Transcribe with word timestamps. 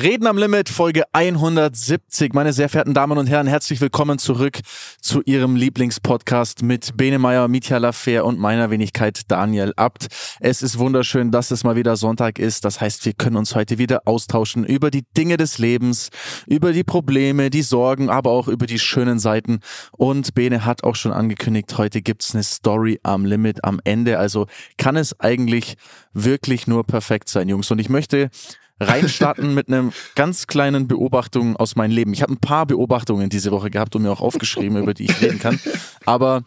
Reden 0.00 0.28
am 0.28 0.38
Limit, 0.38 0.68
Folge 0.68 1.02
170. 1.12 2.32
Meine 2.32 2.52
sehr 2.52 2.68
verehrten 2.68 2.94
Damen 2.94 3.18
und 3.18 3.26
Herren, 3.26 3.48
herzlich 3.48 3.80
willkommen 3.80 4.20
zurück 4.20 4.60
zu 5.00 5.22
Ihrem 5.22 5.56
Lieblingspodcast 5.56 6.62
mit 6.62 6.96
Bene 6.96 7.18
Meyer, 7.18 7.48
Mitya 7.48 7.78
Lafer 7.78 8.24
und 8.24 8.38
meiner 8.38 8.70
Wenigkeit 8.70 9.22
Daniel 9.26 9.72
Abt. 9.74 10.06
Es 10.38 10.62
ist 10.62 10.78
wunderschön, 10.78 11.32
dass 11.32 11.50
es 11.50 11.64
mal 11.64 11.74
wieder 11.74 11.96
Sonntag 11.96 12.38
ist. 12.38 12.64
Das 12.64 12.80
heißt, 12.80 13.06
wir 13.06 13.12
können 13.12 13.34
uns 13.34 13.56
heute 13.56 13.78
wieder 13.78 14.02
austauschen 14.04 14.64
über 14.64 14.92
die 14.92 15.02
Dinge 15.16 15.36
des 15.36 15.58
Lebens, 15.58 16.10
über 16.46 16.72
die 16.72 16.84
Probleme, 16.84 17.50
die 17.50 17.62
Sorgen, 17.62 18.08
aber 18.08 18.30
auch 18.30 18.46
über 18.46 18.66
die 18.66 18.78
schönen 18.78 19.18
Seiten. 19.18 19.58
Und 19.90 20.32
Bene 20.32 20.64
hat 20.64 20.84
auch 20.84 20.94
schon 20.94 21.12
angekündigt, 21.12 21.76
heute 21.76 22.02
gibt's 22.02 22.34
eine 22.34 22.44
Story 22.44 23.00
am 23.02 23.24
Limit 23.24 23.64
am 23.64 23.80
Ende. 23.82 24.20
Also 24.20 24.46
kann 24.76 24.94
es 24.94 25.18
eigentlich 25.18 25.74
wirklich 26.12 26.68
nur 26.68 26.84
perfekt 26.84 27.28
sein, 27.28 27.48
Jungs. 27.48 27.68
Und 27.72 27.80
ich 27.80 27.88
möchte 27.88 28.30
reinstarten 28.80 29.54
mit 29.54 29.68
einem 29.68 29.92
ganz 30.14 30.46
kleinen 30.46 30.88
Beobachtung 30.88 31.56
aus 31.56 31.76
meinem 31.76 31.92
Leben. 31.92 32.12
Ich 32.12 32.22
habe 32.22 32.32
ein 32.32 32.40
paar 32.40 32.66
Beobachtungen 32.66 33.28
diese 33.28 33.50
Woche 33.50 33.70
gehabt 33.70 33.96
und 33.96 34.02
mir 34.02 34.10
auch 34.10 34.20
aufgeschrieben, 34.20 34.78
über 34.78 34.94
die 34.94 35.04
ich 35.04 35.20
reden 35.20 35.38
kann. 35.38 35.58
Aber 36.06 36.42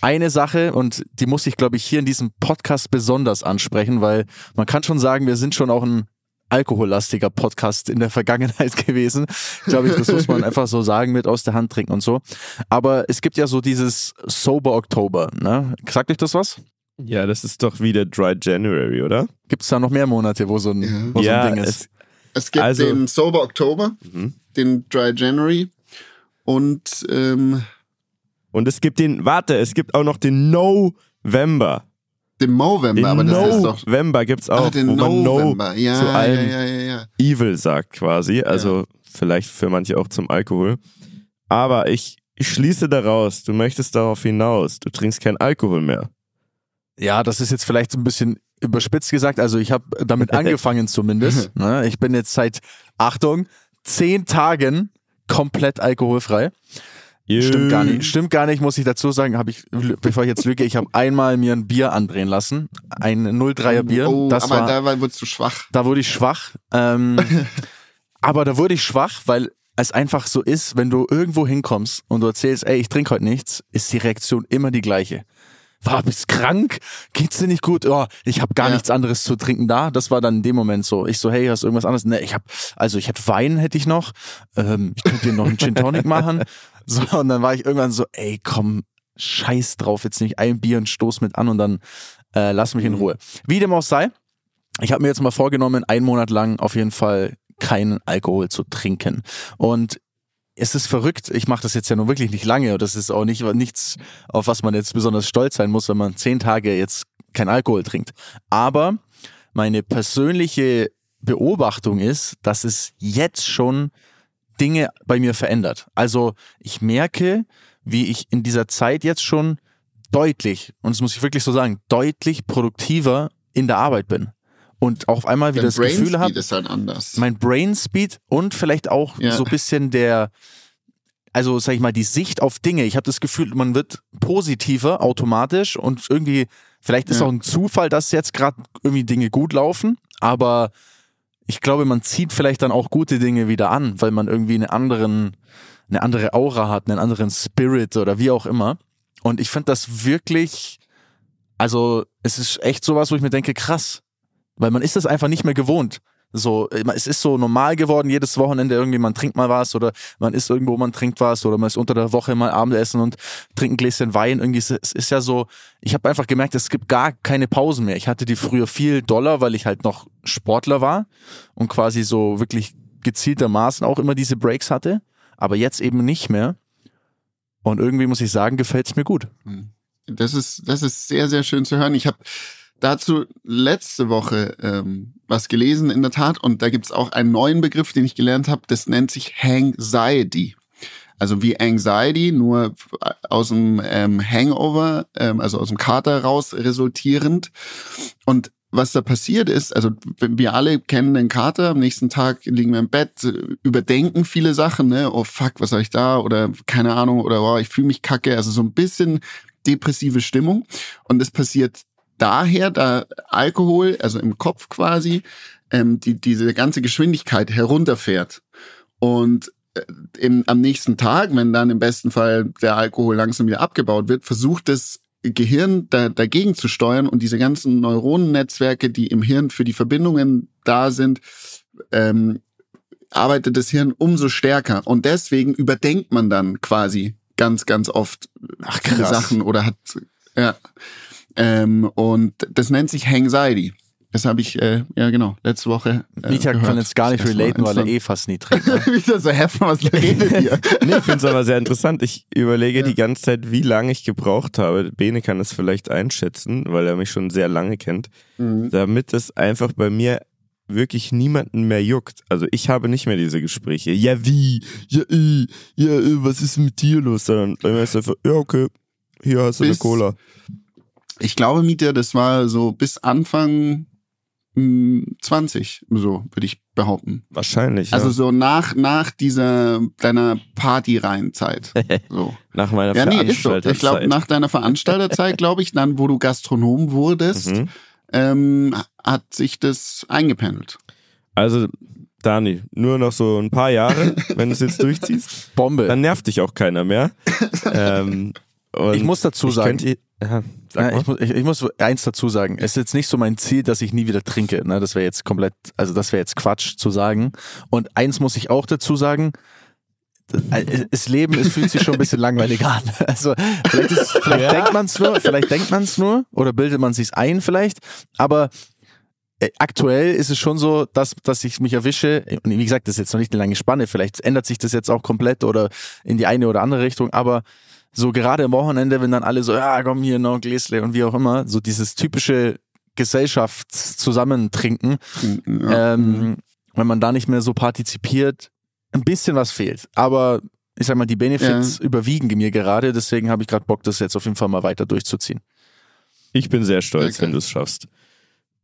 eine 0.00 0.30
Sache, 0.30 0.72
und 0.72 1.04
die 1.12 1.26
muss 1.26 1.46
ich, 1.46 1.56
glaube 1.56 1.76
ich, 1.76 1.84
hier 1.84 1.98
in 1.98 2.06
diesem 2.06 2.32
Podcast 2.40 2.90
besonders 2.90 3.42
ansprechen, 3.42 4.00
weil 4.00 4.24
man 4.54 4.66
kann 4.66 4.82
schon 4.82 4.98
sagen, 4.98 5.26
wir 5.26 5.36
sind 5.36 5.54
schon 5.54 5.70
auch 5.70 5.82
ein 5.82 6.04
alkohollastiger 6.48 7.30
Podcast 7.30 7.88
in 7.88 7.98
der 8.00 8.10
Vergangenheit 8.10 8.76
gewesen. 8.86 9.26
Ich 9.28 9.64
glaube, 9.64 9.88
das 9.88 10.10
muss 10.10 10.28
man 10.28 10.44
einfach 10.44 10.66
so 10.66 10.82
sagen 10.82 11.12
mit 11.12 11.26
aus 11.26 11.42
der 11.42 11.54
Hand 11.54 11.72
trinken 11.72 11.92
und 11.92 12.02
so. 12.02 12.20
Aber 12.68 13.04
es 13.08 13.20
gibt 13.20 13.36
ja 13.36 13.46
so 13.46 13.60
dieses 13.60 14.14
Sober 14.24 14.74
Oktober, 14.74 15.30
ne? 15.34 15.74
Sagt 15.88 16.10
euch 16.10 16.16
das 16.16 16.34
was? 16.34 16.60
Ja, 16.98 17.26
das 17.26 17.42
ist 17.44 17.62
doch 17.62 17.80
wieder 17.80 18.04
Dry 18.04 18.34
January, 18.40 19.02
oder? 19.02 19.26
Gibt 19.48 19.62
es 19.62 19.68
da 19.68 19.80
noch 19.80 19.90
mehr 19.90 20.06
Monate, 20.06 20.48
wo 20.48 20.58
so 20.58 20.70
ein, 20.70 20.82
Ja. 20.82 20.88
wo 21.14 21.20
so 21.20 21.24
ja, 21.26 21.42
ein 21.42 21.54
Ding 21.56 21.64
ist? 21.64 21.68
Es, 22.34 22.44
es 22.44 22.50
gibt 22.50 22.64
Also- 22.64 22.84
den 22.86 23.06
Sober 23.08 23.42
Oktober, 23.42 23.96
Mhm. 24.12 24.34
den 24.56 24.88
Dry 24.88 25.12
January 25.14 25.68
und 26.44 27.04
ähm, 27.10 27.62
Und 28.52 28.68
es 28.68 28.80
gibt 28.80 29.00
den, 29.00 29.24
warte, 29.24 29.56
es 29.56 29.74
gibt 29.74 29.94
auch 29.94 30.04
noch 30.04 30.16
den 30.16 30.50
November. 30.50 31.84
den 32.40 32.50
Movember, 32.52 32.94
Den 33.00 33.04
aber 33.06 33.24
das 33.24 33.56
ist 33.56 33.62
doch. 33.64 33.86
November 33.86 34.24
gibt's 34.24 34.50
auch, 34.50 34.66
Ah, 34.66 34.70
den 34.70 34.88
wo 34.88 34.94
man 34.96 35.22
November. 35.22 35.68
No 35.72 35.78
Ja, 35.78 35.98
zu 35.98 36.04
ja, 36.04 36.12
allem 36.12 36.48
ja, 36.50 36.64
ja, 36.64 36.80
ja. 36.82 37.06
Evil 37.18 37.56
sagt 37.56 37.90
quasi. 37.94 38.42
Also 38.42 38.84
vielleicht 39.02 39.48
für 39.50 39.68
manche 39.70 39.96
auch 39.96 40.08
zum 40.08 40.28
Alkohol. 40.30 40.76
Aber 41.48 41.88
ich, 41.88 42.16
ich 42.34 42.48
schließe 42.48 42.88
daraus, 42.88 43.44
du 43.44 43.52
möchtest 43.52 43.94
darauf 43.94 44.22
hinaus, 44.22 44.80
du 44.80 44.90
trinkst 44.90 45.20
kein 45.20 45.36
Alkohol 45.36 45.80
mehr. 45.80 46.10
Ja, 46.98 47.22
das 47.22 47.40
ist 47.40 47.50
jetzt 47.50 47.64
vielleicht 47.64 47.92
so 47.92 47.98
ein 47.98 48.04
bisschen 48.04 48.38
überspitzt 48.60 49.10
gesagt. 49.10 49.40
Also 49.40 49.58
ich 49.58 49.72
habe 49.72 49.84
damit 50.04 50.32
angefangen 50.34 50.88
zumindest. 50.88 51.50
Ne? 51.56 51.86
Ich 51.86 51.98
bin 51.98 52.14
jetzt 52.14 52.32
seit, 52.32 52.58
Achtung, 52.98 53.46
zehn 53.82 54.24
Tagen 54.24 54.90
komplett 55.28 55.80
alkoholfrei. 55.80 56.50
Stimmt 57.26 57.70
gar 57.70 57.84
nicht. 57.84 58.04
Stimmt 58.04 58.30
gar 58.30 58.44
nicht, 58.44 58.60
muss 58.60 58.76
ich 58.76 58.84
dazu 58.84 59.10
sagen, 59.10 59.38
habe 59.38 59.50
ich, 59.50 59.64
bevor 60.02 60.24
ich 60.24 60.28
jetzt 60.28 60.44
lüge, 60.44 60.62
ich 60.62 60.76
habe 60.76 60.88
einmal 60.92 61.38
mir 61.38 61.54
ein 61.54 61.66
Bier 61.66 61.92
andrehen 61.92 62.28
lassen. 62.28 62.68
Ein 62.90 63.26
03er 63.26 63.82
Bier. 63.82 64.10
Oh, 64.10 64.28
das 64.28 64.44
aber 64.44 64.60
war, 64.60 64.66
da 64.66 65.00
wurdest 65.00 65.22
du 65.22 65.26
schwach. 65.26 65.64
da 65.72 65.86
wurde 65.86 66.00
ich 66.00 66.08
schwach. 66.08 66.50
Ähm, 66.72 67.18
aber 68.20 68.44
da 68.44 68.58
wurde 68.58 68.74
ich 68.74 68.82
schwach, 68.82 69.22
weil 69.24 69.50
es 69.76 69.90
einfach 69.90 70.26
so 70.26 70.42
ist, 70.42 70.76
wenn 70.76 70.90
du 70.90 71.06
irgendwo 71.10 71.46
hinkommst 71.46 72.02
und 72.08 72.20
du 72.20 72.26
erzählst, 72.26 72.66
ey, 72.66 72.76
ich 72.76 72.88
trinke 72.90 73.10
heute 73.10 73.24
nichts, 73.24 73.64
ist 73.72 73.92
die 73.92 73.98
Reaktion 73.98 74.44
immer 74.48 74.70
die 74.70 74.82
gleiche. 74.82 75.24
War, 75.84 76.02
bist 76.02 76.28
krank? 76.28 76.78
Geht's 77.12 77.38
dir 77.38 77.46
nicht 77.46 77.62
gut? 77.62 77.86
Oh, 77.86 78.06
ich 78.24 78.40
habe 78.40 78.54
gar 78.54 78.68
Ja. 78.68 78.74
nichts 78.74 78.90
anderes 78.90 79.22
zu 79.24 79.36
trinken 79.36 79.68
da. 79.68 79.90
Das 79.90 80.10
war 80.10 80.20
dann 80.20 80.36
in 80.36 80.42
dem 80.42 80.56
Moment 80.56 80.84
so. 80.84 81.06
Ich 81.06 81.18
so, 81.18 81.30
hey, 81.30 81.46
hast 81.46 81.62
du 81.62 81.66
irgendwas 81.66 81.84
anderes? 81.84 82.04
Ne, 82.04 82.20
ich 82.20 82.34
habe, 82.34 82.44
also 82.76 82.98
ich 82.98 83.08
hätte 83.08 83.22
Wein 83.26 83.56
hätte 83.58 83.76
ich 83.78 83.86
noch. 83.86 84.12
Ähm, 84.56 84.92
ich 84.96 85.02
könnte 85.04 85.26
dir 85.26 85.32
noch 85.32 85.46
einen 85.46 85.58
Gin 85.58 85.74
Tonic 85.74 86.04
machen. 86.04 86.42
So 86.86 87.18
und 87.18 87.28
dann 87.30 87.40
war 87.40 87.54
ich 87.54 87.64
irgendwann 87.64 87.92
so, 87.92 88.04
ey, 88.12 88.38
komm, 88.44 88.82
scheiß 89.16 89.78
drauf, 89.78 90.04
jetzt 90.04 90.20
nicht 90.20 90.38
ein 90.38 90.60
Bier 90.60 90.76
und 90.76 90.86
stoß 90.86 91.22
mit 91.22 91.34
an 91.36 91.48
und 91.48 91.56
dann 91.56 91.78
äh, 92.34 92.52
lass 92.52 92.74
mich 92.74 92.84
in 92.84 92.92
Ruhe. 92.92 93.16
Wie 93.46 93.58
dem 93.58 93.72
auch 93.72 93.80
sei, 93.82 94.10
ich 94.82 94.92
habe 94.92 95.00
mir 95.00 95.08
jetzt 95.08 95.22
mal 95.22 95.30
vorgenommen, 95.30 95.84
einen 95.84 96.04
Monat 96.04 96.28
lang 96.28 96.58
auf 96.60 96.74
jeden 96.74 96.90
Fall 96.90 97.38
keinen 97.58 98.00
Alkohol 98.04 98.50
zu 98.50 98.64
trinken. 98.64 99.22
Und 99.56 99.98
es 100.56 100.74
ist 100.74 100.86
verrückt, 100.86 101.30
ich 101.30 101.48
mache 101.48 101.62
das 101.62 101.74
jetzt 101.74 101.88
ja 101.88 101.96
nun 101.96 102.08
wirklich 102.08 102.30
nicht 102.30 102.44
lange 102.44 102.72
und 102.72 102.82
das 102.82 102.94
ist 102.94 103.10
auch 103.10 103.24
nicht 103.24 103.42
nichts, 103.54 103.96
auf 104.28 104.46
was 104.46 104.62
man 104.62 104.74
jetzt 104.74 104.94
besonders 104.94 105.28
stolz 105.28 105.56
sein 105.56 105.70
muss, 105.70 105.88
wenn 105.88 105.96
man 105.96 106.16
zehn 106.16 106.38
Tage 106.38 106.76
jetzt 106.76 107.04
kein 107.32 107.48
Alkohol 107.48 107.82
trinkt. 107.82 108.12
Aber 108.50 108.98
meine 109.52 109.82
persönliche 109.82 110.90
Beobachtung 111.20 111.98
ist, 111.98 112.34
dass 112.42 112.64
es 112.64 112.92
jetzt 112.98 113.46
schon 113.46 113.90
Dinge 114.60 114.90
bei 115.06 115.18
mir 115.18 115.34
verändert. 115.34 115.86
Also 115.94 116.34
ich 116.60 116.80
merke, 116.80 117.44
wie 117.84 118.06
ich 118.06 118.26
in 118.30 118.42
dieser 118.42 118.68
Zeit 118.68 119.04
jetzt 119.04 119.22
schon 119.22 119.58
deutlich, 120.12 120.72
und 120.82 120.94
das 120.94 121.00
muss 121.00 121.16
ich 121.16 121.22
wirklich 121.22 121.42
so 121.42 121.52
sagen, 121.52 121.80
deutlich 121.88 122.46
produktiver 122.46 123.30
in 123.52 123.66
der 123.66 123.78
Arbeit 123.78 124.06
bin. 124.06 124.28
Und 124.84 125.08
auch 125.08 125.18
auf 125.18 125.26
einmal 125.26 125.54
wieder 125.54 125.62
das 125.64 125.76
Gefühl 125.76 126.10
Brain 126.10 126.18
habe, 126.20 126.30
Speed 126.30 126.36
ist 126.38 126.52
halt 126.52 126.68
anders. 126.70 127.16
mein 127.16 127.38
Brain 127.38 127.74
Speed 127.74 128.20
und 128.28 128.54
vielleicht 128.54 128.90
auch 128.90 129.18
Ja. 129.18 129.32
so 129.32 129.44
ein 129.44 129.50
bisschen 129.50 129.90
der, 129.90 130.30
also 131.32 131.58
sag 131.58 131.72
ich 131.74 131.80
mal, 131.80 131.92
die 131.92 132.02
Sicht 132.04 132.42
auf 132.42 132.58
Dinge. 132.58 132.84
Ich 132.84 132.96
habe 132.96 133.04
das 133.04 133.20
Gefühl, 133.20 133.54
man 133.54 133.74
wird 133.74 134.00
positiver 134.20 135.02
automatisch 135.02 135.76
und 135.76 136.04
irgendwie, 136.08 136.46
vielleicht 136.80 137.10
ist 137.10 137.20
Ja. 137.20 137.26
auch 137.26 137.32
ein 137.32 137.40
Zufall, 137.40 137.88
dass 137.88 138.12
jetzt 138.12 138.32
gerade 138.32 138.62
irgendwie 138.82 139.04
Dinge 139.04 139.30
gut 139.30 139.52
laufen, 139.52 139.98
aber 140.20 140.70
ich 141.46 141.60
glaube, 141.60 141.84
man 141.84 142.02
zieht 142.02 142.32
vielleicht 142.32 142.62
dann 142.62 142.72
auch 142.72 142.88
gute 142.90 143.18
Dinge 143.18 143.48
wieder 143.48 143.70
an, 143.70 144.00
weil 144.00 144.10
man 144.12 144.28
irgendwie 144.28 144.54
einen 144.54 144.66
anderen, 144.66 145.36
eine 145.90 146.02
andere 146.02 146.32
Aura 146.32 146.68
hat, 146.68 146.88
einen 146.88 146.98
anderen 146.98 147.30
Spirit 147.30 147.96
oder 147.96 148.18
wie 148.18 148.30
auch 148.30 148.46
immer. 148.46 148.78
Und 149.22 149.40
ich 149.40 149.50
finde 149.50 149.66
das 149.66 150.04
wirklich, 150.06 150.78
also 151.58 152.04
es 152.22 152.38
ist 152.38 152.62
echt 152.62 152.84
sowas, 152.84 153.10
wo 153.10 153.16
ich 153.16 153.22
mir 153.22 153.30
denke, 153.30 153.52
krass, 153.54 154.00
weil 154.56 154.70
man 154.70 154.82
ist 154.82 154.96
das 154.96 155.06
einfach 155.06 155.28
nicht 155.28 155.44
mehr 155.44 155.54
gewohnt. 155.54 156.00
So, 156.36 156.68
es 156.68 157.06
ist 157.06 157.20
so 157.20 157.38
normal 157.38 157.76
geworden, 157.76 158.10
jedes 158.10 158.36
Wochenende 158.38 158.74
irgendwie, 158.74 158.98
man 158.98 159.14
trinkt 159.14 159.36
mal 159.36 159.48
was 159.48 159.76
oder 159.76 159.92
man 160.18 160.34
ist 160.34 160.50
irgendwo, 160.50 160.76
man 160.76 160.90
trinkt 160.90 161.20
was 161.20 161.46
oder 161.46 161.58
man 161.58 161.68
ist 161.68 161.76
unter 161.76 161.94
der 161.94 162.12
Woche 162.12 162.34
mal 162.34 162.50
Abendessen 162.50 163.00
und 163.00 163.14
trinkt 163.54 163.74
ein 163.74 163.76
Gläschen 163.76 164.14
Wein. 164.14 164.40
Irgendwie, 164.40 164.58
es 164.58 164.70
ist 164.70 165.10
ja 165.10 165.20
so, 165.20 165.46
ich 165.80 165.94
habe 165.94 166.08
einfach 166.08 166.26
gemerkt, 166.26 166.56
es 166.56 166.70
gibt 166.70 166.88
gar 166.88 167.12
keine 167.12 167.46
Pausen 167.46 167.84
mehr. 167.84 167.94
Ich 167.94 168.08
hatte 168.08 168.24
die 168.24 168.34
früher 168.34 168.66
viel 168.66 169.00
doller, 169.00 169.40
weil 169.40 169.54
ich 169.54 169.64
halt 169.64 169.84
noch 169.84 170.08
Sportler 170.24 170.80
war 170.80 171.06
und 171.54 171.68
quasi 171.68 172.02
so 172.02 172.40
wirklich 172.40 172.74
gezieltermaßen 173.04 173.86
auch 173.86 174.00
immer 174.00 174.16
diese 174.16 174.36
Breaks 174.36 174.72
hatte, 174.72 175.02
aber 175.36 175.54
jetzt 175.54 175.80
eben 175.80 176.04
nicht 176.04 176.30
mehr. 176.30 176.56
Und 177.62 177.78
irgendwie 177.78 178.08
muss 178.08 178.20
ich 178.20 178.32
sagen, 178.32 178.56
gefällt 178.56 178.86
es 178.88 178.96
mir 178.96 179.04
gut. 179.04 179.28
Das 180.06 180.34
ist, 180.34 180.68
das 180.68 180.82
ist 180.82 181.06
sehr, 181.06 181.28
sehr 181.28 181.44
schön 181.44 181.64
zu 181.64 181.76
hören. 181.76 181.94
Ich 181.94 182.08
habe 182.08 182.18
dazu 182.84 183.24
letzte 183.42 184.08
Woche 184.08 184.56
ähm, 184.62 185.14
was 185.26 185.48
gelesen, 185.48 185.90
in 185.90 186.02
der 186.02 186.10
Tat, 186.10 186.38
und 186.38 186.62
da 186.62 186.68
gibt's 186.68 186.92
auch 186.92 187.12
einen 187.12 187.32
neuen 187.32 187.60
Begriff, 187.60 187.92
den 187.92 188.04
ich 188.04 188.14
gelernt 188.14 188.48
habe, 188.48 188.62
das 188.66 188.86
nennt 188.86 189.10
sich 189.10 189.34
Hangxiety. 189.42 190.54
Also 191.18 191.42
wie 191.42 191.58
Anxiety, 191.58 192.32
nur 192.32 192.74
aus 193.30 193.48
dem 193.48 193.80
ähm, 193.84 194.20
Hangover, 194.20 195.06
ähm, 195.16 195.40
also 195.40 195.58
aus 195.58 195.68
dem 195.68 195.78
Kater 195.78 196.22
raus 196.22 196.52
resultierend. 196.54 197.52
Und 198.26 198.50
was 198.70 198.90
da 198.90 199.00
passiert 199.00 199.48
ist, 199.48 199.74
also 199.74 199.92
wir 200.18 200.52
alle 200.52 200.80
kennen 200.80 201.14
den 201.14 201.28
Kater, 201.28 201.70
am 201.70 201.78
nächsten 201.78 202.10
Tag 202.10 202.44
liegen 202.44 202.72
wir 202.72 202.80
im 202.80 202.90
Bett, 202.90 203.24
überdenken 203.62 204.24
viele 204.24 204.52
Sachen, 204.52 204.88
ne? 204.88 205.12
Oh 205.12 205.22
fuck, 205.22 205.60
was 205.60 205.70
soll 205.70 205.80
ich 205.80 205.90
da? 205.90 206.18
Oder 206.18 206.50
keine 206.66 206.94
Ahnung, 206.94 207.20
oder 207.20 207.40
oh, 207.40 207.58
ich 207.58 207.68
fühle 207.68 207.86
mich 207.86 208.02
kacke. 208.02 208.36
Also 208.36 208.50
so 208.50 208.62
ein 208.62 208.72
bisschen 208.72 209.20
depressive 209.66 210.20
Stimmung. 210.20 210.66
Und 211.04 211.22
es 211.22 211.30
passiert 211.30 211.82
daher, 212.18 212.70
da 212.70 213.06
Alkohol, 213.28 213.98
also 214.00 214.18
im 214.18 214.38
Kopf 214.38 214.68
quasi, 214.68 215.22
ähm, 215.70 216.00
die, 216.00 216.20
diese 216.20 216.52
ganze 216.54 216.82
Geschwindigkeit 216.82 217.50
herunterfährt. 217.50 218.42
Und 218.98 219.52
äh, 219.74 219.82
im, 220.18 220.44
am 220.46 220.60
nächsten 220.60 220.96
Tag, 220.96 221.34
wenn 221.34 221.52
dann 221.52 221.70
im 221.70 221.78
besten 221.78 222.10
Fall 222.10 222.52
der 222.62 222.76
Alkohol 222.76 223.16
langsam 223.16 223.46
wieder 223.46 223.60
abgebaut 223.60 224.08
wird, 224.08 224.24
versucht 224.24 224.68
das 224.68 225.00
Gehirn 225.22 225.88
da, 225.90 226.10
dagegen 226.10 226.54
zu 226.54 226.68
steuern 226.68 227.08
und 227.08 227.22
diese 227.22 227.38
ganzen 227.38 227.80
Neuronennetzwerke, 227.80 228.90
die 228.90 229.06
im 229.06 229.22
Hirn 229.22 229.50
für 229.50 229.64
die 229.64 229.72
Verbindungen 229.72 230.48
da 230.64 230.90
sind, 230.90 231.20
ähm, 231.92 232.40
arbeitet 233.10 233.56
das 233.56 233.70
Hirn 233.70 233.92
umso 233.92 234.28
stärker. 234.28 234.82
Und 234.84 235.04
deswegen 235.04 235.54
überdenkt 235.54 236.12
man 236.12 236.28
dann 236.28 236.60
quasi 236.60 237.14
ganz, 237.36 237.66
ganz 237.66 237.88
oft 237.88 238.28
Ach. 238.62 238.80
Sachen 238.96 239.40
oder 239.40 239.64
hat, 239.64 239.76
ja. 240.36 240.56
Ähm, 241.36 241.84
und 241.94 242.34
das 242.50 242.70
nennt 242.70 242.90
sich 242.90 243.06
Hangxiety. 243.06 243.72
Das 244.12 244.24
habe 244.26 244.40
ich, 244.42 244.62
äh, 244.62 244.84
ja 244.96 245.10
genau, 245.10 245.36
letzte 245.42 245.68
Woche. 245.70 246.04
Äh, 246.22 246.30
Micha 246.30 246.52
kann 246.52 246.76
jetzt 246.76 246.94
gar 246.94 247.10
nicht 247.10 247.24
Das 247.24 247.30
relaten, 247.30 247.64
weil 247.64 247.76
er 247.78 247.86
eh 247.86 247.98
fast 247.98 248.28
nie 248.28 248.38
trinkt. 248.38 248.64
Ne? 248.68 248.74
Wieder 248.86 249.18
so 249.18 249.30
heftig, 249.30 249.60
was 249.62 249.82
redet 249.92 250.30
ihr? 250.40 250.60
Nee, 250.86 250.98
ich 250.98 251.02
finde 251.02 251.16
es 251.16 251.24
aber 251.24 251.42
sehr 251.42 251.58
interessant. 251.58 252.00
Ich 252.04 252.24
überlege 252.32 252.80
Ja. 252.80 252.86
die 252.86 252.94
ganze 252.94 253.22
Zeit, 253.22 253.50
wie 253.50 253.62
lange 253.62 253.90
ich 253.90 254.04
gebraucht 254.04 254.58
habe. 254.58 254.92
Bene 254.96 255.20
kann 255.20 255.40
es 255.40 255.52
vielleicht 255.52 255.90
einschätzen, 255.90 256.62
weil 256.68 256.86
er 256.86 256.94
mich 256.94 257.10
schon 257.10 257.30
sehr 257.30 257.48
lange 257.48 257.76
kennt, 257.76 258.06
Mhm. 258.38 258.70
damit 258.70 259.12
es 259.14 259.36
einfach 259.36 259.72
bei 259.72 259.90
mir 259.90 260.20
wirklich 260.68 261.10
niemanden 261.10 261.64
mehr 261.64 261.82
juckt. 261.84 262.20
Also 262.28 262.46
ich 262.52 262.68
habe 262.68 262.88
nicht 262.88 263.06
mehr 263.06 263.16
diese 263.16 263.40
Gespräche. 263.40 263.90
Ja, 263.90 264.24
wie? 264.24 264.62
Ja, 264.88 265.02
äh, 265.10 265.46
ja, 265.74 265.90
äh, 265.98 266.22
was 266.24 266.40
ist 266.40 266.56
mit 266.58 266.80
dir 266.80 267.00
los? 267.00 267.24
Dann 267.24 267.56
bei 267.60 267.72
mir 267.72 267.82
ist 267.82 267.96
einfach, 267.96 268.14
ja, 268.24 268.32
okay, 268.32 268.68
hier 269.24 269.42
hast 269.42 269.58
du 269.58 269.64
eine 269.64 269.72
Bis- 269.72 269.78
Cola. 269.80 270.14
Ich 271.20 271.36
glaube, 271.36 271.62
Mieter, 271.62 271.92
das 271.92 272.14
war 272.14 272.48
so 272.48 272.72
bis 272.72 272.98
Anfang 272.98 273.86
mh, 274.54 275.04
20, 275.22 275.86
so 275.90 276.24
würde 276.32 276.46
ich 276.46 276.60
behaupten. 276.74 277.24
Wahrscheinlich. 277.30 277.90
Ja. 277.90 277.98
Also 277.98 278.10
so 278.10 278.30
nach, 278.32 278.74
nach 278.74 279.10
dieser 279.10 279.80
deiner 279.98 280.38
Party-Rein-Zeit. 280.54 281.72
So. 282.10 282.36
nach 282.52 282.70
meiner 282.72 282.94
Ja, 282.96 283.06
nee, 283.06 283.22
ist 283.22 283.42
so. 283.42 283.54
Ich 283.56 283.62
glaube, 283.62 283.62
Veranstalterzeit. 283.62 284.08
nach 284.08 284.26
deiner 284.26 284.48
Veranstalterzeit, 284.48 285.38
glaube 285.38 285.62
ich, 285.62 285.72
dann, 285.72 285.98
wo 285.98 286.06
du 286.06 286.18
Gastronom 286.18 286.90
wurdest, 286.92 287.48
Mhm. 287.48 287.68
ähm, 288.12 288.74
hat 289.04 289.32
sich 289.34 289.58
das 289.58 290.06
eingependelt. 290.08 290.78
Also, 291.34 291.66
Dani, 292.22 292.62
nur 292.70 292.98
noch 292.98 293.12
so 293.12 293.38
ein 293.38 293.50
paar 293.50 293.70
Jahre, 293.70 294.14
wenn 294.36 294.48
du 294.48 294.52
es 294.54 294.60
jetzt 294.60 294.82
durchziehst, 294.82 295.54
Bombe. 295.56 295.86
dann 295.86 296.00
nervt 296.00 296.26
dich 296.26 296.40
auch 296.40 296.54
keiner 296.54 296.84
mehr. 296.84 297.10
ähm, 297.72 298.32
und 298.72 298.94
ich 298.94 299.02
muss 299.04 299.20
dazu 299.20 299.48
ich 299.48 299.54
sagen, 299.54 299.76
könnte- 299.78 299.98
ja, 300.22 300.42
Ja, 300.74 300.98
ich, 300.98 301.06
muss, 301.06 301.20
ich, 301.20 301.30
ich 301.30 301.44
muss 301.44 301.66
eins 301.78 302.02
dazu 302.02 302.28
sagen. 302.28 302.56
Es 302.58 302.72
ist 302.72 302.76
jetzt 302.76 302.94
nicht 302.94 303.08
so 303.08 303.16
mein 303.16 303.36
Ziel, 303.36 303.62
dass 303.62 303.80
ich 303.82 303.92
nie 303.92 304.06
wieder 304.06 304.22
trinke. 304.22 304.66
Ne? 304.66 304.80
Das 304.80 304.94
wäre 304.94 305.04
jetzt 305.04 305.24
komplett, 305.24 305.54
also 305.76 305.92
das 305.94 306.12
wäre 306.12 306.20
jetzt 306.20 306.36
Quatsch 306.36 306.76
zu 306.76 306.90
sagen. 306.90 307.32
Und 307.70 307.96
eins 307.96 308.20
muss 308.20 308.36
ich 308.36 308.50
auch 308.50 308.66
dazu 308.66 308.96
sagen. 308.96 309.32
äh, 310.50 310.86
Das 310.90 311.08
Leben, 311.08 311.34
es 311.34 311.48
fühlt 311.52 311.70
sich 311.70 311.82
schon 311.82 311.94
ein 311.94 311.98
bisschen 311.98 312.20
langweilig 312.26 312.64
an. 312.64 312.82
Also 313.06 313.34
vielleicht, 313.68 313.90
ist, 313.90 314.10
vielleicht 314.22 314.52
denkt 314.52 314.72
man 314.72 314.86
es 314.86 314.98
nur, 314.98 315.20
vielleicht 315.20 315.50
denkt 315.50 315.70
man 315.70 315.82
es 315.82 315.98
nur 315.98 316.24
oder 316.32 316.52
bildet 316.52 316.80
man 316.80 316.94
sich 316.94 317.12
ein 317.14 317.40
vielleicht. 317.40 317.78
Aber 318.16 318.50
äh, 319.40 319.50
aktuell 319.58 320.14
ist 320.14 320.30
es 320.30 320.38
schon 320.38 320.58
so, 320.58 320.86
dass, 320.86 321.14
dass 321.22 321.44
ich 321.44 321.60
mich 321.60 321.72
erwische, 321.74 322.24
und 322.44 322.50
wie 322.50 322.64
gesagt, 322.64 322.88
das 322.88 322.94
ist 322.94 322.98
jetzt 322.98 323.12
noch 323.12 323.20
nicht 323.20 323.32
eine 323.32 323.42
lange 323.42 323.56
Spanne, 323.56 323.86
vielleicht 323.86 324.20
ändert 324.20 324.46
sich 324.46 324.58
das 324.58 324.72
jetzt 324.72 324.90
auch 324.90 325.02
komplett 325.02 325.44
oder 325.44 325.68
in 326.04 326.18
die 326.18 326.26
eine 326.26 326.48
oder 326.48 326.62
andere 326.62 326.82
Richtung, 326.82 327.12
aber 327.12 327.42
so 327.94 328.12
gerade 328.12 328.44
am 328.44 328.52
Wochenende, 328.52 329.00
wenn 329.00 329.10
dann 329.12 329.22
alle 329.22 329.42
so, 329.42 329.54
ja, 329.54 329.82
komm 329.82 330.02
hier 330.02 330.18
noch 330.18 330.34
ein 330.34 330.40
Gläsle 330.40 330.82
und 330.82 330.92
wie 330.94 331.04
auch 331.04 331.14
immer, 331.14 331.46
so 331.48 331.60
dieses 331.60 331.94
typische 331.94 332.58
Gesellschaftszusammentrinken, 332.96 334.96
Ja. 335.46 335.94
ähm, 335.94 336.36
wenn 336.74 336.86
man 336.86 337.00
da 337.00 337.12
nicht 337.12 337.28
mehr 337.28 337.40
so 337.40 337.54
partizipiert, 337.54 338.50
ein 338.92 339.02
bisschen 339.02 339.36
was 339.36 339.50
fehlt. 339.50 339.88
Aber 339.94 340.40
ich 340.78 340.86
sag 340.86 340.96
mal, 340.96 341.06
die 341.06 341.16
Benefits 341.16 341.78
überwiegen 341.78 342.26
mir 342.36 342.50
gerade, 342.50 342.92
deswegen 342.92 343.30
habe 343.30 343.42
ich 343.42 343.48
gerade 343.48 343.64
Bock, 343.64 343.82
das 343.84 343.98
jetzt 344.00 344.16
auf 344.16 344.24
jeden 344.24 344.36
Fall 344.36 344.48
mal 344.48 344.62
weiter 344.62 344.86
durchzuziehen. 344.86 345.40
Ich 346.32 346.48
bin 346.48 346.64
sehr 346.64 346.82
stolz, 346.82 347.16
Sehr 347.16 347.26
wenn 347.26 347.32
du 347.32 347.38
es 347.38 347.48
schaffst. 347.48 347.86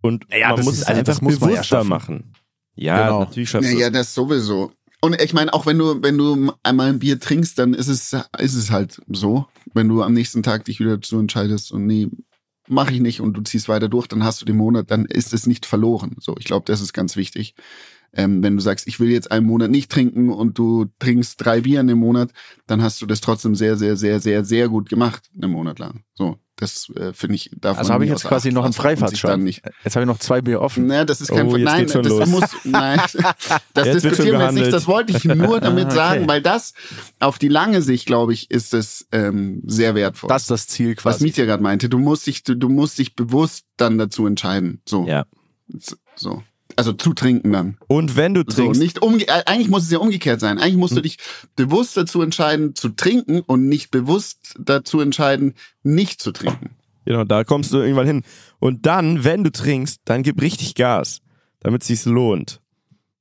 Und 0.00 0.25
Ja, 0.33 0.49
man 0.49 0.56
das 0.56 0.65
muss 0.67 0.75
es 0.79 0.85
also 0.85 0.99
einfach 0.99 1.21
ja 1.23 1.29
bewusster 1.29 1.65
schaffen. 1.65 1.88
machen. 1.88 2.33
Ja, 2.75 3.05
Genau. 3.05 3.21
natürlich 3.21 3.50
schaffst 3.50 3.69
Ja, 3.69 3.75
du 3.75 3.81
ja, 3.81 3.87
es. 3.88 3.93
das 3.93 4.15
sowieso. 4.15 4.73
Und 5.00 5.20
ich 5.20 5.32
meine, 5.32 5.55
auch 5.55 5.67
wenn 5.67 5.79
du, 5.79 6.02
wenn 6.02 6.19
du 6.19 6.52
einmal 6.62 6.88
ein 6.88 6.99
Bier 6.99 7.19
trinkst, 7.19 7.58
dann 7.58 7.73
ist 7.73 7.88
es, 7.88 8.14
ist 8.38 8.55
es 8.55 8.70
halt 8.70 9.00
so. 9.08 9.47
Wenn 9.73 9.88
du 9.88 10.02
am 10.02 10.12
nächsten 10.12 10.43
Tag 10.43 10.67
dich 10.67 10.79
wieder 10.79 10.97
dazu 10.97 11.19
entscheidest 11.19 11.73
und 11.73 11.87
nee, 11.87 12.08
mache 12.69 12.93
ich 12.93 13.00
nicht 13.00 13.20
und 13.20 13.32
du 13.32 13.41
ziehst 13.43 13.69
weiter 13.69 13.88
durch, 13.88 14.06
dann 14.06 14.25
hast 14.25 14.41
du 14.41 14.44
den 14.44 14.56
Monat, 14.56 14.91
dann 14.91 15.06
ist 15.06 15.32
es 15.32 15.47
nicht 15.47 15.67
verloren. 15.67 16.17
So, 16.20 16.37
ich 16.38 16.44
glaube, 16.44 16.67
das 16.67 16.81
ist 16.81 16.93
ganz 16.93 17.17
wichtig. 17.17 17.55
Ähm, 18.12 18.43
wenn 18.43 18.57
du 18.57 18.62
sagst, 18.62 18.89
ich 18.89 18.99
will 18.99 19.11
jetzt 19.11 19.31
einen 19.31 19.47
Monat 19.47 19.71
nicht 19.71 19.91
trinken 19.91 20.31
und 20.31 20.59
du 20.59 20.87
trinkst 20.99 21.45
drei 21.45 21.61
Bier 21.61 21.81
in 21.81 21.87
dem 21.87 21.99
Monat, 21.99 22.31
dann 22.67 22.83
hast 22.83 23.01
du 23.01 23.07
das 23.07 23.21
trotzdem 23.21 23.55
sehr, 23.55 23.77
sehr, 23.77 23.97
sehr, 23.97 24.21
sehr, 24.21 24.45
sehr 24.45 24.69
gut 24.69 24.89
gemacht, 24.89 25.31
einen 25.41 25.53
Monat 25.53 25.79
lang. 25.79 26.03
So, 26.15 26.37
das 26.57 26.91
äh, 26.97 27.12
finde 27.12 27.37
ich, 27.37 27.51
darf 27.59 27.79
Also 27.79 27.93
habe 27.93 28.05
ich 28.05 28.11
jetzt 28.11 28.25
quasi 28.25 28.51
noch 28.53 28.65
einen 28.65 28.73
Freifahrtschein. 28.73 29.47
Jetzt 29.47 29.62
habe 29.95 30.01
ich 30.01 30.07
noch 30.07 30.19
zwei 30.19 30.43
Bier 30.43 30.61
offen. 30.61 30.87
Ne, 30.87 31.07
das 31.07 31.21
ist 31.21 31.29
kein 31.29 31.47
Oh, 31.47 31.57
Nein, 31.57 31.87
das 31.87 32.05
los. 32.07 32.29
muss 32.29 32.45
nein. 32.65 33.01
Das 33.75 33.87
Jetzt 33.87 34.05
diskutieren 34.05 34.39
wir 34.39 34.47
jetzt 34.47 34.55
nicht, 34.55 34.73
das 34.73 34.87
wollte 34.89 35.17
ich 35.17 35.25
nur 35.25 35.61
damit 35.61 35.87
Okay. 35.87 35.95
sagen, 35.95 36.29
weil 36.29 36.43
das 36.43 36.75
auf 37.21 37.39
die 37.39 37.49
lange 37.49 37.81
Sicht, 37.81 38.07
glaube 38.07 38.33
ich, 38.33 38.51
ist 38.51 38.75
es 38.75 39.07
ähm, 39.12 39.62
sehr 39.67 39.95
wertvoll. 39.95 40.29
Das 40.29 40.43
ist 40.43 40.51
das 40.51 40.67
Ziel 40.67 40.97
was 40.97 41.03
quasi. 41.03 41.25
Mietja 41.25 41.45
gerade 41.45 41.62
meinte, 41.62 41.89
du 41.89 41.99
musst 41.99 42.27
dich 42.27 42.43
du, 42.43 42.57
du 42.57 42.69
musst 42.69 42.99
dich 42.99 43.15
bewusst 43.15 43.67
dann 43.77 43.99
dazu 43.99 44.27
entscheiden, 44.27 44.83
so. 44.87 45.07
Ja. 45.07 45.27
So. 46.17 46.43
Also 46.81 46.93
zu 46.94 47.12
trinken 47.12 47.53
dann. 47.53 47.77
Und 47.88 48.17
wenn 48.17 48.32
du 48.35 48.41
So, 48.49 48.62
trinkst, 48.62 48.81
nicht 48.81 49.03
umge 49.03 49.29
äh, 49.29 49.43
eigentlich 49.47 49.69
muss 49.69 49.82
es 49.85 49.91
ja 49.91 49.99
umgekehrt 49.99 50.41
sein. 50.41 50.59
Eigentlich 50.59 50.77
musst 50.77 50.97
du 50.97 51.00
dich 51.03 51.19
bewusst 51.55 51.97
dazu 51.97 52.23
entscheiden 52.23 52.75
zu 52.75 52.88
trinken 52.88 53.41
und 53.41 53.69
nicht 53.69 53.91
bewusst 53.91 54.55
dazu 54.59 55.00
entscheiden 55.00 55.55
nicht 55.82 56.23
zu 56.23 56.32
trinken. 56.32 56.71
genau, 57.05 57.25
da 57.25 57.44
kommst 57.44 57.73
du 57.73 57.79
irgendwann 57.79 58.06
hin. 58.06 58.23
Und 58.59 58.87
dann, 58.87 59.25
wenn 59.25 59.44
du 59.44 59.53
trinkst, 59.53 60.00
dann 60.06 60.23
gib 60.23 60.41
richtig 60.41 60.75
Gas, 60.75 61.21
damit 61.61 61.82
es 61.82 61.88
sich 61.88 62.05
lohnt. 62.06 62.61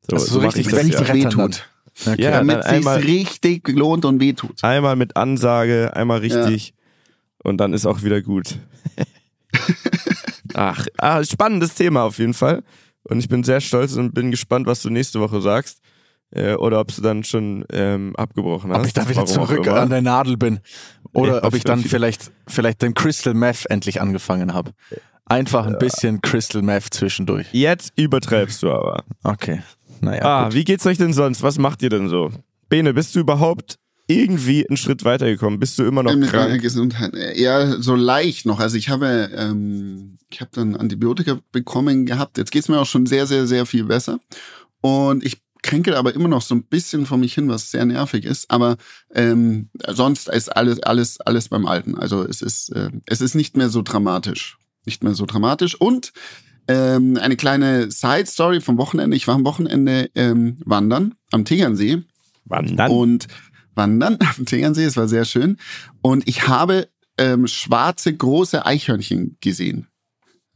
So, 0.01 0.15
Das 0.15 0.23
ist 0.23 0.29
so 0.29 0.39
richtig 0.39 0.67
ich 0.67 0.71
das 0.71 0.79
richtig 0.85 0.93
ja. 0.95 1.01
brettern 1.01 1.21
dann. 1.21 1.39
wehtut. 1.39 1.65
Okay. 2.07 2.21
Ja, 2.23 2.31
Damit 2.31 2.59
es 2.59 2.65
einmal- 2.65 2.99
richtig 3.01 3.67
lohnt 3.67 4.05
und 4.05 4.21
wehtut. 4.21 4.63
Einmal 4.63 4.95
mit 4.95 5.17
Ansage, 5.17 5.91
einmal 5.97 6.19
richtig 6.19 6.73
und 7.43 7.57
dann 7.57 7.73
ist 7.73 7.85
auch 7.85 8.03
wieder 8.03 8.21
gut. 8.21 8.55
Ach, 10.53 10.85
ah, 10.97 11.23
spannendes 11.23 11.75
Thema 11.75 12.03
auf 12.03 12.17
jeden 12.19 12.33
Fall. 12.33 12.63
Und 13.03 13.19
ich 13.19 13.29
bin 13.29 13.43
sehr 13.43 13.61
stolz 13.61 13.95
und 13.95 14.13
bin 14.13 14.31
gespannt, 14.31 14.67
was 14.67 14.81
du 14.81 14.89
nächste 14.89 15.19
Woche 15.19 15.41
sagst. 15.41 15.79
Äh, 16.31 16.53
oder 16.55 16.79
ob 16.79 16.93
du 16.93 17.01
dann 17.01 17.23
schon 17.23 17.65
ähm, 17.71 18.15
abgebrochen 18.15 18.71
hast. 18.71 18.79
Ob 18.79 18.85
ich 18.85 18.93
da 18.93 19.09
wieder 19.09 19.25
zurück 19.25 19.67
an 19.67 19.89
der 19.89 20.01
Nadel 20.01 20.37
bin. 20.37 20.59
Oder 21.13 21.37
Ja, 21.37 21.43
ob 21.43 21.55
ich 21.55 21.63
dann 21.63 21.79
vielleicht. 21.81 22.23
vielleicht, 22.23 22.31
vielleicht 22.47 22.81
den 22.83 22.93
Crystal 22.93 23.33
Meth 23.33 23.65
endlich 23.69 23.99
angefangen 23.99 24.53
habe. 24.53 24.71
Einfach 25.25 25.65
ein 25.65 25.77
bisschen 25.77 26.21
Crystal 26.21 26.61
Meth 26.61 26.93
zwischendurch. 26.93 27.47
Jetzt 27.51 27.93
übertreibst 27.95 28.61
du 28.61 28.71
aber. 28.71 29.03
Okay. 29.23 29.61
Naja. 30.01 30.23
ah, 30.23 30.43
gut. 30.45 30.53
wie 30.53 30.63
geht's 30.63 30.85
euch 30.85 30.97
denn 30.97 31.13
sonst? 31.13 31.41
Was 31.43 31.57
macht 31.57 31.81
ihr 31.81 31.89
denn 31.89 32.09
so? 32.09 32.31
Bene, 32.69 32.93
bist 32.93 33.15
du 33.15 33.19
überhaupt 33.19 33.77
irgendwie 34.09 34.67
einen 34.67 34.75
Schritt 34.77 35.05
weitergekommen? 35.05 35.59
Bist 35.59 35.77
du 35.77 35.83
immer 35.83 36.01
noch 36.01 36.15
Mit 36.15 36.29
krank? 36.29 36.61
Gesundheit. 36.61 37.13
Ja, 37.35 37.79
so 37.79 37.95
leicht 37.95 38.45
noch. 38.45 38.59
Also 38.59 38.75
ich 38.75 38.89
habe, 38.89 39.29
ähm, 39.35 40.17
ich 40.31 40.41
habe 40.41 40.49
dann 40.53 40.75
Antibiotika 40.75 41.39
bekommen 41.51 42.07
gehabt. 42.07 42.37
Jetzt 42.39 42.51
geht's 42.51 42.69
mir 42.69 42.79
auch 42.79 42.87
schon 42.87 43.05
sehr, 43.05 43.27
sehr, 43.27 43.45
sehr 43.45 43.67
viel 43.67 43.83
besser. 43.83 44.19
Und 44.81 45.23
ich 45.23 45.41
kränkel 45.61 45.93
aber 45.93 46.15
immer 46.15 46.27
noch 46.27 46.41
so 46.41 46.55
ein 46.55 46.63
bisschen 46.63 47.05
vor 47.05 47.19
mich 47.19 47.35
hin, 47.35 47.49
was 47.49 47.69
sehr 47.69 47.85
nervig 47.85 48.25
ist. 48.25 48.49
Aber 48.49 48.77
ähm, 49.13 49.69
sonst 49.87 50.27
ist 50.27 50.55
alles, 50.55 50.81
alles, 50.81 51.21
alles 51.21 51.49
beim 51.49 51.67
Alten. 51.67 51.95
Also 51.95 52.23
es 52.23 52.41
ist, 52.41 52.69
äh, 52.69 52.89
es 53.05 53.21
ist 53.21 53.35
nicht 53.35 53.57
mehr 53.57 53.69
so 53.69 53.83
dramatisch. 53.83 54.57
Nicht 54.85 55.03
mehr 55.03 55.13
so 55.13 55.27
dramatisch. 55.27 55.75
Und 55.75 56.13
ähm, 56.67 57.17
eine 57.21 57.35
kleine 57.35 57.91
Side-Story 57.91 58.61
vom 58.61 58.77
Wochenende. 58.77 59.15
Ich 59.15 59.27
war 59.27 59.35
am 59.35 59.45
Wochenende 59.45 60.09
ähm, 60.15 60.57
wandern 60.65 61.13
am 61.31 61.45
Tegernsee. 61.45 62.03
Wandern? 62.45 62.91
Und 62.91 63.27
wandern 63.79 64.19
am 64.37 64.45
Tegernsee, 64.45 64.83
es 64.83 64.97
war 64.97 65.07
sehr 65.07 65.25
schön. 65.25 65.57
Und 66.01 66.27
ich 66.27 66.47
habe 66.47 66.89
ähm, 67.17 67.47
schwarze, 67.47 68.13
große 68.13 68.65
Eichhörnchen 68.65 69.37
gesehen. 69.41 69.87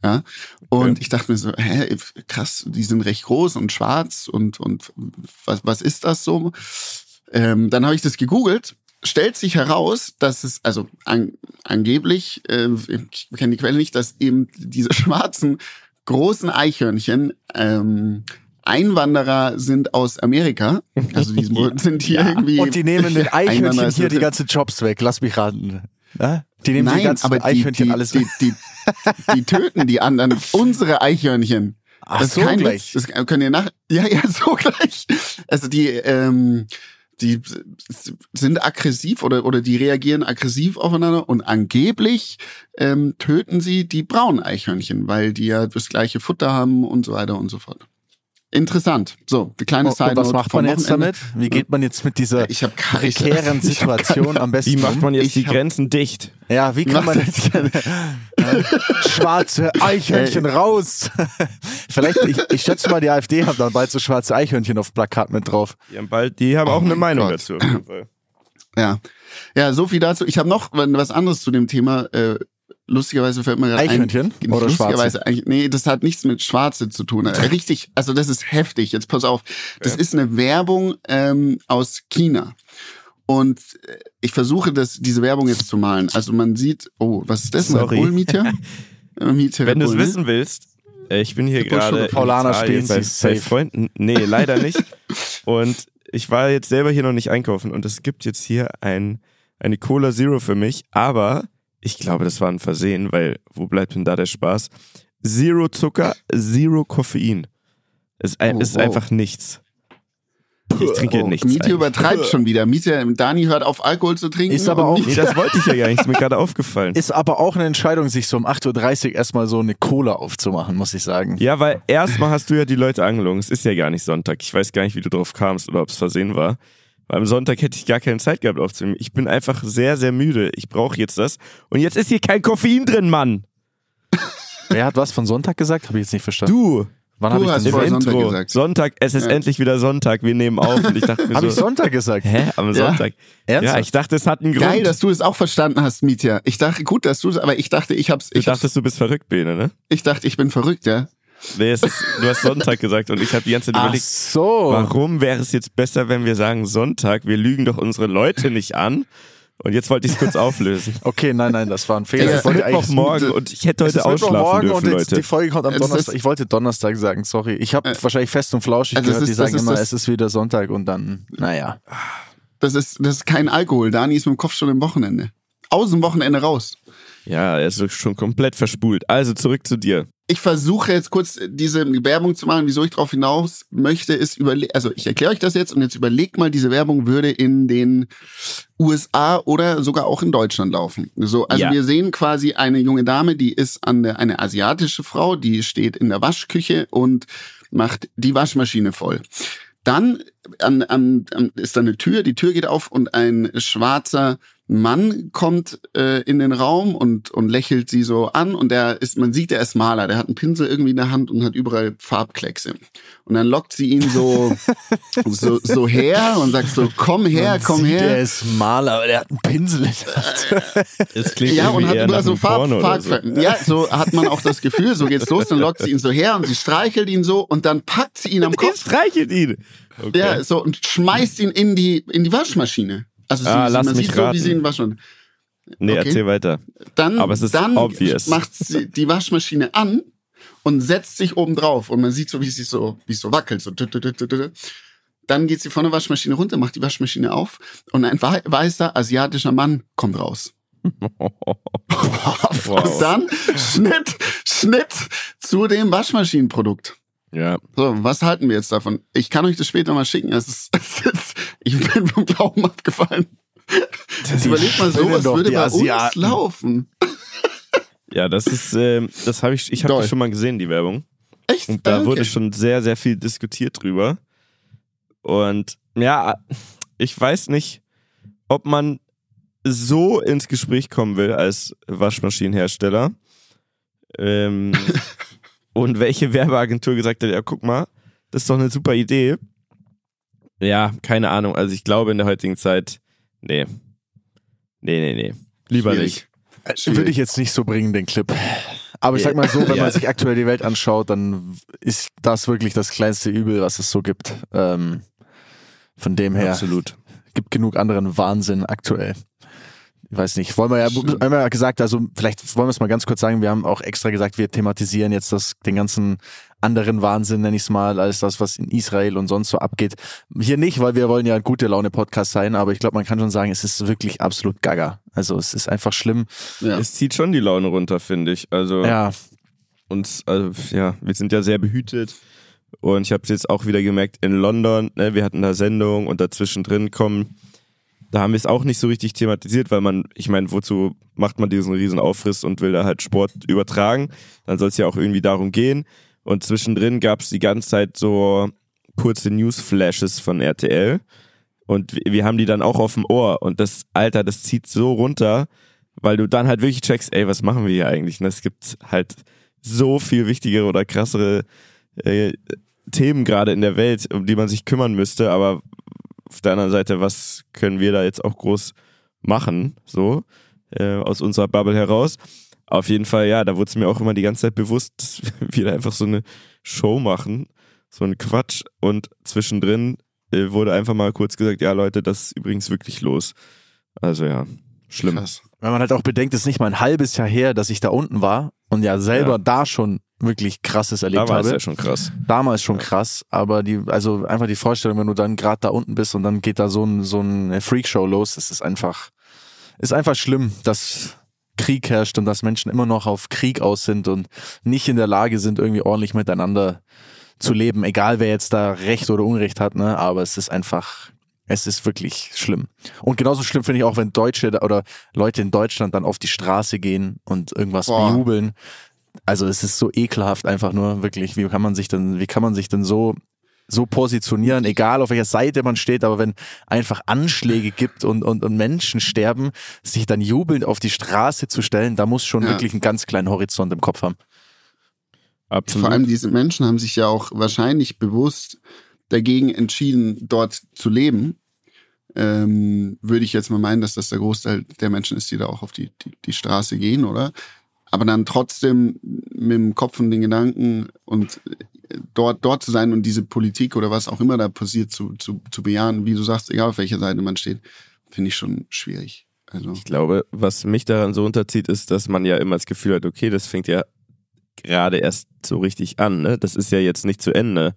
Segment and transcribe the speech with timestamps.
[0.02, 0.22] Ja.
[0.68, 0.98] Und Okay.
[1.00, 1.96] ich dachte mir so, hä,
[2.28, 4.92] krass, die sind recht groß und schwarz und, und
[5.46, 6.52] was, was ist das so?
[7.32, 8.76] Ähm, dann habe ich das gegoogelt.
[9.02, 11.32] Stellt sich heraus, dass es, also an,
[11.64, 12.68] angeblich, äh,
[13.10, 15.58] ich kenne die Quelle nicht, dass eben diese schwarzen,
[16.04, 18.24] großen Eichhörnchen ähm,
[18.66, 20.82] Einwanderer sind aus Amerika.
[21.14, 21.44] Also die
[21.76, 22.60] sind hier irgendwie.
[22.60, 25.00] Und die nehmen den Eichhörnchen hier die ganzen Jobs weg.
[25.00, 25.82] Lass mich raten.
[26.18, 26.44] Ja?
[26.66, 28.26] Die nehmen die Nein, ganzen aber die, Eichhörnchen die, alles die, weg.
[28.40, 28.54] die,
[29.34, 31.76] die, töten die anderen, unsere Eichhörnchen.
[32.00, 32.94] Ach das ist so, kein gleich.
[32.94, 33.06] Witz.
[33.06, 33.70] Das könnt ihr nach.
[33.90, 35.06] Ja, ja, so gleich.
[35.48, 36.66] Also die, ähm,
[37.20, 37.40] die
[38.32, 42.38] sind aggressiv oder, oder die reagieren aggressiv aufeinander und angeblich
[42.76, 47.12] ähm, töten sie die braunen Eichhörnchen, weil die ja das gleiche Futter haben und so
[47.12, 47.86] weiter und so fort.
[48.54, 49.16] Interessant.
[49.26, 51.16] So, die kleine Side was macht man jetzt damit?
[51.34, 55.26] Wie geht man jetzt mit dieser Ich prekären Situation am besten Wie macht man jetzt
[55.26, 56.30] Ich die Grenzen dicht?
[56.48, 57.50] Ja, wie kann man jetzt
[59.08, 61.10] schwarze Eichhörnchen raus?
[61.90, 65.30] Vielleicht, ich, ich schätze mal, die AfD hat dann bald so schwarze Eichhörnchen auf Plakat
[65.30, 65.76] mit drauf.
[65.90, 67.40] Die haben bald, die haben auch eine mein Meinung Gott.
[67.40, 67.56] dazu.
[67.56, 68.08] Auf jeden Fall.
[68.76, 68.98] Ja,
[69.56, 70.26] ja, so viel dazu.
[70.26, 72.04] Ich habe noch was anderes zu dem Thema.
[72.12, 72.38] Äh,
[72.86, 73.90] lustigerweise fällt mir gerade ein.
[73.90, 77.26] Eichhörnchen Nicht oder lustigerweise, eigentlich- nee, das hat nichts mit Schwarze zu tun.
[77.26, 78.92] Richtig, also das ist heftig.
[78.92, 79.42] Jetzt pass auf.
[79.80, 82.54] Das ist eine Werbung ähm, aus China.
[83.26, 86.10] Und äh, ich versuche das, diese Werbung jetzt zu malen.
[86.12, 87.70] Also man sieht, oh, was ist das?
[87.70, 87.96] Ein Sorry.
[87.96, 88.52] Bull, Mietja?
[89.18, 90.68] Mietja, Wenn du es wissen willst,
[91.10, 93.36] äh, ich bin hier gerade Paulaner Italien bei, bei.
[93.36, 93.88] Freunden.
[93.96, 94.82] Nee, leider nicht.
[95.44, 99.20] Und ich war jetzt selber hier noch nicht einkaufen und es gibt jetzt hier ein,
[99.58, 101.44] eine Cola Zero für mich, aber
[101.84, 104.68] ich glaube, das war ein Versehen, weil wo bleibt denn da der Spaß?
[105.24, 107.46] Zero Zucker, Zero Koffein.
[108.18, 108.82] Es Oh, ist wow.
[108.82, 109.60] einfach nichts.
[110.80, 111.46] Ich trinke Oh, nichts.
[111.46, 111.72] Eigentlich.
[111.72, 112.66] übertreibt schon wieder.
[112.66, 114.56] Mietja, Dani hört auf Alkohol zu trinken.
[114.56, 116.94] Ist aber auch- Nee, das wollte ich ja gar nicht, ist mir gerade aufgefallen.
[116.94, 120.74] Ist aber auch eine Entscheidung, sich so um 8.30 Uhr erstmal so eine Cola aufzumachen,
[120.74, 121.36] muss ich sagen.
[121.38, 123.38] Ja, weil erstmal hast du ja die Leute angelogen.
[123.38, 124.42] Es ist ja gar nicht Sonntag.
[124.42, 126.56] Ich weiß gar nicht, wie du drauf kamst oder ob es versehen war.
[127.14, 128.96] Am Sonntag hätte ich gar keine Zeit gehabt aufzunehmen.
[128.98, 130.50] Ich bin einfach sehr, sehr müde.
[130.56, 131.38] Ich brauche jetzt das.
[131.70, 133.44] Und jetzt ist hier kein Koffein drin, Mann.
[134.68, 135.88] Wer hat was von Sonntag gesagt?
[135.88, 136.52] Habe ich jetzt nicht verstanden.
[136.54, 136.86] Du,
[137.20, 138.28] Wann Du habe ich hast das im Sonntag Intro.
[138.28, 138.50] gesagt.
[138.50, 139.30] Sonntag, es ist Ja.
[139.30, 140.24] endlich wieder Sonntag.
[140.24, 140.82] Wir nehmen auf.
[140.84, 142.26] Und ich dachte mir Habe so, ich Sonntag gesagt?
[142.26, 142.86] hä, am Ja.
[142.88, 143.12] Sonntag?
[143.46, 143.76] Ernsthaft?
[143.76, 144.66] Ja, ich dachte, es hat einen Grund.
[144.66, 146.40] Geil, dass du es auch verstanden hast, Mietja.
[146.42, 148.74] Ich dachte, gut, dass du es, aber ich dachte, ich hab's, du ich, hab's, dachtest,
[148.74, 149.70] du bist verrückt, Bene, ne?
[149.88, 151.06] ich dachte, ich bin verrückt, ja.
[151.58, 154.04] Nee, es ist, du hast Sonntag gesagt und ich habe die ganze Zeit Ach überlegt,
[154.04, 154.68] so.
[154.70, 157.26] Warum wäre es jetzt besser, wenn wir sagen Sonntag?
[157.26, 159.04] Wir lügen doch unsere Leute nicht an.
[159.62, 160.94] Und jetzt wollte ich es kurz auflösen.
[161.02, 162.24] Okay, nein, nein, das war ein Fehler.
[162.34, 165.14] Es ist Mittwochmorgen und ich hätte heute ausschlafen dürfen, und jetzt, Leute.
[165.14, 166.14] die Folge kommt am Donnerstag.
[166.16, 167.54] Ich wollte Donnerstag sagen, sorry.
[167.54, 170.28] Ich habe wahrscheinlich fest und flauschig Also gehört, ist- die sagen immer, es ist wieder
[170.28, 171.78] Sonntag und dann, naja.
[172.58, 173.92] Das ist, das ist kein Alkohol.
[173.92, 175.30] Dani ist mit dem Kopf schon im Wochenende.
[175.70, 176.76] Aus dem Wochenende raus.
[177.24, 179.08] Ja, er ist schon komplett verspult.
[179.08, 180.06] Also zurück zu dir.
[180.26, 182.66] Ich versuche jetzt kurz diese Werbung zu machen.
[182.66, 185.96] Wieso ich darauf hinaus möchte, ist überle also ich erkläre euch das jetzt und jetzt
[185.96, 188.06] überlegt mal, diese Werbung würde in den
[188.80, 191.10] USA oder sogar auch in Deutschland laufen.
[191.16, 191.72] So, also Ja.
[191.72, 195.94] wir sehen quasi eine junge Dame, die ist an der, eine asiatische Frau, die steht
[195.96, 197.26] in der Waschküche und
[197.70, 199.20] macht die Waschmaschine voll.
[199.84, 200.22] Dann
[200.60, 205.28] an, an, an, ist da eine Tür, die Tür geht auf und ein schwarzer Mann
[205.32, 209.34] kommt äh, in den Raum und, und lächelt sie so an und der ist, man
[209.34, 211.94] sieht, der ist Maler, der hat einen Pinsel irgendwie in der Hand und hat überall
[211.98, 212.74] Farbkleckse.
[213.24, 214.56] Und dann lockt sie ihn so,
[215.26, 218.08] so, so her und sagt so, komm her, komm Sieht, her.
[218.08, 220.86] Der ist Maler, aber der hat einen Pinsel in der Hand.
[221.14, 223.10] Es klingt Ja, und hat eher überall so Farb, oder so.
[223.10, 225.98] Farb, Ja, so hat man auch das Gefühl, so geht's los, dann lockt sie ihn
[225.98, 228.80] so her und sie streichelt ihn so und dann packt sie ihn am Kopf.
[228.80, 229.58] streichelt ihn.
[230.02, 230.18] Okay.
[230.18, 233.04] Ja, so und schmeißt ihn in die, in die Waschmaschine.
[233.28, 234.38] Also Ah, sie, lass man mich sieht so, wie raten.
[234.38, 235.00] sie ihn waschen.
[235.78, 236.08] nee, okay.
[236.08, 236.60] erzähl weiter.
[236.94, 238.26] Dann, Aber es ist dann obvious.
[238.26, 240.02] macht sie die Waschmaschine an
[240.62, 243.62] und setzt sich oben drauf und man sieht so, wie sie so, wie so wackelt.
[243.62, 243.70] So.
[245.26, 247.58] Dann geht sie von der Waschmaschine runter, macht die Waschmaschine auf
[247.92, 250.52] und ein wei- weißer asiatischer Mann kommt raus.
[250.84, 252.98] Und wow.
[253.00, 253.26] dann
[253.56, 254.16] Schnitt,
[254.46, 254.92] Schnitt
[255.38, 256.96] zu dem Waschmaschinenprodukt.
[257.32, 257.56] Ja.
[257.74, 259.00] So, was halten wir jetzt davon?
[259.14, 260.30] Ich kann euch das später mal schicken.
[260.32, 261.23] Es ist, es ist,
[261.64, 263.26] ich bin vom Glauben abgefallen.
[264.30, 266.20] Jetzt überlegt mal, spinnen sowas würde bei uns Asiaten.
[266.20, 266.88] laufen.
[268.12, 271.04] Ja, das ist, ähm, das habe ich, ich habe das schon mal gesehen, die Werbung.
[271.46, 271.68] Echt?
[271.68, 272.06] Und da okay.
[272.06, 274.18] wurde schon sehr, sehr viel diskutiert drüber.
[275.22, 276.34] Und ja,
[276.98, 277.82] ich weiß nicht,
[278.48, 279.00] ob man
[279.64, 283.12] so ins Gespräch kommen will als Waschmaschinenhersteller.
[284.18, 284.72] Ähm,
[285.72, 287.86] und welche Werbeagentur gesagt hat, ja, guck mal,
[288.30, 289.36] das ist doch eine super Idee.
[290.60, 291.56] Ja, keine Ahnung.
[291.56, 293.00] Also ich glaube in der heutigen Zeit,
[293.40, 293.66] nee.
[294.80, 295.34] Nee, nee, nee.
[295.68, 296.28] Lieber Schwierig.
[296.66, 296.78] nicht.
[296.80, 296.98] Schwierig.
[296.98, 298.32] Würde ich jetzt nicht so bringen, den Clip.
[299.00, 299.82] Aber ich sag mal so, wenn Ja.
[299.84, 303.90] man sich aktuell die Welt anschaut, dann ist das wirklich das kleinste Übel, was es
[303.90, 304.34] so gibt.
[304.52, 305.02] Ähm,
[305.96, 306.96] von dem her Absolut.
[307.34, 309.14] gibt genug anderen Wahnsinn aktuell.
[310.14, 311.22] Ich weiß nicht, wollen wir ja, Stimmt.
[311.22, 313.66] haben wir ja gesagt, also vielleicht wollen wir es mal ganz kurz sagen, wir haben
[313.66, 316.18] auch extra gesagt, wir thematisieren jetzt das, den ganzen
[316.60, 319.94] anderen Wahnsinn, nenne ich es mal, als das, was in Israel und sonst so abgeht.
[320.40, 323.18] Hier nicht, weil wir wollen ja ein gute Laune-Podcast sein, aber ich glaube, man kann
[323.18, 325.00] schon sagen, es ist wirklich absolut gaga.
[325.12, 326.26] Also es ist einfach schlimm.
[326.60, 326.78] Ja.
[326.78, 328.46] Es zieht schon die Laune runter, finde ich.
[328.50, 329.10] Also Ja,
[329.88, 332.14] uns, also ja, wir sind ja sehr behütet.
[332.80, 336.06] Und ich habe es jetzt auch wieder gemerkt in London, ne, wir hatten da Sendung
[336.06, 337.36] und dazwischen drin kommen,
[338.14, 341.40] da haben wir es auch nicht so richtig thematisiert, weil man, ich meine, wozu macht
[341.40, 344.08] man diesen riesen Aufriss und will da halt Sport übertragen?
[344.46, 345.84] Dann soll es ja auch irgendwie darum gehen.
[346.22, 348.48] Und zwischendrin gab es die ganze Zeit so
[348.94, 351.00] kurze Newsflashes von RTL.
[351.66, 353.42] Und wir- haben die dann auch auf dem Ohr.
[353.42, 355.48] Und das, Alter, das zieht so runter,
[356.00, 358.20] weil du dann halt wirklich checkst, ey, was machen wir hier eigentlich?
[358.20, 359.16] Und es gibt halt
[359.60, 361.44] so viel wichtigere oder krassere
[362.04, 362.32] äh,
[362.92, 365.30] Themen gerade in der Welt, um die man sich kümmern müsste.
[365.32, 365.62] Aber
[366.34, 368.72] auf der anderen Seite, was können wir da jetzt auch groß
[369.22, 370.24] machen, so
[370.70, 372.16] äh, aus unserer Bubble heraus?
[372.66, 375.22] Auf jeden Fall, ja, da wurde es mir auch immer die ganze Zeit bewusst, dass
[375.40, 376.22] wir da einfach so eine
[376.62, 377.46] Show machen,
[377.88, 379.96] so ein Quatsch und zwischendrin
[380.32, 383.32] äh, wurde einfach mal kurz gesagt, ja Leute, das ist übrigens wirklich los.
[384.00, 384.46] Also ja,
[384.88, 385.16] schlimm.
[385.16, 385.42] Krass.
[385.60, 387.80] Wenn man halt auch bedenkt, es ist nicht mal ein halbes Jahr her, dass ich
[387.80, 389.38] da unten war und ja selber Ja.
[389.38, 391.56] da schon wirklich krasses erlebt Da war es habe.
[391.56, 392.12] ja schon krass.
[392.26, 395.94] Damals schon krass, aber die, also einfach die Vorstellung, wenn du dann gerade da unten
[395.94, 399.10] bist und dann geht da so ein, so ein Freakshow los, das ist einfach,
[399.78, 401.16] ist einfach schlimm, dass
[401.56, 404.28] Krieg herrscht und dass Menschen immer noch auf Krieg aus sind und
[404.64, 406.80] nicht in der Lage sind, irgendwie ordentlich miteinander
[407.38, 411.10] zu leben, egal wer jetzt da Recht oder Unrecht hat, ne, aber es ist einfach,
[411.46, 412.66] es ist wirklich schlimm.
[413.02, 414.82] Und genauso schlimm finde ich auch, wenn Deutsche oder
[415.14, 418.10] Leute in Deutschland dann auf die Straße gehen und irgendwas Boah.
[418.10, 418.52] bejubeln.
[419.26, 421.36] Also es ist so ekelhaft einfach nur, wirklich.
[421.36, 423.14] Wie kann man sich denn, wie kann man sich denn so,
[423.68, 426.34] so positionieren, egal auf welcher Seite man steht, aber wenn
[426.66, 429.50] einfach Anschläge gibt und, und, und Menschen sterben,
[429.82, 432.50] sich dann jubelnd auf die Straße zu stellen, da muss schon Ja.
[432.50, 434.16] wirklich einen ganz kleinen Horizont im Kopf haben.
[435.48, 435.86] Absolut.
[435.86, 438.58] Vor allem diese Menschen haben sich ja auch wahrscheinlich bewusst
[439.08, 441.38] dagegen entschieden, dort zu leben.
[442.16, 445.46] Ähm, würde ich jetzt mal meinen, dass das der Großteil der Menschen ist, die da
[445.46, 447.32] auch auf die, die, die Straße gehen, oder?
[447.94, 452.92] Aber dann trotzdem mit dem Kopf und den Gedanken und äh, dort, dort zu sein
[452.92, 456.24] und diese Politik oder was auch immer da passiert zu, zu, zu bejahen, wie du
[456.24, 457.60] sagst, egal auf welcher Seite man steht,
[458.10, 459.28] finde ich schon schwierig.
[459.46, 462.96] Also, Ich glaube, was mich daran so unterzieht, ist, dass man ja immer das Gefühl
[462.96, 463.84] hat, okay, das fängt ja
[464.56, 466.36] gerade erst so richtig an, ne?
[466.36, 467.76] Das ist ja jetzt nicht zu Ende.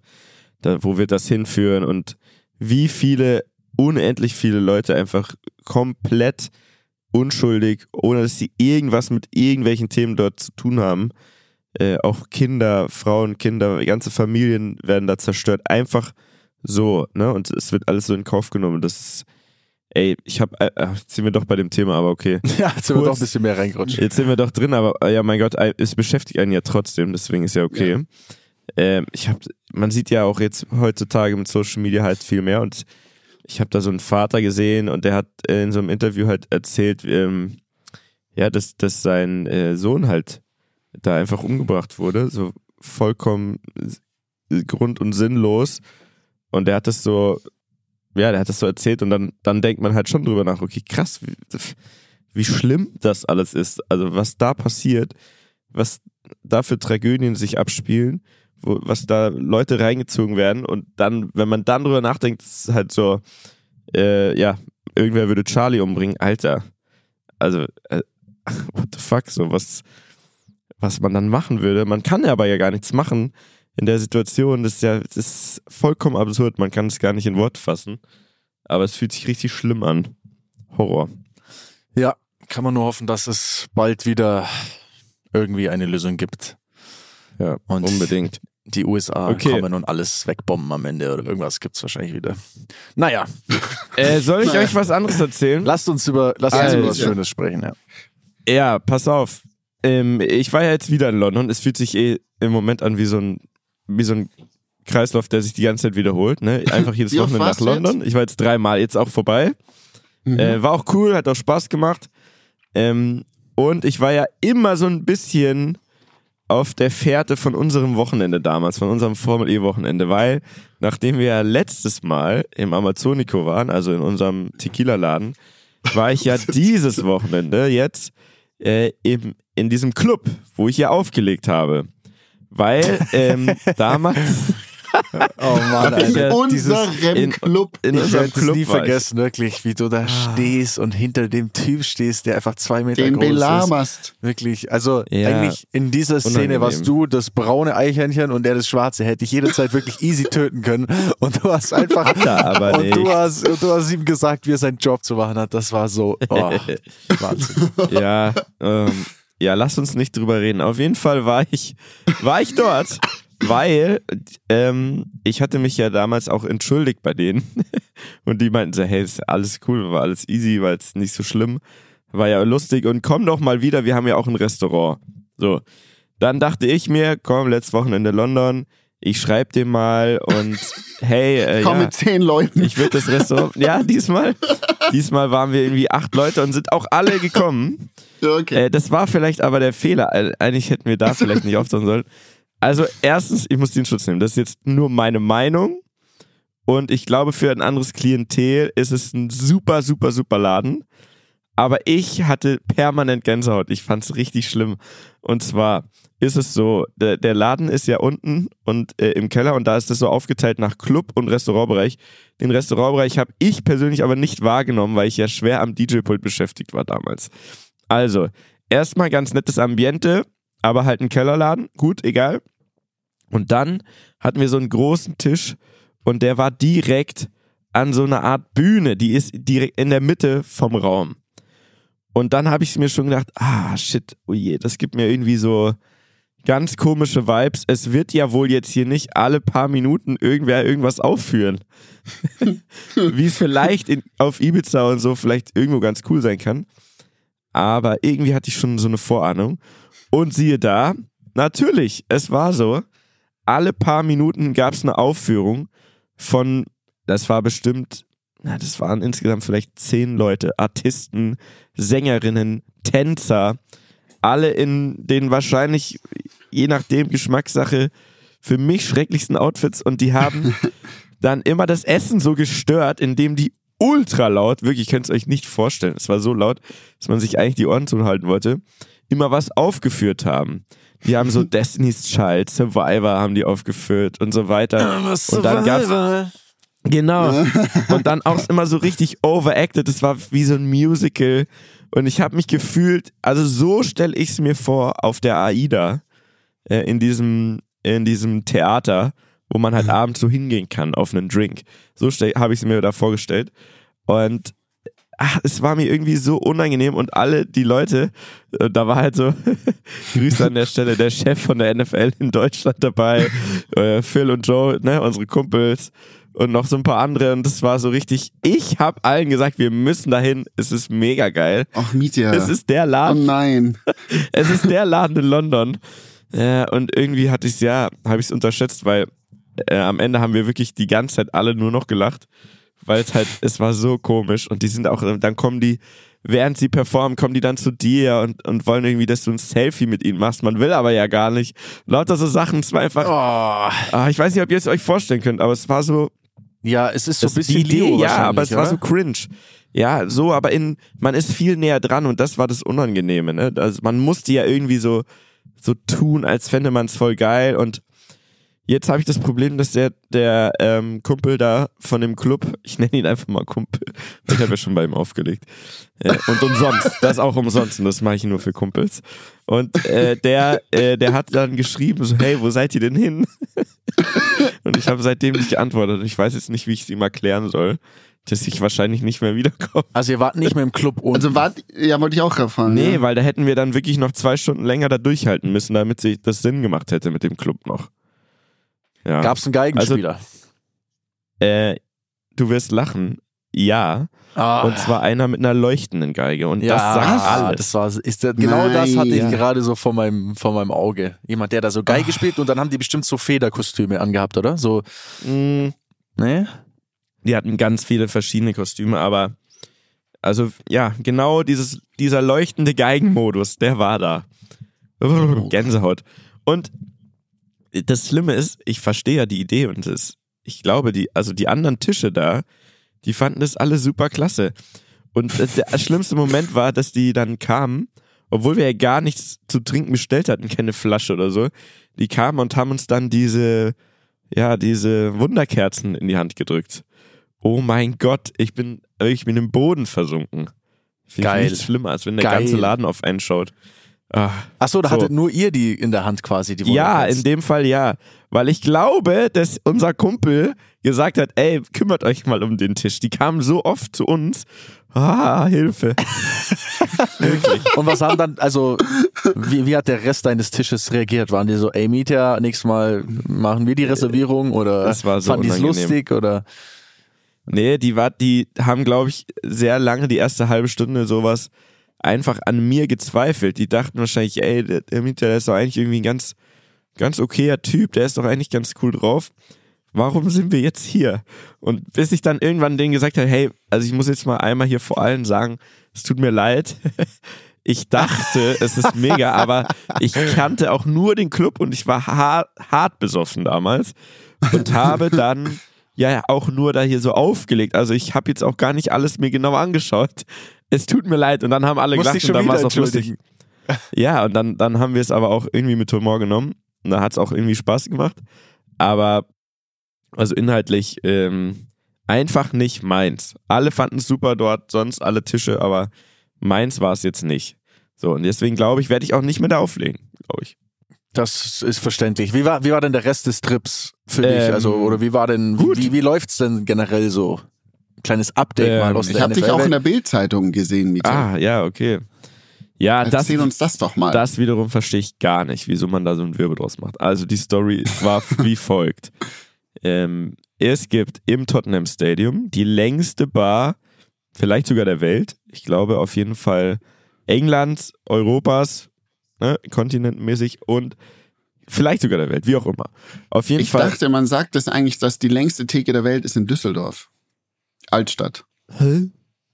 [0.62, 2.16] Da, wo wird das hinführen und
[2.58, 3.44] wie viele,
[3.76, 5.32] unendlich viele Leute einfach
[5.64, 6.48] komplett
[7.12, 11.10] unschuldig, ohne dass sie irgendwas mit irgendwelchen Themen dort zu tun haben.
[11.78, 15.62] Äh, auch Kinder, Frauen, Kinder, ganze Familien werden da zerstört.
[15.64, 16.12] Einfach
[16.62, 17.32] so, ne?
[17.32, 18.80] Und es wird alles so in Kauf genommen.
[18.80, 19.24] Das ist,
[19.90, 22.40] ey, ich hab, äh, äh, jetzt sind wir doch bei dem Thema, aber okay.
[22.58, 23.98] Ja, jetzt sind wir Kurz- doch ein bisschen mehr reingerutscht.
[23.98, 26.62] Jetzt sind wir doch drin, aber äh, ja, mein Gott, ein- es beschäftigt einen ja
[26.62, 28.04] trotzdem, deswegen ist ja okay.
[28.76, 29.40] Ähm, ich hab,
[29.72, 32.82] man sieht ja auch jetzt heutzutage mit Social Media halt viel mehr und
[33.48, 36.46] ich habe da so einen Vater gesehen und der hat in so einem Interview halt
[36.50, 37.56] erzählt, ähm,
[38.36, 40.42] ja, dass, dass sein äh, Sohn halt
[40.92, 43.58] da einfach umgebracht wurde, so vollkommen
[44.66, 45.80] grund- und sinnlos.
[46.50, 47.40] Und der hat das so,
[48.14, 50.60] ja, der hat das so erzählt und dann, dann denkt man halt schon drüber nach,
[50.60, 51.34] okay, krass, wie,
[52.34, 53.80] wie schlimm das alles ist.
[53.90, 55.14] Also was da passiert,
[55.70, 56.00] was
[56.42, 58.22] da für Tragödien sich abspielen,
[58.60, 62.74] wo, was da Leute reingezogen werden und dann, wenn man dann drüber nachdenkt, ist es
[62.74, 63.20] halt so,
[63.96, 64.56] äh, ja,
[64.94, 66.64] irgendwer würde Charlie umbringen, Alter.
[67.38, 68.02] Also, äh,
[68.72, 69.82] what the fuck, so was,
[70.78, 71.84] was man dann machen würde.
[71.84, 73.32] Man kann aber ja gar nichts machen
[73.76, 74.62] in der Situation.
[74.62, 76.58] Das ist ja, das ist vollkommen absurd.
[76.58, 77.98] Man kann es gar nicht in Wort fassen.
[78.64, 80.16] Aber es fühlt sich richtig schlimm an.
[80.76, 81.08] Horror.
[81.96, 82.16] Ja,
[82.48, 84.46] kann man nur hoffen, dass es bald wieder
[85.32, 86.57] irgendwie eine Lösung gibt.
[87.38, 88.40] Ja, Und unbedingt.
[88.64, 89.50] Die USA Okay.
[89.52, 92.36] kommen und alles wegbomben am Ende oder irgendwas gibt's wahrscheinlich wieder.
[92.96, 93.24] Naja,
[93.96, 94.60] Äh, soll ich Naja.
[94.60, 95.64] euch was anderes erzählen?
[95.64, 97.06] lasst uns über, lasst uns Also, über was ja.
[97.06, 97.72] Schönes sprechen, ja.
[98.46, 99.40] Ja, pass auf.
[99.82, 101.48] Ähm, ich war ja jetzt wieder in London.
[101.48, 103.38] Es fühlt sich eh im Moment an wie so ein,
[103.86, 104.28] wie so ein
[104.84, 106.42] Kreislauf, der sich die ganze Zeit wiederholt.
[106.42, 106.64] Ne?
[106.70, 108.02] Einfach jedes Wochenende nach London.
[108.04, 109.52] Ich war jetzt dreimal jetzt auch vorbei.
[110.24, 110.38] Mhm.
[110.38, 112.08] Äh, war auch cool, hat auch Spaß gemacht.
[112.74, 113.24] Ähm,
[113.54, 115.78] und ich war ja immer so ein bisschen
[116.48, 120.40] auf der Fährte von unserem Wochenende damals, von unserem Formel E-Wochenende, weil
[120.80, 125.34] nachdem wir ja letztes Mal im Amazonico waren, also in unserem Tequila-Laden,
[125.94, 128.12] war ich ja dieses Wochenende jetzt
[128.58, 130.24] äh, im, in diesem Club,
[130.56, 131.84] wo ich ja aufgelegt habe.
[132.50, 134.54] Weil ähm, damals
[135.40, 136.36] Oh Mann, ja in Alter.
[136.36, 137.78] unserem in- Club.
[137.82, 138.68] in Ich unserem werde es Club nie ich.
[138.68, 143.02] vergessen, wirklich, wie du da stehst und hinter dem Typ stehst, der einfach zwei Meter
[143.02, 143.28] den groß ist.
[143.30, 144.14] belamerst.
[144.20, 146.60] Wirklich, also Ja, eigentlich in dieser Szene unangenehm.
[146.62, 149.04] warst du das braune Eichhörnchen und der das schwarze.
[149.04, 150.86] Hätte ich jederzeit wirklich easy töten können.
[151.18, 152.14] Und du hast einfach.
[152.24, 152.96] Er aber und nicht.
[152.96, 155.54] du hast, und du hast ihm gesagt, wie er seinen Job zu machen hat.
[155.54, 156.16] Das war so.
[156.28, 156.50] Oh,
[157.20, 157.70] Wahnsinn.
[157.90, 159.06] ja, ähm,
[159.40, 160.60] ja, lass uns nicht drüber reden.
[160.60, 161.76] Auf jeden Fall war ich,
[162.22, 162.98] war ich dort,
[163.40, 164.00] weil
[164.48, 167.42] ähm, ich hatte mich ja damals auch entschuldigt bei denen.
[168.24, 171.22] Und die meinten so, hey, ist alles cool, war alles easy, war jetzt nicht so
[171.22, 171.58] schlimm.
[172.12, 174.98] War ja lustig und komm doch mal wieder, wir haben ja auch ein Restaurant.
[175.36, 175.60] So.
[176.18, 178.64] Dann dachte ich mir, komm, letztes Wochenende London,
[179.00, 180.58] ich schreib dem mal und
[181.00, 182.62] hey, äh, Komm ja, mit zehn Leuten.
[182.62, 184.34] ich würde das Restaurant, ja, diesmal,
[184.92, 187.90] diesmal waren wir irgendwie acht Leute und sind auch alle gekommen.
[188.20, 188.64] Okay.
[188.64, 190.12] Äh, das war vielleicht aber der Fehler.
[190.12, 192.02] Äh, Eigentlich hätten wir da vielleicht nicht auftauchen sollen.
[192.60, 194.20] Also erstens, ich muss den Schutz nehmen.
[194.20, 195.80] Das ist jetzt nur meine Meinung.
[196.64, 200.84] Und ich glaube, für ein anderes Klientel ist es ein super, super, super Laden.
[201.56, 203.70] Aber ich hatte permanent Gänsehaut.
[203.70, 204.76] Ich fand es richtig schlimm.
[205.20, 205.88] Und zwar
[206.20, 209.76] ist es so, der, der Laden ist ja unten und äh, im Keller und da
[209.76, 211.96] ist das so aufgeteilt nach Club und Restaurantbereich.
[212.40, 216.74] Den Restaurantbereich habe ich persönlich aber nicht wahrgenommen, weil ich ja schwer am DJ-Pult beschäftigt
[216.74, 217.28] war damals.
[217.88, 218.28] Also,
[218.68, 220.24] erstmal ganz nettes Ambiente,
[220.62, 221.68] aber halt ein Kellerladen.
[221.76, 222.42] Gut, egal.
[223.30, 223.82] Und dann
[224.20, 225.56] hatten wir so einen großen Tisch
[226.04, 227.28] und der war direkt
[227.72, 231.16] an so einer Art Bühne, die ist direkt in der Mitte vom Raum.
[232.12, 235.36] Und dann habe ich mir schon gedacht, ah shit, oh je, das gibt mir irgendwie
[235.36, 235.74] so
[236.44, 237.64] ganz komische Vibes.
[237.66, 241.60] Es wird ja wohl jetzt hier nicht alle paar Minuten irgendwer irgendwas aufführen.
[242.94, 246.66] Wie es vielleicht in, auf Ibiza und so vielleicht irgendwo ganz cool sein kann.
[247.52, 249.58] Aber irgendwie hatte ich schon so eine Vorahnung.
[250.10, 250.94] Und siehe da,
[251.34, 252.82] natürlich, es war so.
[253.44, 255.68] Alle paar Minuten gab es eine Aufführung
[256.16, 256.66] von,
[257.06, 258.04] das war bestimmt,
[258.42, 261.36] na, das waren insgesamt vielleicht zehn Leute, Artisten,
[261.74, 263.58] Sängerinnen, Tänzer,
[264.20, 266.00] alle in den wahrscheinlich,
[266.50, 267.90] je nachdem, Geschmackssache,
[268.40, 270.54] für mich schrecklichsten Outfits und die haben
[271.20, 275.26] dann immer das Essen so gestört, indem die ultra laut, wirklich, ich könnte es euch
[275.26, 276.60] nicht vorstellen, es war so laut,
[276.98, 278.60] dass man sich eigentlich die Ohren zuhalten wollte,
[279.08, 280.64] immer was aufgeführt haben.
[281.04, 285.00] Die haben so Destiny's Child, Survivor haben die aufgeführt und so weiter.
[285.04, 285.88] Was und dann gab's
[286.84, 287.30] Genau.
[287.88, 289.88] Und dann auch immer so richtig overacted.
[289.88, 291.44] Das war wie so ein Musical.
[291.90, 296.02] Und ich habe mich gefühlt, also so stelle ich es mir vor auf der AIDA,
[296.64, 299.12] äh, in, diesem, in diesem Theater,
[299.50, 301.62] wo man halt abends so hingehen kann auf einen Drink.
[301.94, 303.50] So habe ich es mir da vorgestellt.
[304.06, 304.54] Und
[305.18, 308.10] ach, es war mir irgendwie so unangenehm und alle die Leute,
[308.58, 309.34] äh, da war halt so,
[310.14, 313.28] Grüße an der Stelle, der Chef von der NFL in Deutschland dabei,
[313.76, 315.92] äh, Phil und Joe, ne, unsere Kumpels
[316.32, 319.58] und noch so ein paar andere und das war so richtig, ich habe allen gesagt,
[319.58, 321.64] wir müssen dahin, es ist mega geil.
[321.74, 322.32] Ach, Mietja.
[322.32, 323.78] Es ist der Oh Laden, nein.
[324.32, 325.78] es ist der Laden in London.
[326.32, 329.06] Äh, und irgendwie hatte ich es ja, habe ich es unterschätzt, weil
[329.66, 332.28] äh, am Ende haben wir wirklich die ganze Zeit alle nur noch gelacht,
[332.88, 335.78] weil es halt, es war so komisch und die sind auch, dann kommen die,
[336.22, 339.38] während sie performen, kommen die dann zu dir und, und wollen irgendwie, dass du ein
[339.38, 340.42] Selfie mit ihnen machst.
[340.42, 341.56] Man will aber ja gar nicht.
[341.86, 343.92] Lauter so Sachen, es war einfach, Oh.
[343.96, 346.10] ah, ich weiß nicht, ob ihr es euch vorstellen könnt, aber es war so,
[346.62, 348.70] Ja, es ist so ein bisschen die Idee, Deo ja, aber es wahrscheinlich, war oder?
[348.70, 349.18] so cringe.
[349.72, 353.52] Ja, so, aber in, man ist viel näher dran und das war das Unangenehme, ne?
[353.56, 355.02] Also man musste ja irgendwie so,
[355.60, 357.82] so tun, als fände man es voll geil und
[358.68, 362.78] jetzt habe ich das Problem, dass der, der ähm, Kumpel da von dem Club, ich
[362.78, 363.80] nenne ihn einfach mal Kumpel,
[364.28, 365.44] ich habe ja schon bei ihm aufgelegt.
[366.00, 369.00] Äh, und umsonst, das auch umsonst und das mache ich nur für Kumpels.
[369.46, 373.26] Und äh, der, äh, der hat dann geschrieben, so, hey, wo seid ihr denn hin?
[374.64, 376.02] und ich habe seitdem nicht geantwortet.
[376.04, 377.78] Ich weiß jetzt nicht, wie ich es ihm erklären soll,
[378.26, 379.84] dass ich wahrscheinlich nicht mehr wiederkomme.
[379.94, 381.16] Also ihr wart nicht mehr im Club unten.
[381.16, 382.74] Also wart, ja, wollte ich auch gerade fragen.
[382.74, 383.00] Nee, ja.
[383.00, 386.20] weil da hätten wir dann wirklich noch zwei Stunden länger da durchhalten müssen, damit sich
[386.20, 387.88] das Sinn gemacht hätte mit dem Club noch.
[389.08, 389.22] Ja.
[389.22, 390.20] Gab's einen Geigenspieler?
[391.38, 391.76] Äh,
[392.36, 393.18] du wirst lachen.
[393.52, 394.08] Ja.
[394.34, 394.62] Ah.
[394.62, 396.48] Und zwar einer mit einer leuchtenden Geige.
[396.48, 397.58] Und ja, das sagt ah, alles.
[397.58, 399.30] das war, ist genau das hatte ich Nein.
[399.30, 401.16] gerade so vor meinem, vor meinem Auge.
[401.26, 404.58] Jemand, der da so Geige spielt und dann haben die bestimmt so Federkostüme angehabt, oder?
[404.58, 404.82] So,
[405.24, 405.70] Mm,
[406.16, 406.48] ne?
[407.24, 409.32] Die hatten ganz viele verschiedene Kostüme, aber
[410.22, 414.24] also ja, genau dieses, dieser leuchtende Geigenmodus, der war da.
[415.48, 416.02] Gänsehaut.
[416.44, 416.70] Und
[417.84, 420.14] das Schlimme ist, ich verstehe ja die Idee und es,
[420.44, 422.42] ich glaube, die, also die anderen Tische da,
[423.04, 424.52] die fanden das alle super klasse.
[425.14, 427.88] Und das- der schlimmste Moment war, dass die dann kamen,
[428.30, 431.48] obwohl wir ja gar nichts zu trinken bestellt hatten, keine Flasche oder so.
[431.98, 433.72] Die kamen und haben uns dann diese,
[434.34, 436.84] ja, diese Wunderkerzen in die Hand gedrückt.
[437.40, 440.50] Oh mein Gott, ich bin wirklich mit dem Boden versunken.
[441.06, 441.44] Finde Geil.
[441.46, 442.40] ich nichts schlimmer, als wenn der Geil.
[442.40, 443.52] ganze Laden auf einen schaut.
[444.12, 444.30] Ah.
[444.58, 444.94] Achso, da So.
[444.96, 447.94] hattet nur ihr die in der Hand quasi, die Ja, in dem Fall ja.
[448.30, 453.00] Weil ich glaube, dass unser Kumpel gesagt hat, ey, kümmert euch mal um den Tisch.
[453.00, 454.44] Die kamen so oft zu uns.
[454.94, 455.94] Ah, Hilfe.
[457.18, 457.76] Wirklich.
[457.76, 458.76] Und was haben dann, also,
[459.34, 461.30] wie, wie hat der Rest deines Tisches reagiert?
[461.30, 465.32] Waren die so, ey Mieter, nächstes Mal machen wir die Reservierung oder Das war so
[465.32, 466.44] fanden die es lustig oder?
[467.46, 471.50] Nee, die war, die haben, glaube ich, sehr lange, die erste halbe Stunde sowas,
[471.98, 473.58] einfach an mir gezweifelt.
[473.58, 476.34] Die dachten wahrscheinlich, ey, der, der Mieter, der ist doch eigentlich irgendwie ein ganz,
[476.96, 479.30] ganz okayer Typ, der ist doch eigentlich ganz cool drauf.
[479.92, 481.22] Warum sind wir jetzt hier?
[481.60, 484.66] Und bis ich dann irgendwann denen gesagt habe, hey, also ich muss jetzt mal einmal
[484.66, 485.58] hier vor allen sagen,
[485.94, 486.76] es tut mir leid.
[487.64, 489.68] Ich dachte, es ist mega, aber
[490.00, 493.92] ich kannte auch nur den Club und ich war hart, hart besoffen damals
[494.52, 495.60] und habe dann
[495.98, 497.74] ja, ja, auch nur da hier so aufgelegt.
[497.74, 500.22] Also ich habe jetzt auch gar nicht alles mir genau angeschaut.
[500.70, 501.42] Es tut mir leid.
[501.42, 503.14] Und dann haben alle Muss gelacht und dann war es auch lustig.
[503.94, 506.54] Ja, und dann, dann haben wir es aber auch irgendwie mit Humor genommen.
[506.84, 508.16] Und da hat es auch irgendwie Spaß gemacht.
[508.78, 509.26] Aber
[510.16, 511.66] also inhaltlich ähm,
[512.06, 513.34] einfach nicht meins.
[513.48, 515.90] Alle fanden es super dort, sonst alle Tische, aber
[516.38, 517.56] meins war es jetzt nicht.
[517.96, 520.56] So, und deswegen glaube ich, werde ich auch nicht mehr da auflegen, glaube ich.
[521.12, 522.34] Das ist verständlich.
[522.34, 524.48] Wie war, wie war denn der Rest des Trips für dich?
[524.48, 525.78] Ähm, Also, oder wie war denn, gut.
[525.78, 527.40] wie, wie läuft's denn generell so?
[528.04, 531.10] Kleines Update Ähm, mal aus Ich habe dich auch in der Bildzeitung gesehen, Mieter.
[531.10, 531.98] Ah, ja, okay.
[532.78, 534.12] Ja, das, Erzähl uns das doch mal.
[534.12, 537.00] das wiederum verstehe ich gar nicht, wieso man da so einen Wirbel draus macht.
[537.00, 539.10] Also die Story war wie folgt.
[539.82, 543.76] Ähm, es gibt im Tottenham Stadium die längste Bar,
[544.36, 545.36] vielleicht sogar der Welt.
[545.50, 546.78] Ich glaube auf jeden Fall
[547.26, 548.87] Englands, Europas,
[549.40, 550.96] ne, kontinentmäßig und
[551.66, 552.86] vielleicht sogar der Welt, wie auch immer.
[553.30, 553.90] Auf jeden ich Fall.
[553.90, 557.10] dachte, man sagt es eigentlich, dass die längste Theke der Welt ist in Düsseldorf.
[557.90, 558.44] Altstadt.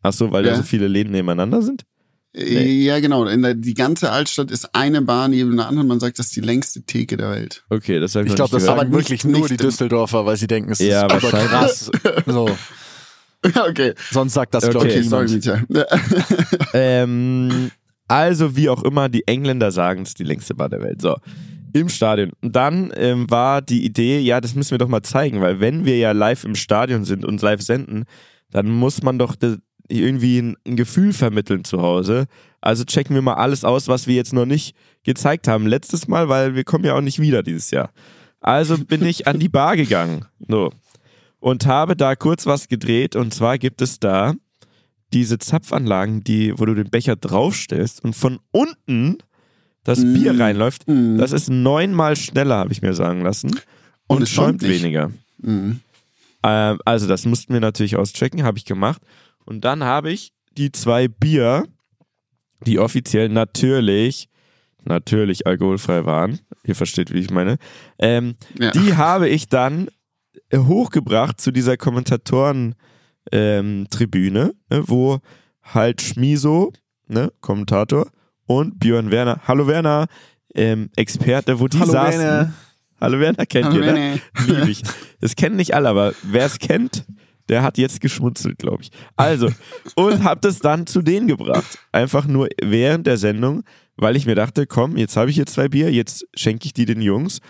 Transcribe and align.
Ach 0.03 0.13
so, 0.13 0.31
weil 0.33 0.43
da 0.45 0.51
Ja. 0.51 0.57
so 0.57 0.63
viele 0.63 0.89
Läden 0.89 1.13
nebeneinander 1.13 1.63
sind? 1.63 1.85
Nee. 2.37 2.83
Ja, 2.85 2.99
genau. 2.99 3.27
In 3.27 3.43
der, 3.43 3.55
die 3.55 3.75
ganze 3.75 4.11
Altstadt 4.11 4.51
ist 4.51 4.75
eine 4.75 5.03
Bar 5.03 5.29
neben 5.29 5.57
der 5.57 5.69
anderen. 5.69 5.87
Man 5.87 6.01
sagt, 6.01 6.19
das 6.19 6.27
ist 6.27 6.37
die 6.37 6.41
längste 6.41 6.83
Theke 6.83 7.17
der 7.17 7.31
Welt. 7.31 7.65
Okay, 7.71 8.01
das 8.01 8.17
habe 8.17 8.27
ich, 8.27 8.33
Ich 8.33 8.37
glaube, 8.37 8.51
das 8.51 8.65
sagen 8.65 8.81
Aber 8.81 8.91
wirklich 8.91 9.25
nicht- 9.25 9.33
nur 9.33 9.41
nicht 9.49 9.51
die 9.53 9.57
Düsseldorfer, 9.57 10.27
weil 10.27 10.37
sie 10.37 10.49
denken, 10.49 10.73
es 10.73 10.81
Ja, 10.81 11.07
ist 11.07 11.13
aber 11.25 11.31
krass. 11.31 11.91
So, 12.27 12.49
okay. 13.69 13.95
sonst 14.11 14.35
sagt 14.35 14.53
das, 14.55 14.69
glaube 14.69 14.87
Okay, 14.87 14.99
ich, 15.01 15.13
Okay, 15.13 15.29
sorry, 15.45 15.63
niemand. 15.69 16.69
Ähm, 16.75 17.71
also, 18.09 18.57
wie 18.57 18.69
auch 18.69 18.83
immer, 18.83 19.09
die 19.09 19.27
Engländer 19.27 19.71
sagen, 19.71 20.03
es 20.03 20.11
ist 20.11 20.19
die 20.19 20.25
längste 20.25 20.55
Bar 20.55 20.69
der 20.69 20.83
Welt. 20.83 21.01
So, 21.01 21.17
im 21.75 21.89
Stadion. 21.89 22.31
Und 22.41 22.55
dann 22.55 22.93
ähm, 22.97 23.29
war 23.31 23.61
die 23.61 23.85
Idee, 23.85 24.21
ja, 24.21 24.41
das 24.41 24.55
müssen 24.55 24.71
wir 24.71 24.79
doch 24.79 24.89
mal 24.89 25.03
zeigen, 25.03 25.41
weil 25.41 25.61
wenn 25.61 25.85
wir 25.85 25.99
ja 25.99 26.13
live 26.13 26.45
im 26.45 26.55
Stadion 26.55 27.05
sind 27.05 27.25
und 27.25 27.43
live 27.43 27.61
senden, 27.61 28.05
dann 28.51 28.69
muss 28.71 29.03
man 29.03 29.19
doch 29.19 29.35
irgendwie 29.89 30.39
ein, 30.39 30.57
ein 30.67 30.77
Gefühl 30.77 31.13
vermitteln 31.13 31.65
zu 31.65 31.83
Hause. 31.83 32.27
Also 32.61 32.85
checken 32.85 33.15
wir 33.15 33.23
mal 33.23 33.35
alles 33.35 33.65
aus, 33.65 33.89
was 33.89 34.07
wir 34.07 34.15
jetzt 34.15 34.33
noch 34.33 34.47
nicht 34.47 34.77
gezeigt 35.03 35.49
haben 35.49 35.67
letztes 35.67 36.07
Mal, 36.07 36.29
weil 36.29 36.55
wir 36.55 36.65
kommen 36.65 36.85
ja 36.85 36.95
auch 36.95 37.01
nicht 37.01 37.19
wieder 37.19 37.43
dieses 37.43 37.71
Jahr. 37.73 37.91
Also 38.41 38.79
bin 38.79 39.05
ich 39.05 39.27
an 39.27 39.41
die 39.41 39.49
Bar 39.49 39.77
gegangen. 39.77 40.27
So. 40.49 40.71
Und 41.41 41.67
habe 41.67 41.97
da 41.97 42.15
kurz 42.15 42.47
was 42.47 42.69
gedreht. 42.69 43.17
Und 43.17 43.35
zwar 43.35 43.59
gibt 43.59 43.83
es 43.83 43.99
da 43.99 44.35
diese 45.15 45.39
Zapfanlagen, 45.39 46.23
die, 46.25 46.59
wo 46.59 46.67
du 46.67 46.75
den 46.75 46.91
Becher 46.91 47.17
draufstellst 47.17 48.05
und 48.05 48.15
von 48.15 48.41
unten 48.51 49.19
das 49.85 50.01
Mm. 50.01 50.15
Bier 50.15 50.39
reinläuft. 50.41 50.89
Mm. 50.89 51.19
Das 51.19 51.33
ist 51.33 51.49
neunmal 51.49 52.17
schneller, 52.17 52.57
habe 52.57 52.73
ich 52.73 52.83
mir 52.83 52.95
sagen 52.95 53.23
lassen. 53.23 53.59
Und, 54.07 54.23
es 54.23 54.31
schäumt 54.31 54.63
weniger. 54.63 55.11
Mhm. 55.39 55.81
Ähm, 56.43 56.79
also, 56.85 57.07
das 57.07 57.25
mussten 57.25 57.53
wir 57.55 57.61
natürlich 57.61 57.97
auschecken, 57.97 58.43
habe 58.43 58.59
ich 58.59 58.65
gemacht. 58.65 59.01
Und 59.47 59.65
dann 59.65 59.85
habe 59.85 60.11
ich 60.11 60.33
die 60.59 60.73
zwei 60.73 61.09
Bier, 61.09 61.67
die 62.67 62.79
offiziell 62.79 63.29
natürlich, 63.29 64.29
natürlich 64.85 65.47
alkoholfrei 65.47 66.05
waren, 66.05 66.41
ihr 66.65 66.75
versteht, 66.75 67.13
wie 67.13 67.19
ich 67.21 67.31
meine, 67.31 67.57
ähm, 67.99 68.35
Ja. 68.59 68.71
die 68.73 68.97
habe 68.97 69.29
ich 69.29 69.49
dann 69.49 69.89
hochgebracht 70.55 71.41
zu 71.41 71.51
dieser 71.51 71.77
Kommentatoren-Tribüne, 73.31 74.55
ne, 74.71 74.83
wo 74.87 75.21
halt 75.63 76.03
Schmiso, 76.03 76.73
ne, 77.09 77.33
Kommentator, 77.41 78.11
und 78.47 78.79
Björn 78.79 79.11
Werner, 79.11 79.41
hallo 79.47 79.67
Werner, 79.67 80.07
ähm, 80.55 80.91
Experte, 80.97 81.59
wo 81.59 81.69
die 81.69 81.79
Hallo, 81.79 81.93
saßen. 81.93 82.21
Werner. 82.21 82.55
Hallo 83.01 83.21
Werner, 83.21 83.47
kennt 83.47 83.67
Hallo, 83.67 83.77
ihr, 83.77 83.93
ne? 83.93 83.95
Werner. 83.95 84.21
Lieb 84.47 84.69
ich. 84.69 84.83
Das 85.21 85.35
kennen 85.37 85.57
nicht 85.57 85.75
alle, 85.75 85.89
aber 85.89 86.13
wer 86.23 86.47
es 86.47 86.59
kennt, 86.59 87.05
der 87.49 87.63
hat 87.63 87.77
jetzt 87.79 88.01
geschmunzelt, 88.01 88.59
glaube 88.59 88.83
ich. 88.83 88.91
Also, 89.17 89.49
und 89.97 90.25
hab 90.25 90.41
das 90.43 90.59
dann 90.61 90.87
zu 90.87 91.03
denen 91.03 91.27
gebracht. 91.27 91.79
Einfach 91.93 92.27
nur 92.27 92.49
während 92.63 93.07
der 93.07 93.17
Sendung, 93.17 93.65
weil 93.97 94.17
ich 94.17 94.27
mir 94.27 94.35
dachte, 94.35 94.67
komm, 94.67 94.97
jetzt 94.97 95.17
habe 95.17 95.31
ich 95.31 95.37
hier 95.37 95.47
zwei 95.47 95.69
Bier, 95.69 95.93
jetzt 95.93 96.27
schenke 96.35 96.67
ich 96.67 96.73
die 96.73 96.85
den 96.87 97.01
Jungs. 97.03 97.41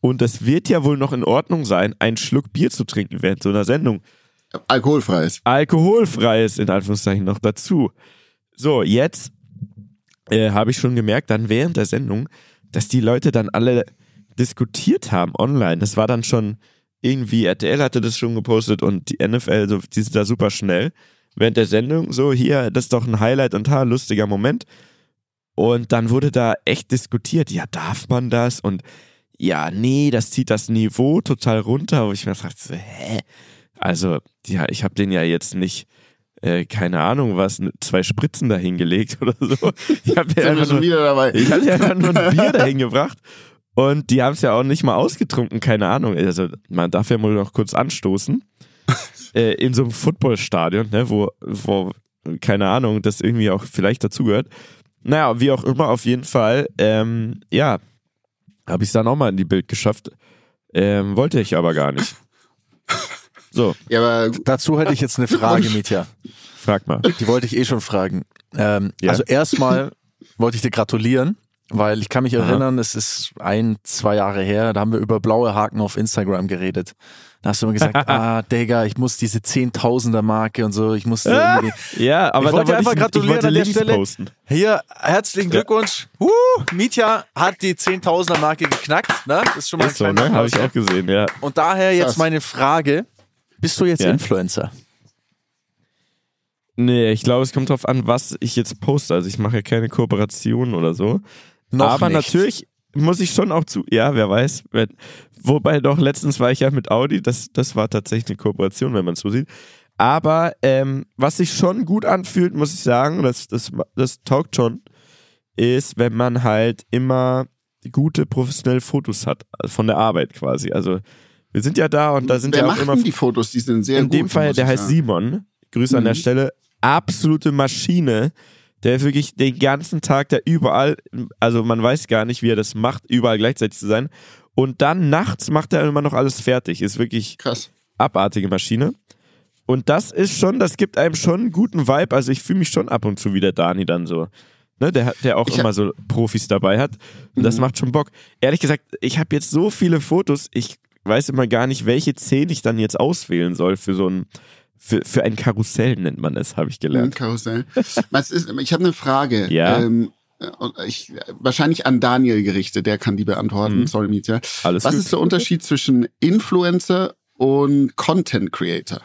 Und 0.00 0.20
das 0.22 0.46
wird 0.46 0.68
ja 0.68 0.82
wohl 0.84 0.96
noch 0.96 1.12
in 1.12 1.24
Ordnung 1.24 1.64
sein, 1.64 1.94
einen 1.98 2.16
Schluck 2.16 2.52
Bier 2.52 2.70
zu 2.70 2.84
trinken 2.84 3.22
während 3.22 3.42
so 3.42 3.50
einer 3.50 3.64
Sendung. 3.64 4.00
Alkoholfreies. 4.68 5.40
Alkoholfreies, 5.44 6.58
in 6.58 6.70
Anführungszeichen, 6.70 7.24
noch 7.24 7.38
dazu. 7.38 7.90
So, 8.56 8.82
jetzt 8.82 9.32
äh, 10.30 10.50
habe 10.50 10.70
ich 10.70 10.78
schon 10.78 10.96
gemerkt, 10.96 11.30
dann 11.30 11.48
während 11.48 11.76
der 11.76 11.86
Sendung, 11.86 12.28
dass 12.72 12.88
die 12.88 13.00
Leute 13.00 13.32
dann 13.32 13.48
alle 13.48 13.84
diskutiert 14.38 15.12
haben 15.12 15.32
online. 15.38 15.78
Das 15.78 15.96
war 15.96 16.06
dann 16.06 16.22
schon 16.22 16.56
irgendwie, 17.00 17.46
RTL 17.46 17.82
hatte 17.82 18.00
das 18.00 18.18
schon 18.18 18.34
gepostet 18.34 18.82
und 18.82 19.10
die 19.10 19.26
NFL, 19.26 19.68
so, 19.68 19.78
die 19.78 20.02
sind 20.02 20.14
da 20.14 20.24
super 20.24 20.50
schnell. 20.50 20.92
Während 21.36 21.56
der 21.56 21.66
Sendung, 21.66 22.12
so 22.12 22.32
hier, 22.32 22.70
das 22.70 22.84
ist 22.84 22.92
doch 22.92 23.06
ein 23.06 23.20
Highlight 23.20 23.54
und 23.54 23.68
ha, 23.68 23.82
lustiger 23.84 24.26
Moment. 24.26 24.64
Und 25.54 25.92
dann 25.92 26.10
wurde 26.10 26.30
da 26.30 26.54
echt 26.64 26.90
diskutiert, 26.90 27.50
ja, 27.50 27.64
darf 27.70 28.08
man 28.08 28.30
das? 28.30 28.60
Und 28.60 28.82
ja, 29.38 29.70
nee, 29.70 30.10
das 30.10 30.30
zieht 30.30 30.50
das 30.50 30.68
Niveau 30.68 31.20
total 31.20 31.60
runter, 31.60 32.06
wo 32.06 32.12
ich 32.12 32.26
mir 32.26 32.34
so, 32.34 32.74
hä? 32.74 33.20
Also, 33.80 34.18
ja, 34.46 34.66
ich 34.68 34.84
habe 34.84 34.94
den 34.94 35.10
ja 35.10 35.22
jetzt 35.22 35.54
nicht, 35.54 35.88
äh, 36.42 36.66
keine 36.66 37.00
Ahnung, 37.00 37.36
was, 37.36 37.60
zwei 37.80 38.02
Spritzen 38.02 38.48
dahingelegt 38.48 39.18
oder 39.20 39.34
so. 39.40 39.72
Ich 40.04 40.16
habe 40.16 40.36
wir 40.36 40.50
einfach 40.50 40.70
nur, 40.70 40.82
wieder 40.82 41.02
dabei. 41.02 41.32
ich 41.34 41.50
hatte 41.50 41.72
einfach 41.72 41.94
nur 41.94 42.14
ein 42.14 42.36
Bier 42.36 42.52
dahin 42.52 42.78
gebracht 42.78 43.18
und 43.74 44.10
die 44.10 44.22
haben 44.22 44.34
es 44.34 44.42
ja 44.42 44.52
auch 44.52 44.62
nicht 44.62 44.82
mal 44.82 44.96
ausgetrunken, 44.96 45.60
keine 45.60 45.88
Ahnung. 45.88 46.16
Also 46.16 46.48
man 46.68 46.90
darf 46.90 47.10
ja 47.10 47.20
wohl 47.22 47.34
noch 47.34 47.52
kurz 47.52 47.72
anstoßen. 47.72 48.44
äh, 49.34 49.54
in 49.54 49.72
so 49.72 49.82
einem 49.82 49.92
Footballstadion, 49.92 50.90
ne, 50.90 51.08
wo, 51.08 51.30
wo, 51.40 51.92
keine 52.40 52.68
Ahnung, 52.68 53.00
das 53.02 53.20
irgendwie 53.20 53.50
auch 53.50 53.64
vielleicht 53.64 54.04
dazugehört. 54.04 54.48
Naja, 55.02 55.40
wie 55.40 55.50
auch 55.50 55.64
immer, 55.64 55.88
auf 55.88 56.04
jeden 56.04 56.24
Fall, 56.24 56.68
ähm, 56.76 57.40
ja, 57.50 57.78
habe 58.68 58.82
ich 58.82 58.90
es 58.90 58.92
dann 58.92 59.08
auch 59.08 59.16
mal 59.16 59.30
in 59.30 59.36
die 59.38 59.44
Bild 59.44 59.68
geschafft. 59.68 60.10
Ähm, 60.74 61.16
wollte 61.16 61.40
ich 61.40 61.56
aber 61.56 61.72
gar 61.72 61.92
nicht. 61.92 62.14
So, 63.50 63.74
Ja, 63.88 64.00
aber 64.00 64.30
Dazu 64.44 64.78
hätte 64.78 64.92
ich 64.92 65.00
jetzt 65.00 65.18
eine 65.18 65.28
Frage, 65.28 65.68
Mietja. 65.70 66.06
frag 66.56 66.86
mal. 66.86 67.00
Die 67.18 67.26
wollte 67.26 67.46
ich 67.46 67.56
eh 67.56 67.64
schon 67.64 67.80
fragen. 67.80 68.22
Ähm, 68.56 68.92
Ja. 69.00 69.10
Also 69.10 69.22
erstmal 69.24 69.92
wollte 70.38 70.56
ich 70.56 70.62
dir 70.62 70.70
gratulieren, 70.70 71.36
weil 71.70 72.00
ich 72.00 72.08
kann 72.08 72.22
mich 72.24 72.36
Aha. 72.38 72.48
erinnern, 72.48 72.78
es 72.78 72.94
ist 72.94 73.30
ein, 73.38 73.76
zwei 73.82 74.16
Jahre 74.16 74.42
her, 74.42 74.72
da 74.72 74.80
haben 74.80 74.92
wir 74.92 74.98
über 75.00 75.20
blaue 75.20 75.54
Haken 75.54 75.80
auf 75.80 75.96
Instagram 75.96 76.46
geredet. 76.48 76.92
Da 77.42 77.50
hast 77.50 77.62
du 77.62 77.66
immer 77.66 77.72
gesagt, 77.72 77.96
ah, 78.08 78.42
Digga, 78.42 78.84
ich 78.84 78.98
muss 78.98 79.16
diese 79.16 79.40
Zehntausender 79.40 80.20
Marke 80.20 80.62
und 80.64 80.72
so, 80.72 80.92
ich 80.92 81.06
muss 81.06 81.24
irgendwie. 81.24 81.72
Ja, 81.96 82.34
aber 82.34 82.46
Ich 82.48 82.52
wollte 82.52 82.76
einfach 82.76 82.92
ich, 82.92 82.98
gratulieren 82.98 83.28
ich 83.38 83.42
wollte 83.44 83.48
an 83.48 83.54
der 83.54 83.64
Stelle. 83.64 83.94
posten. 83.94 84.26
Hier, 84.46 84.82
herzlichen 84.94 85.48
Glückwunsch. 85.50 86.08
Uh, 86.20 86.28
Mietja 86.72 87.24
hat 87.34 87.62
die 87.62 87.74
Zehntausender 87.76 88.38
Marke 88.40 88.64
geknackt, 88.68 89.26
ne? 89.26 89.40
Das 89.46 89.56
ist 89.56 89.70
schon 89.70 89.78
mal 89.78 89.84
ein 89.86 89.90
Ist 89.90 89.96
so, 89.98 90.04
kleiner 90.04 90.28
ne? 90.28 90.34
Habe 90.34 90.48
ich 90.48 90.58
auch 90.60 90.70
gesehen, 90.72 91.08
ja. 91.08 91.24
Und 91.40 91.56
daher 91.56 91.94
jetzt 91.94 92.04
Krass. 92.08 92.16
meine 92.18 92.40
Frage. 92.42 93.06
Bist 93.60 93.80
du 93.80 93.84
jetzt 93.84 94.02
Ja. 94.02 94.10
Influencer? 94.10 94.70
Nee, 96.76 97.12
ich 97.12 97.22
glaube, 97.22 97.42
es 97.42 97.52
kommt 97.52 97.68
drauf 97.68 97.86
an, 97.86 98.06
was 98.06 98.36
ich 98.40 98.56
jetzt 98.56 98.80
poste. 98.80 99.14
Also 99.14 99.28
ich 99.28 99.38
mache 99.38 99.56
ja 99.56 99.62
keine 99.62 99.88
Kooperationen 99.88 100.74
oder 100.74 100.94
so. 100.94 101.20
Noch 101.70 101.90
Aber 101.90 102.08
nicht. 102.08 102.16
natürlich 102.16 102.68
muss 102.94 103.20
ich 103.20 103.32
schon 103.32 103.52
auch 103.52 103.64
zu, 103.64 103.84
ja, 103.90 104.14
wer 104.14 104.30
weiß. 104.30 104.64
Wenn, 104.70 104.88
wobei 105.42 105.80
doch, 105.80 105.98
letztens 105.98 106.40
war 106.40 106.50
ich 106.50 106.60
ja 106.60 106.70
mit 106.70 106.90
Audi, 106.90 107.20
das, 107.22 107.52
das 107.52 107.76
war 107.76 107.88
tatsächlich 107.88 108.28
eine 108.28 108.36
Kooperation, 108.36 108.94
wenn 108.94 109.04
man 109.04 109.14
es 109.14 109.20
so 109.20 109.30
sieht. 109.30 109.46
Aber 109.98 110.54
ähm, 110.62 111.04
was 111.16 111.36
sich 111.36 111.52
schon 111.52 111.84
gut 111.84 112.06
anfühlt, 112.06 112.54
muss 112.54 112.72
ich 112.72 112.80
sagen, 112.80 113.22
das, 113.22 113.46
das, 113.46 113.70
das 113.94 114.22
taugt 114.22 114.56
schon, 114.56 114.82
ist, 115.56 115.98
wenn 115.98 116.14
man 116.14 116.42
halt 116.42 116.86
immer 116.90 117.46
gute 117.92 118.24
professionelle 118.24 118.80
Fotos 118.80 119.26
hat, 119.26 119.42
von 119.66 119.86
der 119.86 119.98
Arbeit 119.98 120.32
quasi. 120.32 120.72
Also 120.72 121.00
wir 121.52 121.62
sind 121.62 121.76
ja 121.78 121.88
da 121.88 122.10
und 122.12 122.26
da 122.28 122.38
sind 122.38 122.54
wer 122.54 122.62
ja 122.66 122.68
auch 122.72 122.78
immer 122.78 122.96
die 122.96 123.12
Fotos? 123.12 123.50
Die 123.50 123.60
sind 123.60 123.82
sehr 123.84 123.98
in 123.98 124.04
gut. 124.08 124.14
dem 124.14 124.28
Fall, 124.28 124.52
der 124.52 124.66
heißt 124.66 124.84
sagen. 124.84 124.94
Simon. 124.94 125.44
Grüße 125.72 125.96
an 125.96 126.04
der 126.04 126.14
Mhm. 126.14 126.18
Stelle. 126.18 126.52
Absolute 126.80 127.52
Maschine. 127.52 128.32
Der 128.82 128.98
wirklich 129.02 129.34
den 129.34 129.58
ganzen 129.58 130.00
Tag 130.00 130.30
da 130.30 130.38
überall, 130.46 130.96
also 131.38 131.62
man 131.62 131.82
weiß 131.82 132.06
gar 132.08 132.24
nicht, 132.24 132.40
wie 132.42 132.48
er 132.48 132.56
das 132.56 132.74
macht, 132.74 133.04
überall 133.10 133.36
gleichzeitig 133.36 133.78
zu 133.78 133.86
sein. 133.86 134.08
Und 134.54 134.80
dann 134.80 135.10
nachts 135.10 135.50
macht 135.50 135.74
er 135.74 135.86
immer 135.86 136.00
noch 136.00 136.14
alles 136.14 136.40
fertig. 136.40 136.80
Ist 136.80 136.98
wirklich 136.98 137.36
Krass. 137.36 137.70
abartige 137.98 138.48
Maschine. 138.48 138.94
Und 139.66 139.88
das 139.90 140.10
ist 140.10 140.38
schon, 140.38 140.58
das 140.58 140.78
gibt 140.78 140.96
einem 140.96 141.14
schon 141.14 141.40
einen 141.40 141.50
guten 141.52 141.86
Vibe. 141.88 142.16
Also 142.16 142.32
ich 142.32 142.42
fühle 142.42 142.60
mich 142.60 142.70
schon 142.70 142.88
ab 142.88 143.04
und 143.04 143.20
zu 143.20 143.34
wie 143.34 143.40
der 143.40 143.52
Dani 143.52 143.84
dann 143.84 144.06
so. 144.06 144.28
Ne, 144.80 144.90
der, 144.90 145.04
hat- 145.04 145.16
der 145.24 145.36
auch 145.36 145.46
Ich 145.48 145.58
immer 145.58 145.74
so 145.74 145.92
Profis 146.08 146.48
dabei 146.48 146.80
hat. 146.80 146.92
Und 147.36 147.42
das 147.42 147.56
Mhm. 147.56 147.60
macht 147.60 147.78
schon 147.78 147.92
Bock. 147.92 148.10
Ehrlich 148.40 148.60
gesagt, 148.60 148.82
ich 149.02 149.18
habe 149.18 149.28
jetzt 149.36 149.50
so 149.50 149.68
viele 149.68 150.00
Fotos, 150.00 150.48
ich 150.54 150.76
weiß 151.04 151.28
immer 151.30 151.46
gar 151.46 151.66
nicht, 151.66 151.86
welche 151.86 152.14
zehn 152.14 152.48
ich 152.50 152.62
dann 152.62 152.78
jetzt 152.78 152.98
auswählen 152.98 153.54
soll 153.54 153.76
für 153.76 153.94
so 153.94 154.08
ein, 154.08 154.26
für, 154.76 155.02
für 155.04 155.22
ein 155.24 155.36
Karussell 155.36 155.96
nennt 155.96 156.18
man 156.18 156.36
es, 156.36 156.56
habe 156.56 156.70
ich 156.70 156.76
Ein 156.76 156.80
gelernt. 156.80 157.14
Karussell. 157.16 157.64
Was 158.10 158.30
ist, 158.30 158.50
ich 158.60 158.72
habe 158.72 158.84
eine 158.84 158.92
Frage. 158.92 159.46
Ja. 159.52 159.78
Ähm, 159.80 160.12
und 160.58 160.74
ich, 160.86 161.12
wahrscheinlich 161.38 161.84
an 161.86 162.00
Daniel 162.00 162.42
gerichtet, 162.42 162.86
der 162.86 162.96
kann 162.96 163.16
die 163.18 163.24
beantworten. 163.26 163.80
Mhm. 163.80 163.86
Sorry, 163.86 164.08
Mietja. 164.08 164.40
Alles 164.62 164.84
Was 164.84 164.94
gut. 164.94 165.00
ist 165.04 165.12
der 165.12 165.18
Unterschied 165.18 165.62
zwischen 165.62 166.08
Influencer 166.18 167.14
und 167.36 167.94
Content 167.96 168.50
Creator? 168.50 169.02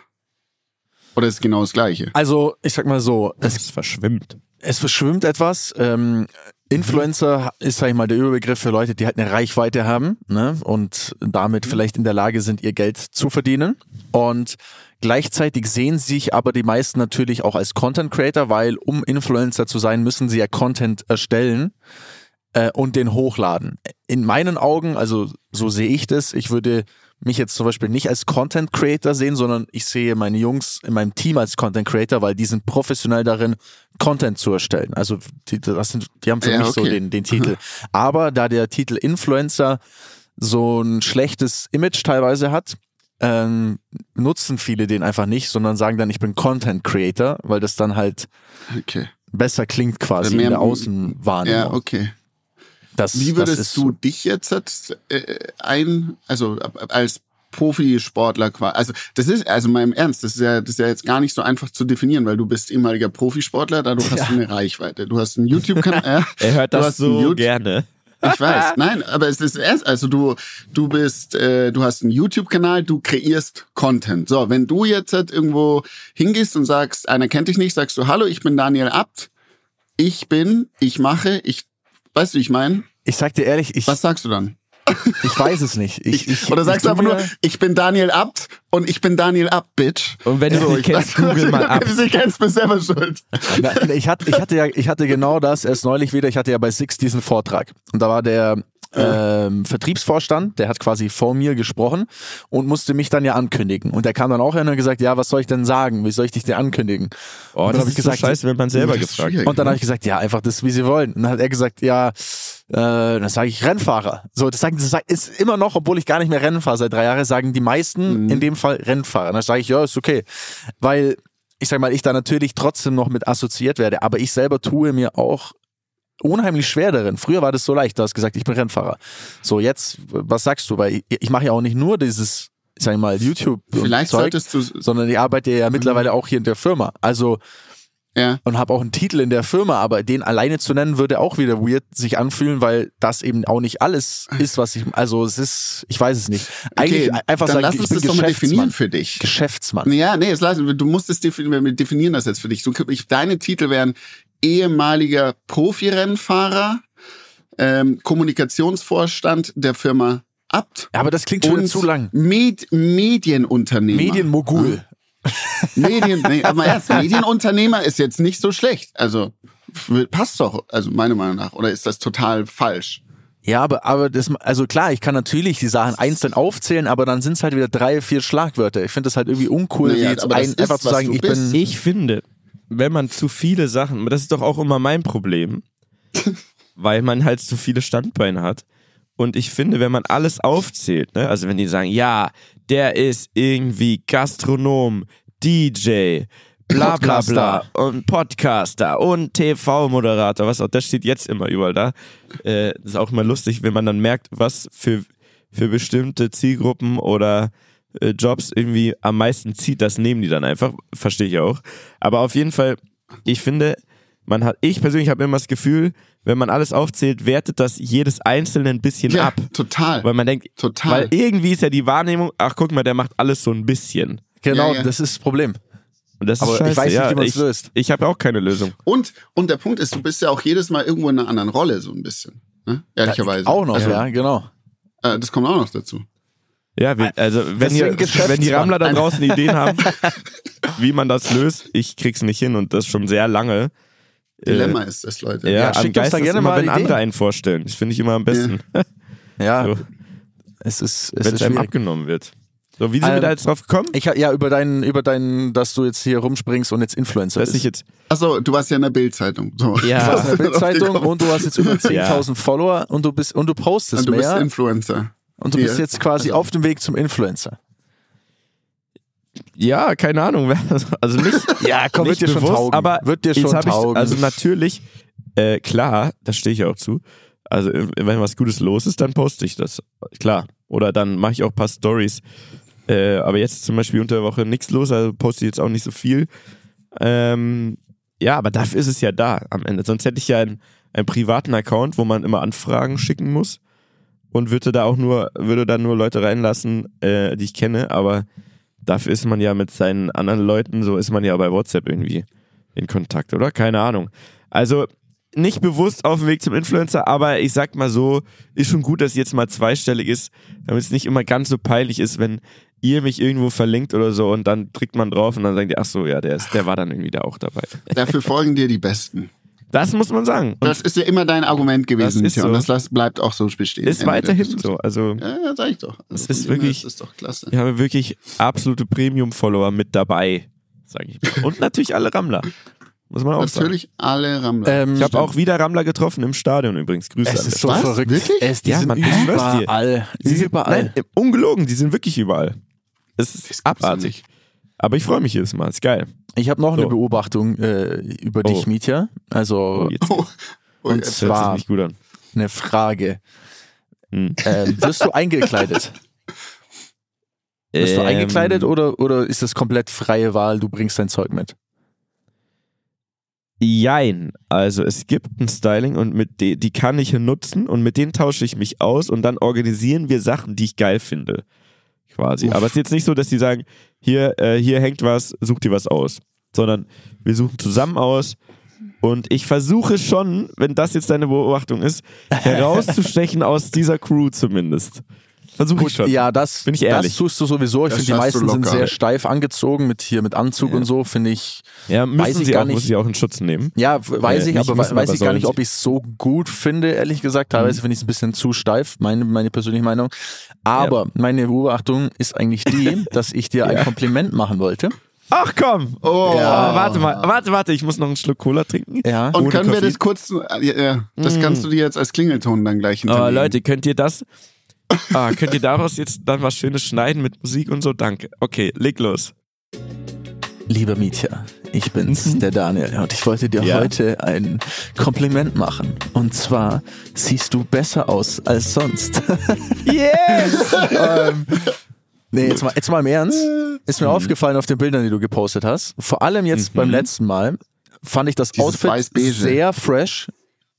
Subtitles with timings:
[1.15, 2.09] Oder ist es genau das Gleiche?
[2.13, 4.37] Also, ich sag mal so, es, Es verschwimmt.
[4.59, 5.73] es verschwimmt etwas.
[5.77, 6.27] Ähm,
[6.69, 10.57] Influencer ist, sag ich mal, der Überbegriff für Leute, die halt eine Reichweite haben ne?
[10.63, 13.77] und damit vielleicht in der Lage sind, ihr Geld zu verdienen.
[14.11, 14.55] Und
[14.99, 19.77] gleichzeitig sehen sich aber die meisten natürlich auch als Content Creator, weil um Influencer zu
[19.77, 21.71] sein, müssen sie ja Content erstellen
[22.53, 23.77] äh, und den hochladen.
[24.07, 26.85] In meinen Augen, also so sehe ich das, ich würde
[27.25, 30.93] mich jetzt zum Beispiel nicht als Content Creator sehen, sondern ich sehe meine Jungs in
[30.93, 33.55] meinem Team als Content Creator, weil die sind professionell darin,
[33.99, 34.93] Content zu erstellen.
[34.93, 36.91] Also die, das sind, die haben für Ja, mich so okay.
[36.91, 37.57] den, den Titel.
[37.91, 39.79] Aber da der Titel Influencer
[40.37, 42.75] so ein schlechtes Image teilweise hat,
[43.21, 43.79] ähm,
[44.13, 47.95] nutzen viele den einfach nicht, sondern sagen dann, ich bin Content Creator, weil das dann
[47.95, 48.27] halt
[48.77, 49.07] Okay.
[49.31, 51.59] besser klingt quasi Mehr- in der Außenwahrnehmung.
[51.59, 52.11] Ja, okay.
[52.95, 54.51] Das, Wie das würdest ist du dich jetzt
[55.09, 56.57] äh, ein, also
[56.89, 60.79] als Profisportler quasi, also das ist, also mal im Ernst, das ist ja, das ist
[60.79, 64.19] ja jetzt gar nicht so einfach zu definieren, weil du bist ehemaliger Profisportler, dadurch hast
[64.19, 64.25] Ja.
[64.27, 65.07] du eine Reichweite.
[65.07, 67.85] Du hast einen YouTube-Kanal, Er hört das so gerne.
[68.21, 70.35] ich weiß, nein, aber es ist erst, also du,
[70.73, 74.27] du bist, äh, du hast einen YouTube-Kanal, du kreierst Content.
[74.27, 78.07] So, wenn du jetzt halt irgendwo hingehst und sagst, einer kennt dich nicht, sagst du,
[78.07, 79.29] hallo, ich bin Daniel Abt,
[79.97, 81.63] ich bin, ich mache, ich,
[82.15, 82.83] weißt du, wie ich meine?
[83.03, 84.57] Ich sag dir ehrlich, ich, Was sagst du dann?
[85.23, 86.01] ich weiß es nicht.
[86.05, 89.49] Ich, ich, Oder sagst du einfach nur, ich bin Daniel Abt und ich bin Daniel
[89.49, 90.17] Abt, Bitch.
[90.25, 91.81] Und wenn du So, kennst, google mal ab.
[91.81, 93.21] Wenn du sie kennst, bist du selber schuld.
[93.61, 96.27] Na, ich, hatte, ich, hatte ja, ich hatte genau das erst neulich wieder.
[96.29, 97.71] Ich hatte ja bei Six diesen Vortrag.
[97.93, 98.63] Und da war der
[98.95, 102.05] ähm, Vertriebsvorstand, der hat quasi vor mir gesprochen
[102.49, 103.91] und musste mich dann ja ankündigen.
[103.91, 106.05] Und der kam dann auch hin und hat gesagt, ja, was soll ich denn sagen?
[106.05, 107.09] Wie soll ich dich denn ankündigen?
[107.53, 109.35] Oh, Und dann das hab ist ich so gesagt, scheiße, wenn man selber gefragt.
[109.45, 111.13] Und dann habe ich gesagt, ja, einfach das, wie sie wollen.
[111.13, 112.13] Und dann hat er gesagt, ja, äh,
[112.73, 114.23] dann sage ich Rennfahrer.
[114.33, 116.93] So, das, sagen, das ist immer noch, obwohl ich gar nicht mehr Rennen fahre seit
[116.93, 118.29] drei Jahren, sagen die meisten Mhm.
[118.29, 119.27] in dem Fall Rennfahrer.
[119.29, 120.23] Und dann sage ich, ja, ist okay.
[120.79, 121.15] Weil,
[121.59, 124.93] ich sag mal, ich da natürlich trotzdem noch mit assoziiert werde, aber ich selber tue
[124.93, 125.51] mir auch
[126.21, 127.17] unheimlich schwer darin.
[127.17, 128.97] Früher war das so leicht, du hast gesagt, ich bin Rennfahrer.
[129.41, 130.77] So, jetzt, was sagst du?
[130.77, 134.21] Weil ich, ich mache ja auch nicht nur dieses, ich sag mal, YouTube Vielleicht Zeug,
[134.21, 136.93] solltest du, sondern ich arbeite ja mittlerweile auch hier in der Firma.
[137.01, 137.39] Also,
[138.17, 141.19] ja, und habe auch einen Titel in der Firma, aber den alleine zu nennen, würde
[141.19, 145.25] auch wieder weird sich anfühlen, weil das eben auch nicht alles ist, was ich, also
[145.25, 146.47] es ist, ich weiß es nicht.
[146.77, 149.19] Eigentlich okay, einfach dann sagen, lass ich uns das doch mal definieren für dich.
[149.19, 149.91] Geschäftsmann.
[149.91, 152.63] Ja, nee, es lass, du musst es definieren, wir definieren das jetzt für dich.
[152.63, 153.95] Du, ich, deine Titel wären
[154.45, 156.79] ehemaliger Profirennfahrer,
[157.57, 162.09] ähm, Kommunikationsvorstand der Firma Abt Ja, aber das klingt schon zu lang.
[162.11, 164.01] Med Medienunternehmer.
[164.01, 164.85] Medienmogul.
[165.75, 168.91] Medien, nee, aber erst Medienunternehmer ist jetzt nicht so schlecht.
[168.93, 169.33] Also
[170.11, 171.53] passt doch, also meiner Meinung nach.
[171.53, 173.01] Oder ist das total falsch?
[173.41, 177.21] Ja, aber, aber das, also klar, ich kann natürlich die Sachen einzeln aufzählen, aber dann
[177.21, 178.83] sind es halt wieder drei, vier Schlagwörter.
[178.83, 181.21] Ich finde das halt irgendwie uncool, Naja, wie jetzt ein, ist, einfach zu sagen, ich
[181.21, 181.51] bist.
[181.51, 181.61] bin.
[181.61, 182.23] Ich finde,
[182.69, 185.63] wenn man zu viele Sachen, das ist doch auch immer mein Problem,
[186.75, 188.65] weil man halt zu viele Standbeine hat.
[189.17, 192.31] Und ich finde, wenn man alles aufzählt, ne, also wenn die sagen, ja,
[192.69, 195.05] der ist irgendwie Gastronom,
[195.41, 196.23] DJ,
[196.67, 201.93] bla bla bla und Podcaster und TV-Moderator, was auch, das steht jetzt immer überall da.
[202.43, 205.05] Äh, das ist auch immer lustig, wenn man dann merkt, was für,
[205.51, 207.51] für bestimmte Zielgruppen oder
[208.01, 211.59] äh, Jobs irgendwie am meisten zieht, das nehmen die dann einfach, verstehe ich auch.
[211.99, 212.75] Aber auf jeden Fall,
[213.23, 213.75] ich finde,
[214.25, 215.91] man hat, ich persönlich habe immer das Gefühl,
[216.23, 219.35] wenn man alles aufzählt, wertet das jedes Einzelne ein bisschen Ja, ab.
[219.53, 220.03] total.
[220.03, 220.91] Weil man denkt, Total.
[220.91, 224.21] weil irgendwie ist ja die Wahrnehmung, ach guck mal, der macht alles so ein bisschen.
[224.41, 224.83] Genau, Ja, ja.
[224.83, 225.53] das ist das Problem.
[226.19, 226.77] Und das Aber ist ich scheiße.
[226.77, 227.71] weiß nicht, ja, wie man's ich, löst.
[227.75, 228.73] Ich habe auch keine Lösung.
[228.85, 231.49] Und, und der Punkt ist, du bist ja auch jedes Mal irgendwo in einer anderen
[231.49, 232.41] Rolle, so ein bisschen.
[232.65, 232.83] Ne?
[232.95, 233.45] Ehrlicherweise.
[233.45, 234.49] Auch noch, also, ja, genau.
[235.03, 236.01] Äh, das kommt auch noch dazu.
[236.77, 239.77] Ja, wir, also wenn, ihr, wenn die Rammler da draußen Ideen haben,
[240.77, 243.69] wie man das löst, ich krieg's nicht hin und das schon sehr lange.
[244.45, 245.47] Dilemma ist das, Leute.
[245.47, 246.75] Äh, Ja, Ja, am schickt uns da Geist ist gerne immer, mal wenn Ideen.
[246.77, 247.63] andere einen vorstellen.
[247.63, 248.59] Das finde ich immer am besten,
[249.39, 249.77] Ja, so,
[250.59, 251.67] es ist, es wenn es einem schwierig.
[251.69, 252.31] abgenommen wird.
[252.77, 253.87] So, wie sind wir Ähm, da jetzt drauf gekommen?
[253.93, 257.55] Ich ja über deinen, über deinen, dass du jetzt hier rumspringst und jetzt Influencer bist.
[257.55, 259.53] ich jetzt, Achso, du warst ja in der Bildzeitung.
[259.57, 259.77] So.
[259.79, 259.99] Ja.
[260.05, 261.09] Du hast eine Bildzeitung Aufgekommen.
[261.09, 264.17] und du hast jetzt über 10.000 Follower und du bist und du postest Und du
[264.17, 265.11] bist mehr Influencer.
[265.37, 267.59] Und du bist jetzt quasi Also- auf dem Weg zum Influencer.
[269.55, 270.51] Ja, keine Ahnung.
[271.01, 272.73] Also nicht, Ja, komm, nicht wird dir schon bewusst, taugen.
[272.73, 273.91] aber wird dir schon hab taugen.
[273.91, 274.81] Ich, also natürlich,
[275.35, 277.01] äh, klar, da stehe ich auch zu.
[277.49, 279.81] Also äh, wenn was Gutes los ist, dann poste ich das.
[280.19, 280.47] Klar.
[280.67, 282.21] Oder dann mache ich auch ein paar Stories.
[282.87, 285.59] Äh, aber jetzt ist zum Beispiel unter der Woche nichts los, also poste ich jetzt
[285.59, 286.27] auch nicht so viel.
[286.99, 287.77] Ähm,
[288.21, 289.83] ja, aber dafür ist es ja da am Ende.
[289.85, 290.61] Sonst hätte ich ja einen,
[290.93, 293.59] einen privaten Account, wo man immer Anfragen schicken muss
[294.35, 298.25] und würde da auch nur, würde da nur Leute reinlassen, äh, die ich kenne, aber
[298.77, 302.25] dafür ist man ja mit seinen anderen Leuten, so ist man ja bei WhatsApp irgendwie
[302.73, 303.49] in Kontakt, oder?
[303.51, 304.09] Keine Ahnung.
[304.49, 304.87] Also
[305.37, 308.23] nicht bewusst auf dem Weg zum Influencer, aber ich sag mal so,
[308.55, 310.33] ist schon gut, dass jetzt mal zweistellig ist,
[310.65, 312.41] damit es nicht immer ganz so peinlich ist, wenn
[312.81, 315.79] ihr mich irgendwo verlinkt oder so und dann klickt man drauf und dann sagt ihr,
[315.79, 317.63] ach so, ja, der, ist, der war dann irgendwie da auch dabei.
[317.85, 319.29] Dafür folgen dir die Besten.
[319.75, 320.53] Das muss man sagen.
[320.53, 322.47] Und Das ist ja immer dein Argument gewesen, Das so.
[322.47, 323.85] und das bleibt auch so bestehen.
[323.85, 324.77] ist weiterhin so.
[324.77, 325.99] Also Ja, ja, sag ich doch.
[326.09, 327.47] Also von ist wirklich- ist doch klasse.
[327.49, 330.49] wir haben wirklich absolute Premium-Follower mit dabei,
[330.85, 331.45] sage ich mal.
[331.45, 332.41] Und natürlich alle Rammler.
[333.09, 333.65] Muss man auch sagen.
[333.65, 334.67] Natürlich alle Rammler.
[334.67, 337.07] Ähm, Ich habe auch wieder Rammler getroffen im Stadion übrigens.
[337.09, 337.81] Grüße es an ist so Was?
[337.81, 338.09] verrückt.
[338.09, 338.41] Wirklich?
[338.41, 339.05] Es, die Ja, sind dir.
[339.23, 340.07] überall.
[340.23, 340.91] Die sind- überall.
[340.95, 342.55] Nein, ungelogen, die sind wirklich überall.
[343.17, 344.03] Es ist, Das abartig.
[344.05, 344.23] nicht.
[344.77, 346.07] Aber ich freue mich jedes Mal, ist geil.
[346.35, 346.89] Ich habe noch eine So.
[346.89, 348.69] Beobachtung äh, über dich, Oh.
[348.69, 349.09] Mietja.
[349.29, 350.25] Also Oh, jetzt Oh,
[350.83, 351.93] oh, Und zwar- sich nicht gut an.
[352.35, 353.19] eine Frage.
[354.11, 354.35] Hm.
[354.45, 355.91] Ähm, wirst du eingekleidet?
[357.71, 361.31] Wirst du Ähm, eingekleidet oder, oder ist das komplett freie Wahl, du bringst dein Zeug
[361.33, 361.55] mit?
[363.59, 364.33] Jein.
[364.49, 368.11] Also es gibt ein Styling und mit de, die kann ich nutzen und mit denen
[368.11, 371.45] tausche ich mich aus und dann organisieren wir Sachen, die ich geil finde.
[372.15, 372.47] Quasi.
[372.47, 372.55] Uff.
[372.55, 373.63] Aber es ist jetzt nicht so, dass die sagen,
[373.99, 376.19] hier, äh, hier hängt was, such dir was aus.
[376.55, 376.85] Sondern
[377.23, 378.37] wir suchen zusammen aus
[379.01, 385.03] und ich versuche schon, wenn das jetzt deine Beobachtung ist, herauszustechen aus dieser Crew zumindest.
[385.55, 386.09] Versuche ich schon.
[386.09, 387.15] ja, das, Bin ich das ehrlich.
[387.17, 387.85] tust du sowieso.
[387.85, 390.77] Ich Das finde, die meisten sind sehr steif angezogen mit hier mit Anzug Ja.
[390.77, 391.61] und so, finde ich.
[391.87, 392.75] Ja, müssen Weiß ich sie gar auch, nicht.
[392.75, 393.71] muss ich auch in Schutz nehmen.
[393.75, 396.01] Ja, w- weiß Äh, ich, aber weiß aber ich gar nicht, ob ich es so
[396.17, 397.51] gut finde, ehrlich gesagt.
[397.51, 400.09] Teilweise finde ich es ein bisschen zu steif, meine, meine persönliche Meinung.
[400.63, 404.89] Aber meine Beobachtung ist eigentlich die, dass ich dir ein Kompliment machen wollte.
[405.31, 405.97] Ach komm!
[406.03, 406.33] Oh.
[406.37, 409.01] Ah, warte mal, warte, warte, ich muss noch einen Schluck Cola trinken.
[409.03, 409.29] Ja.
[409.29, 411.41] Und Ohne können wir das kurz, ja, ja, das Mm.
[411.41, 413.33] kannst du dir jetzt als Klingelton dann gleich hinterlegen.
[413.33, 414.23] Leute, könnt ihr das,
[415.13, 417.93] ah, könnt ihr daraus jetzt dann was Schönes schneiden mit Musik und so?
[417.93, 418.29] Danke.
[418.39, 419.33] Okay, leg los.
[420.67, 423.79] Lieber Mietja, ich bin's, der Daniel, und ich wollte dir Ja.
[423.79, 424.59] heute ein
[424.97, 425.93] Kompliment machen.
[426.13, 426.81] Und zwar
[427.13, 429.21] siehst du besser aus als sonst.
[429.85, 430.73] Yes!
[430.91, 431.45] ähm,
[432.31, 433.37] nee, jetzt mal, jetzt mal im Ernst.
[433.85, 435.93] Ist mir aufgefallen auf den Bildern, die du gepostet hast.
[435.99, 436.77] Vor allem jetzt Mhm.
[436.79, 437.57] beim letzten Mal
[438.01, 440.27] fand ich das Dieses Outfit sehr fresh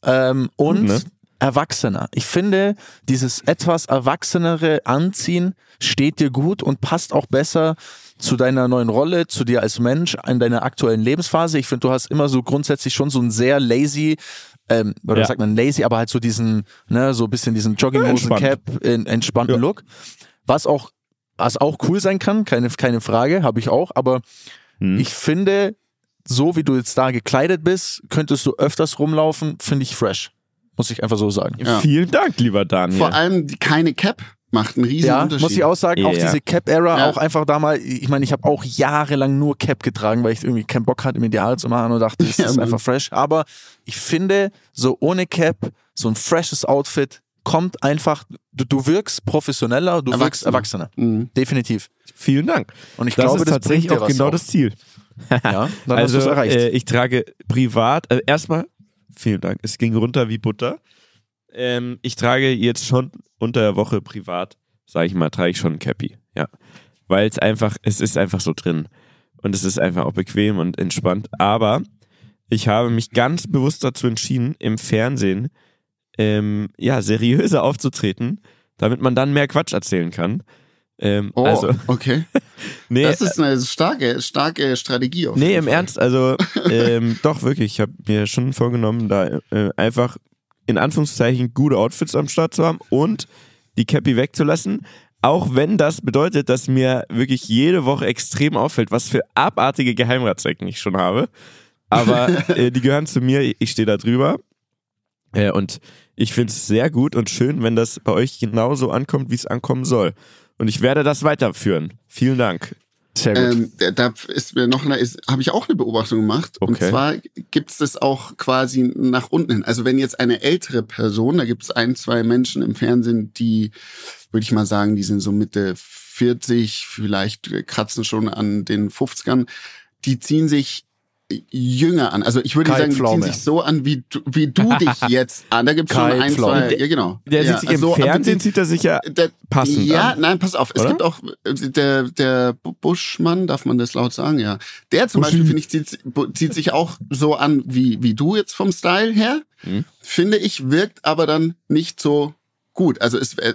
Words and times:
ähm, 0.05 0.49
und 0.57 0.83
Ne? 0.85 1.01
Erwachsener. 1.39 2.09
Ich 2.15 2.27
finde, 2.27 2.75
dieses 3.09 3.41
etwas 3.41 3.87
erwachsenere 3.87 4.81
Anziehen 4.85 5.55
steht 5.81 6.21
dir 6.21 6.31
gut 6.31 6.63
und 6.63 6.81
passt 6.81 7.13
auch 7.13 7.27
besser 7.27 7.77
zu 8.19 8.37
deiner 8.37 8.67
neuen 8.69 8.89
Rolle, 8.89 9.27
zu 9.27 9.45
dir 9.45 9.61
als 9.63 9.79
Mensch, 9.79 10.17
in 10.27 10.41
deiner 10.41 10.63
aktuellen 10.63 11.03
Lebensphase. 11.03 11.59
Ich 11.59 11.67
finde, 11.67 11.87
du 11.89 11.93
hast 11.93 12.11
immer 12.11 12.29
so 12.29 12.43
grundsätzlich 12.43 12.95
schon 12.95 13.11
so 13.11 13.21
ein 13.21 13.31
sehr 13.31 13.61
lazy, 13.61 14.17
ähm, 14.71 14.95
oder 15.07 15.21
Ja. 15.21 15.27
sagt 15.27 15.39
man 15.39 15.55
lazy, 15.55 15.85
aber 15.85 15.99
halt 15.99 16.09
so 16.09 16.19
diesen, 16.19 16.65
ne, 16.89 17.13
so 17.13 17.25
ein 17.25 17.31
bisschen 17.31 17.55
diesen 17.55 17.77
Jogginghosen-Cap, 17.77 18.83
in, 18.83 19.07
entspannten 19.07 19.57
Ja. 19.57 19.61
Look. 19.61 19.85
Was 20.47 20.67
auch, 20.67 20.91
was 21.37 21.59
auch 21.59 21.77
cool 21.89 22.01
sein 22.01 22.19
kann, 22.19 22.45
keine, 22.47 22.71
keine 22.71 23.01
Frage, 23.03 23.43
habe 23.43 23.61
ich 23.61 23.69
auch, 23.69 23.91
aber 23.95 24.23
Hm. 24.79 24.99
ich 24.99 25.11
finde, 25.11 25.77
so 26.27 26.57
wie 26.57 26.65
du 26.65 26.75
jetzt 26.77 26.97
da 26.97 27.11
gekleidet 27.11 27.63
bist, 27.63 28.03
könntest 28.09 28.47
du 28.47 28.55
öfters 28.57 28.99
rumlaufen, 28.99 29.59
finde 29.61 29.83
ich 29.83 29.95
fresh. 29.95 30.31
Muss 30.77 30.91
ich 30.91 31.03
einfach 31.03 31.17
so 31.19 31.31
sagen. 31.31 31.57
Ja. 31.59 31.79
Vielen 31.81 32.11
Dank, 32.11 32.39
lieber 32.39 32.65
Daniel. 32.65 32.99
Vor 32.99 33.13
allem 33.15 33.47
keine 33.61 33.95
Cap 33.95 34.23
macht 34.51 34.77
einen 34.77 34.85
riesen 34.87 35.09
Ja, 35.09 35.23
Unterschied. 35.23 35.43
muss 35.43 35.53
ich 35.53 35.65
auch 35.65 35.75
sagen, 35.75 36.05
auch 36.05 36.13
Ja. 36.13 36.27
diese 36.27 36.41
Cap-Era, 36.41 36.99
Ja. 36.99 37.11
auch 37.11 37.17
einfach 37.17 37.45
da 37.45 37.59
mal, 37.59 37.79
ich 37.79 38.09
meine, 38.09 38.25
ich 38.25 38.33
habe 38.33 38.45
auch 38.45 38.63
jahrelang 38.65 39.39
nur 39.39 39.59
Cap 39.59 39.83
getragen, 39.83 40.23
weil 40.25 40.33
ich 40.33 40.45
irgendwie 40.45 40.65
keinen 40.65 40.85
Bock 40.85 41.05
hatte, 41.05 41.19
mir 41.19 41.29
die 41.31 41.41
Haare 41.41 41.57
zu 41.57 41.69
machen 41.69 41.93
und 41.93 42.01
dachte, 42.01 42.25
das 42.25 42.37
Ja, 42.39 42.47
ist 42.47 42.57
Mann. 42.57 42.65
einfach 42.65 42.81
fresh. 42.81 43.13
Aber 43.13 43.45
ich 43.85 43.97
finde, 43.97 44.51
so 44.73 44.97
ohne 45.01 45.27
Cap, 45.27 45.57
so 45.95 46.09
ein 46.09 46.15
freshes 46.15 46.65
Outfit 46.65 47.23
kommt 47.43 47.83
einfach, 47.83 48.25
du, 48.53 48.65
du 48.65 48.87
wirkst 48.87 49.25
professioneller, 49.25 50.03
du 50.03 50.13
wirkst 50.19 50.45
Erwachsener. 50.47 50.91
erwachsener. 50.95 51.11
Mhm. 51.21 51.31
Definitiv. 51.37 51.89
Vielen 52.15 52.47
Dank. 52.47 52.73
Und 52.97 53.09
ich 53.09 53.15
Das 53.15 53.25
glaube, 53.25 53.39
ist 53.41 53.47
das 53.49 53.55
tatsächlich 53.55 53.91
auch 53.93 54.07
genau 54.07 54.31
das 54.31 54.47
Ziel. 54.47 54.73
Ja, 55.31 55.69
dann 55.87 55.99
also, 55.99 56.03
hast 56.03 56.13
du 56.13 56.19
es 56.19 56.27
erreicht. 56.27 56.57
Äh, 56.57 56.69
ich 56.71 56.85
trage 56.85 57.25
privat, 57.49 58.11
also 58.11 58.23
erstmal, 58.27 58.67
vielen 59.17 59.41
Dank, 59.41 59.59
es 59.63 59.79
ging 59.79 59.95
runter 59.95 60.29
wie 60.29 60.39
Butter. 60.39 60.81
Ähm, 61.53 61.99
ich 62.03 62.17
trage 62.17 62.51
jetzt 62.51 62.87
schon 62.87 63.13
unter 63.39 63.61
der 63.61 63.77
Woche 63.77 64.01
privat, 64.01 64.57
sage 64.87 65.07
ich 65.07 65.15
mal, 65.15 65.31
trage 65.31 65.51
ich 65.51 65.59
schon 65.59 65.75
ein 65.75 65.79
Cappy. 65.79 66.17
Ja. 66.35 66.49
Weil 67.09 67.29
es 67.29 67.39
einfach, 67.39 67.77
es 67.83 68.01
ist 68.01 68.19
einfach 68.19 68.41
so 68.41 68.53
drin. 68.55 68.89
Und 69.43 69.55
es 69.55 69.65
ist 69.65 69.79
einfach 69.79 70.05
auch 70.05 70.13
bequem 70.13 70.59
und 70.59 70.79
entspannt. 70.79 71.29
Aber 71.39 71.83
ich 72.49 72.69
habe 72.69 72.91
mich 72.91 73.11
ganz 73.11 73.47
bewusst 73.47 73.85
dazu 73.85 74.07
entschieden, 74.07 74.55
im 74.59 74.79
Fernsehen 74.79 75.49
ähm, 76.19 76.69
ja, 76.79 77.03
seriöser 77.03 77.63
aufzutreten, 77.63 78.41
damit 78.77 79.01
man 79.01 79.15
dann 79.15 79.33
mehr 79.33 79.49
Quatsch 79.49 79.73
erzählen 79.73 80.11
kann. 80.11 80.43
Ähm, 80.99 81.31
Oh, 81.35 81.45
also, 81.45 81.71
okay. 81.87 82.25
nee, 82.89 83.03
Das 83.03 83.21
ist 83.21 83.39
eine 83.39 83.61
starke, 83.61 84.23
starke 84.23 84.77
Strategie. 84.77 85.29
Auf 85.29 85.37
Nee, 85.37 85.57
im 85.57 85.65
Fall. 85.65 85.75
Ernst, 85.75 85.99
also 85.99 86.37
ähm, 86.71 87.19
doch 87.23 87.43
wirklich. 87.43 87.75
Ich 87.75 87.81
habe 87.81 87.93
mir 88.07 88.27
schon 88.27 88.53
vorgenommen, 88.53 89.09
da 89.09 89.41
äh, 89.51 89.71
einfach 89.77 90.17
in 90.67 90.79
Anführungszeichen 90.79 91.55
gute 91.55 91.77
Outfits 91.77 92.15
am 92.17 92.29
Start 92.29 92.55
zu 92.55 92.65
haben 92.65 92.79
und 92.91 93.29
die 93.77 93.85
Cappy 93.85 94.17
wegzulassen. 94.17 94.87
Auch 95.23 95.55
wenn 95.55 95.77
das 95.77 96.01
bedeutet, 96.01 96.49
dass 96.49 96.69
mir 96.69 97.05
wirklich 97.09 97.49
jede 97.49 97.85
Woche 97.85 98.07
extrem 98.07 98.57
auffällt, 98.57 98.91
was 98.91 99.09
für 99.09 99.23
abartige 99.35 99.95
Geheimratsecken 99.95 100.67
ich 100.67 100.81
schon 100.81 100.97
habe. 100.97 101.29
Aber 101.91 102.29
äh, 102.57 102.71
die 102.71 102.81
gehören 102.81 103.07
zu 103.07 103.21
mir, 103.21 103.43
ich 103.59 103.71
stehe 103.71 103.87
da 103.87 103.97
drüber. 103.97 104.39
Äh, 105.33 105.51
und 105.51 105.81
ich 106.15 106.33
finde 106.33 106.53
es 106.53 106.67
sehr 106.67 106.91
gut 106.91 107.15
und 107.15 107.29
schön, 107.29 107.63
wenn 107.63 107.77
das 107.77 108.01
bei 108.01 108.13
euch 108.13 108.39
genauso 108.39 108.91
ankommt, 108.91 109.31
wie 109.31 109.35
es 109.35 109.47
ankommen 109.47 109.85
soll. 109.85 110.15
Und 110.59 110.69
ich 110.69 110.81
werde 110.81 111.03
das 111.03 111.23
weiterführen. 111.23 111.95
Vielen 112.09 112.39
Dank. 112.39 112.75
Sehr 113.17 113.35
gut. 113.35 113.73
Ähm, 113.79 113.95
da- 113.95 114.13
ist 114.29 114.55
mir 114.55 114.67
noch 114.67 114.85
eine, 114.85 114.97
habe 115.29 115.41
ich 115.43 115.51
auch 115.51 115.69
eine 115.69 115.77
Beobachtung 115.77 116.21
gemacht. 116.21 116.59
Und 116.61 116.75
Okay. 116.77 116.91
zwar 116.91 117.15
gibt 117.51 117.71
es 117.71 117.79
das 117.79 117.97
auch 117.97 118.37
quasi 118.37 118.93
nach 118.95 119.29
unten 119.31 119.53
hin. 119.53 119.65
Also 119.65 119.85
wenn 119.85 119.99
jetzt 119.99 120.21
eine 120.21 120.43
ältere 120.43 120.83
Person, 120.83 121.39
da 121.39 121.45
gibt 121.45 121.63
es 121.63 121.71
ein, 121.71 121.95
zwei 121.97 122.23
Menschen 122.23 122.63
im 122.63 122.75
Fernsehen, 122.75 123.33
die, 123.35 123.71
würde 124.33 124.45
ich 124.45 124.53
mal 124.53 124.67
sagen, 124.67 124.97
die 124.97 125.03
sind 125.03 125.21
so 125.21 125.33
Mitte 125.33 125.75
40, 125.77 126.87
vielleicht 126.87 127.51
kratzen 127.67 128.05
schon 128.05 128.29
an 128.29 128.65
den 128.65 128.91
50ern, 128.91 129.47
die 130.05 130.19
ziehen 130.19 130.49
sich 130.49 130.86
jünger 131.51 132.13
an. 132.13 132.23
Also 132.23 132.41
ich 132.43 132.55
würde 132.55 132.71
Kai 132.71 132.79
sagen, 132.79 132.95
die 132.95 133.03
ziehen 133.05 133.23
sich 133.23 133.43
so 133.43 133.61
an, 133.61 133.85
wie 133.85 134.05
du, 134.09 134.21
wie 134.27 134.47
du 134.47 134.73
dich 134.79 135.09
jetzt 135.09 135.45
an. 135.51 135.67
Da 135.67 135.73
gibt 135.75 135.91
es 135.91 135.97
schon 135.97 136.05
ein, 136.13 136.33
Pflaume. 136.33 136.69
zwei, 136.69 136.77
ja 136.77 136.87
genau. 136.87 137.21
Der 137.27 137.43
ja, 137.43 137.53
sieht 137.53 137.61
sich 137.63 137.69
im 137.71 137.75
also, 137.77 137.95
aber 137.95 138.05
Fernsehen, 138.05 138.39
sieht 138.41 138.57
er 138.57 138.65
sich 138.65 138.83
ja 138.85 139.01
der, 139.01 139.31
passend 139.51 139.87
ja, 139.87 140.11
an. 140.13 140.21
nein, 140.21 140.39
pass 140.39 140.55
auf. 140.55 140.71
Es 140.75 140.83
Oder? 140.83 140.91
gibt 140.91 141.03
auch 141.03 141.19
äh, 141.45 141.55
der 141.55 142.05
der 142.05 142.53
Bu- 142.53 142.75
Buschmann, 142.81 143.47
darf 143.47 143.65
man 143.65 143.77
das 143.79 143.95
laut 143.95 144.13
sagen, 144.13 144.39
ja. 144.39 144.59
Der 144.93 145.09
zum 145.09 145.23
Buschi. 145.23 145.39
Beispiel 145.39 145.47
finde 145.47 145.61
ich 145.61 145.69
zieht, 145.69 145.99
zieht 146.35 146.55
sich 146.55 146.73
auch 146.73 146.97
so 147.11 147.35
an 147.35 147.63
wie 147.67 148.03
wie 148.03 148.15
du 148.15 148.37
jetzt 148.37 148.55
vom 148.55 148.71
Style 148.71 149.13
her. 149.13 149.43
Mhm. 149.65 149.85
Finde 150.01 150.37
ich 150.37 150.71
wirkt 150.71 151.05
aber 151.05 151.27
dann 151.27 151.55
nicht 151.69 152.01
so 152.01 152.35
gut. 152.73 153.01
Also 153.01 153.19
es 153.19 153.35
äh, 153.39 153.55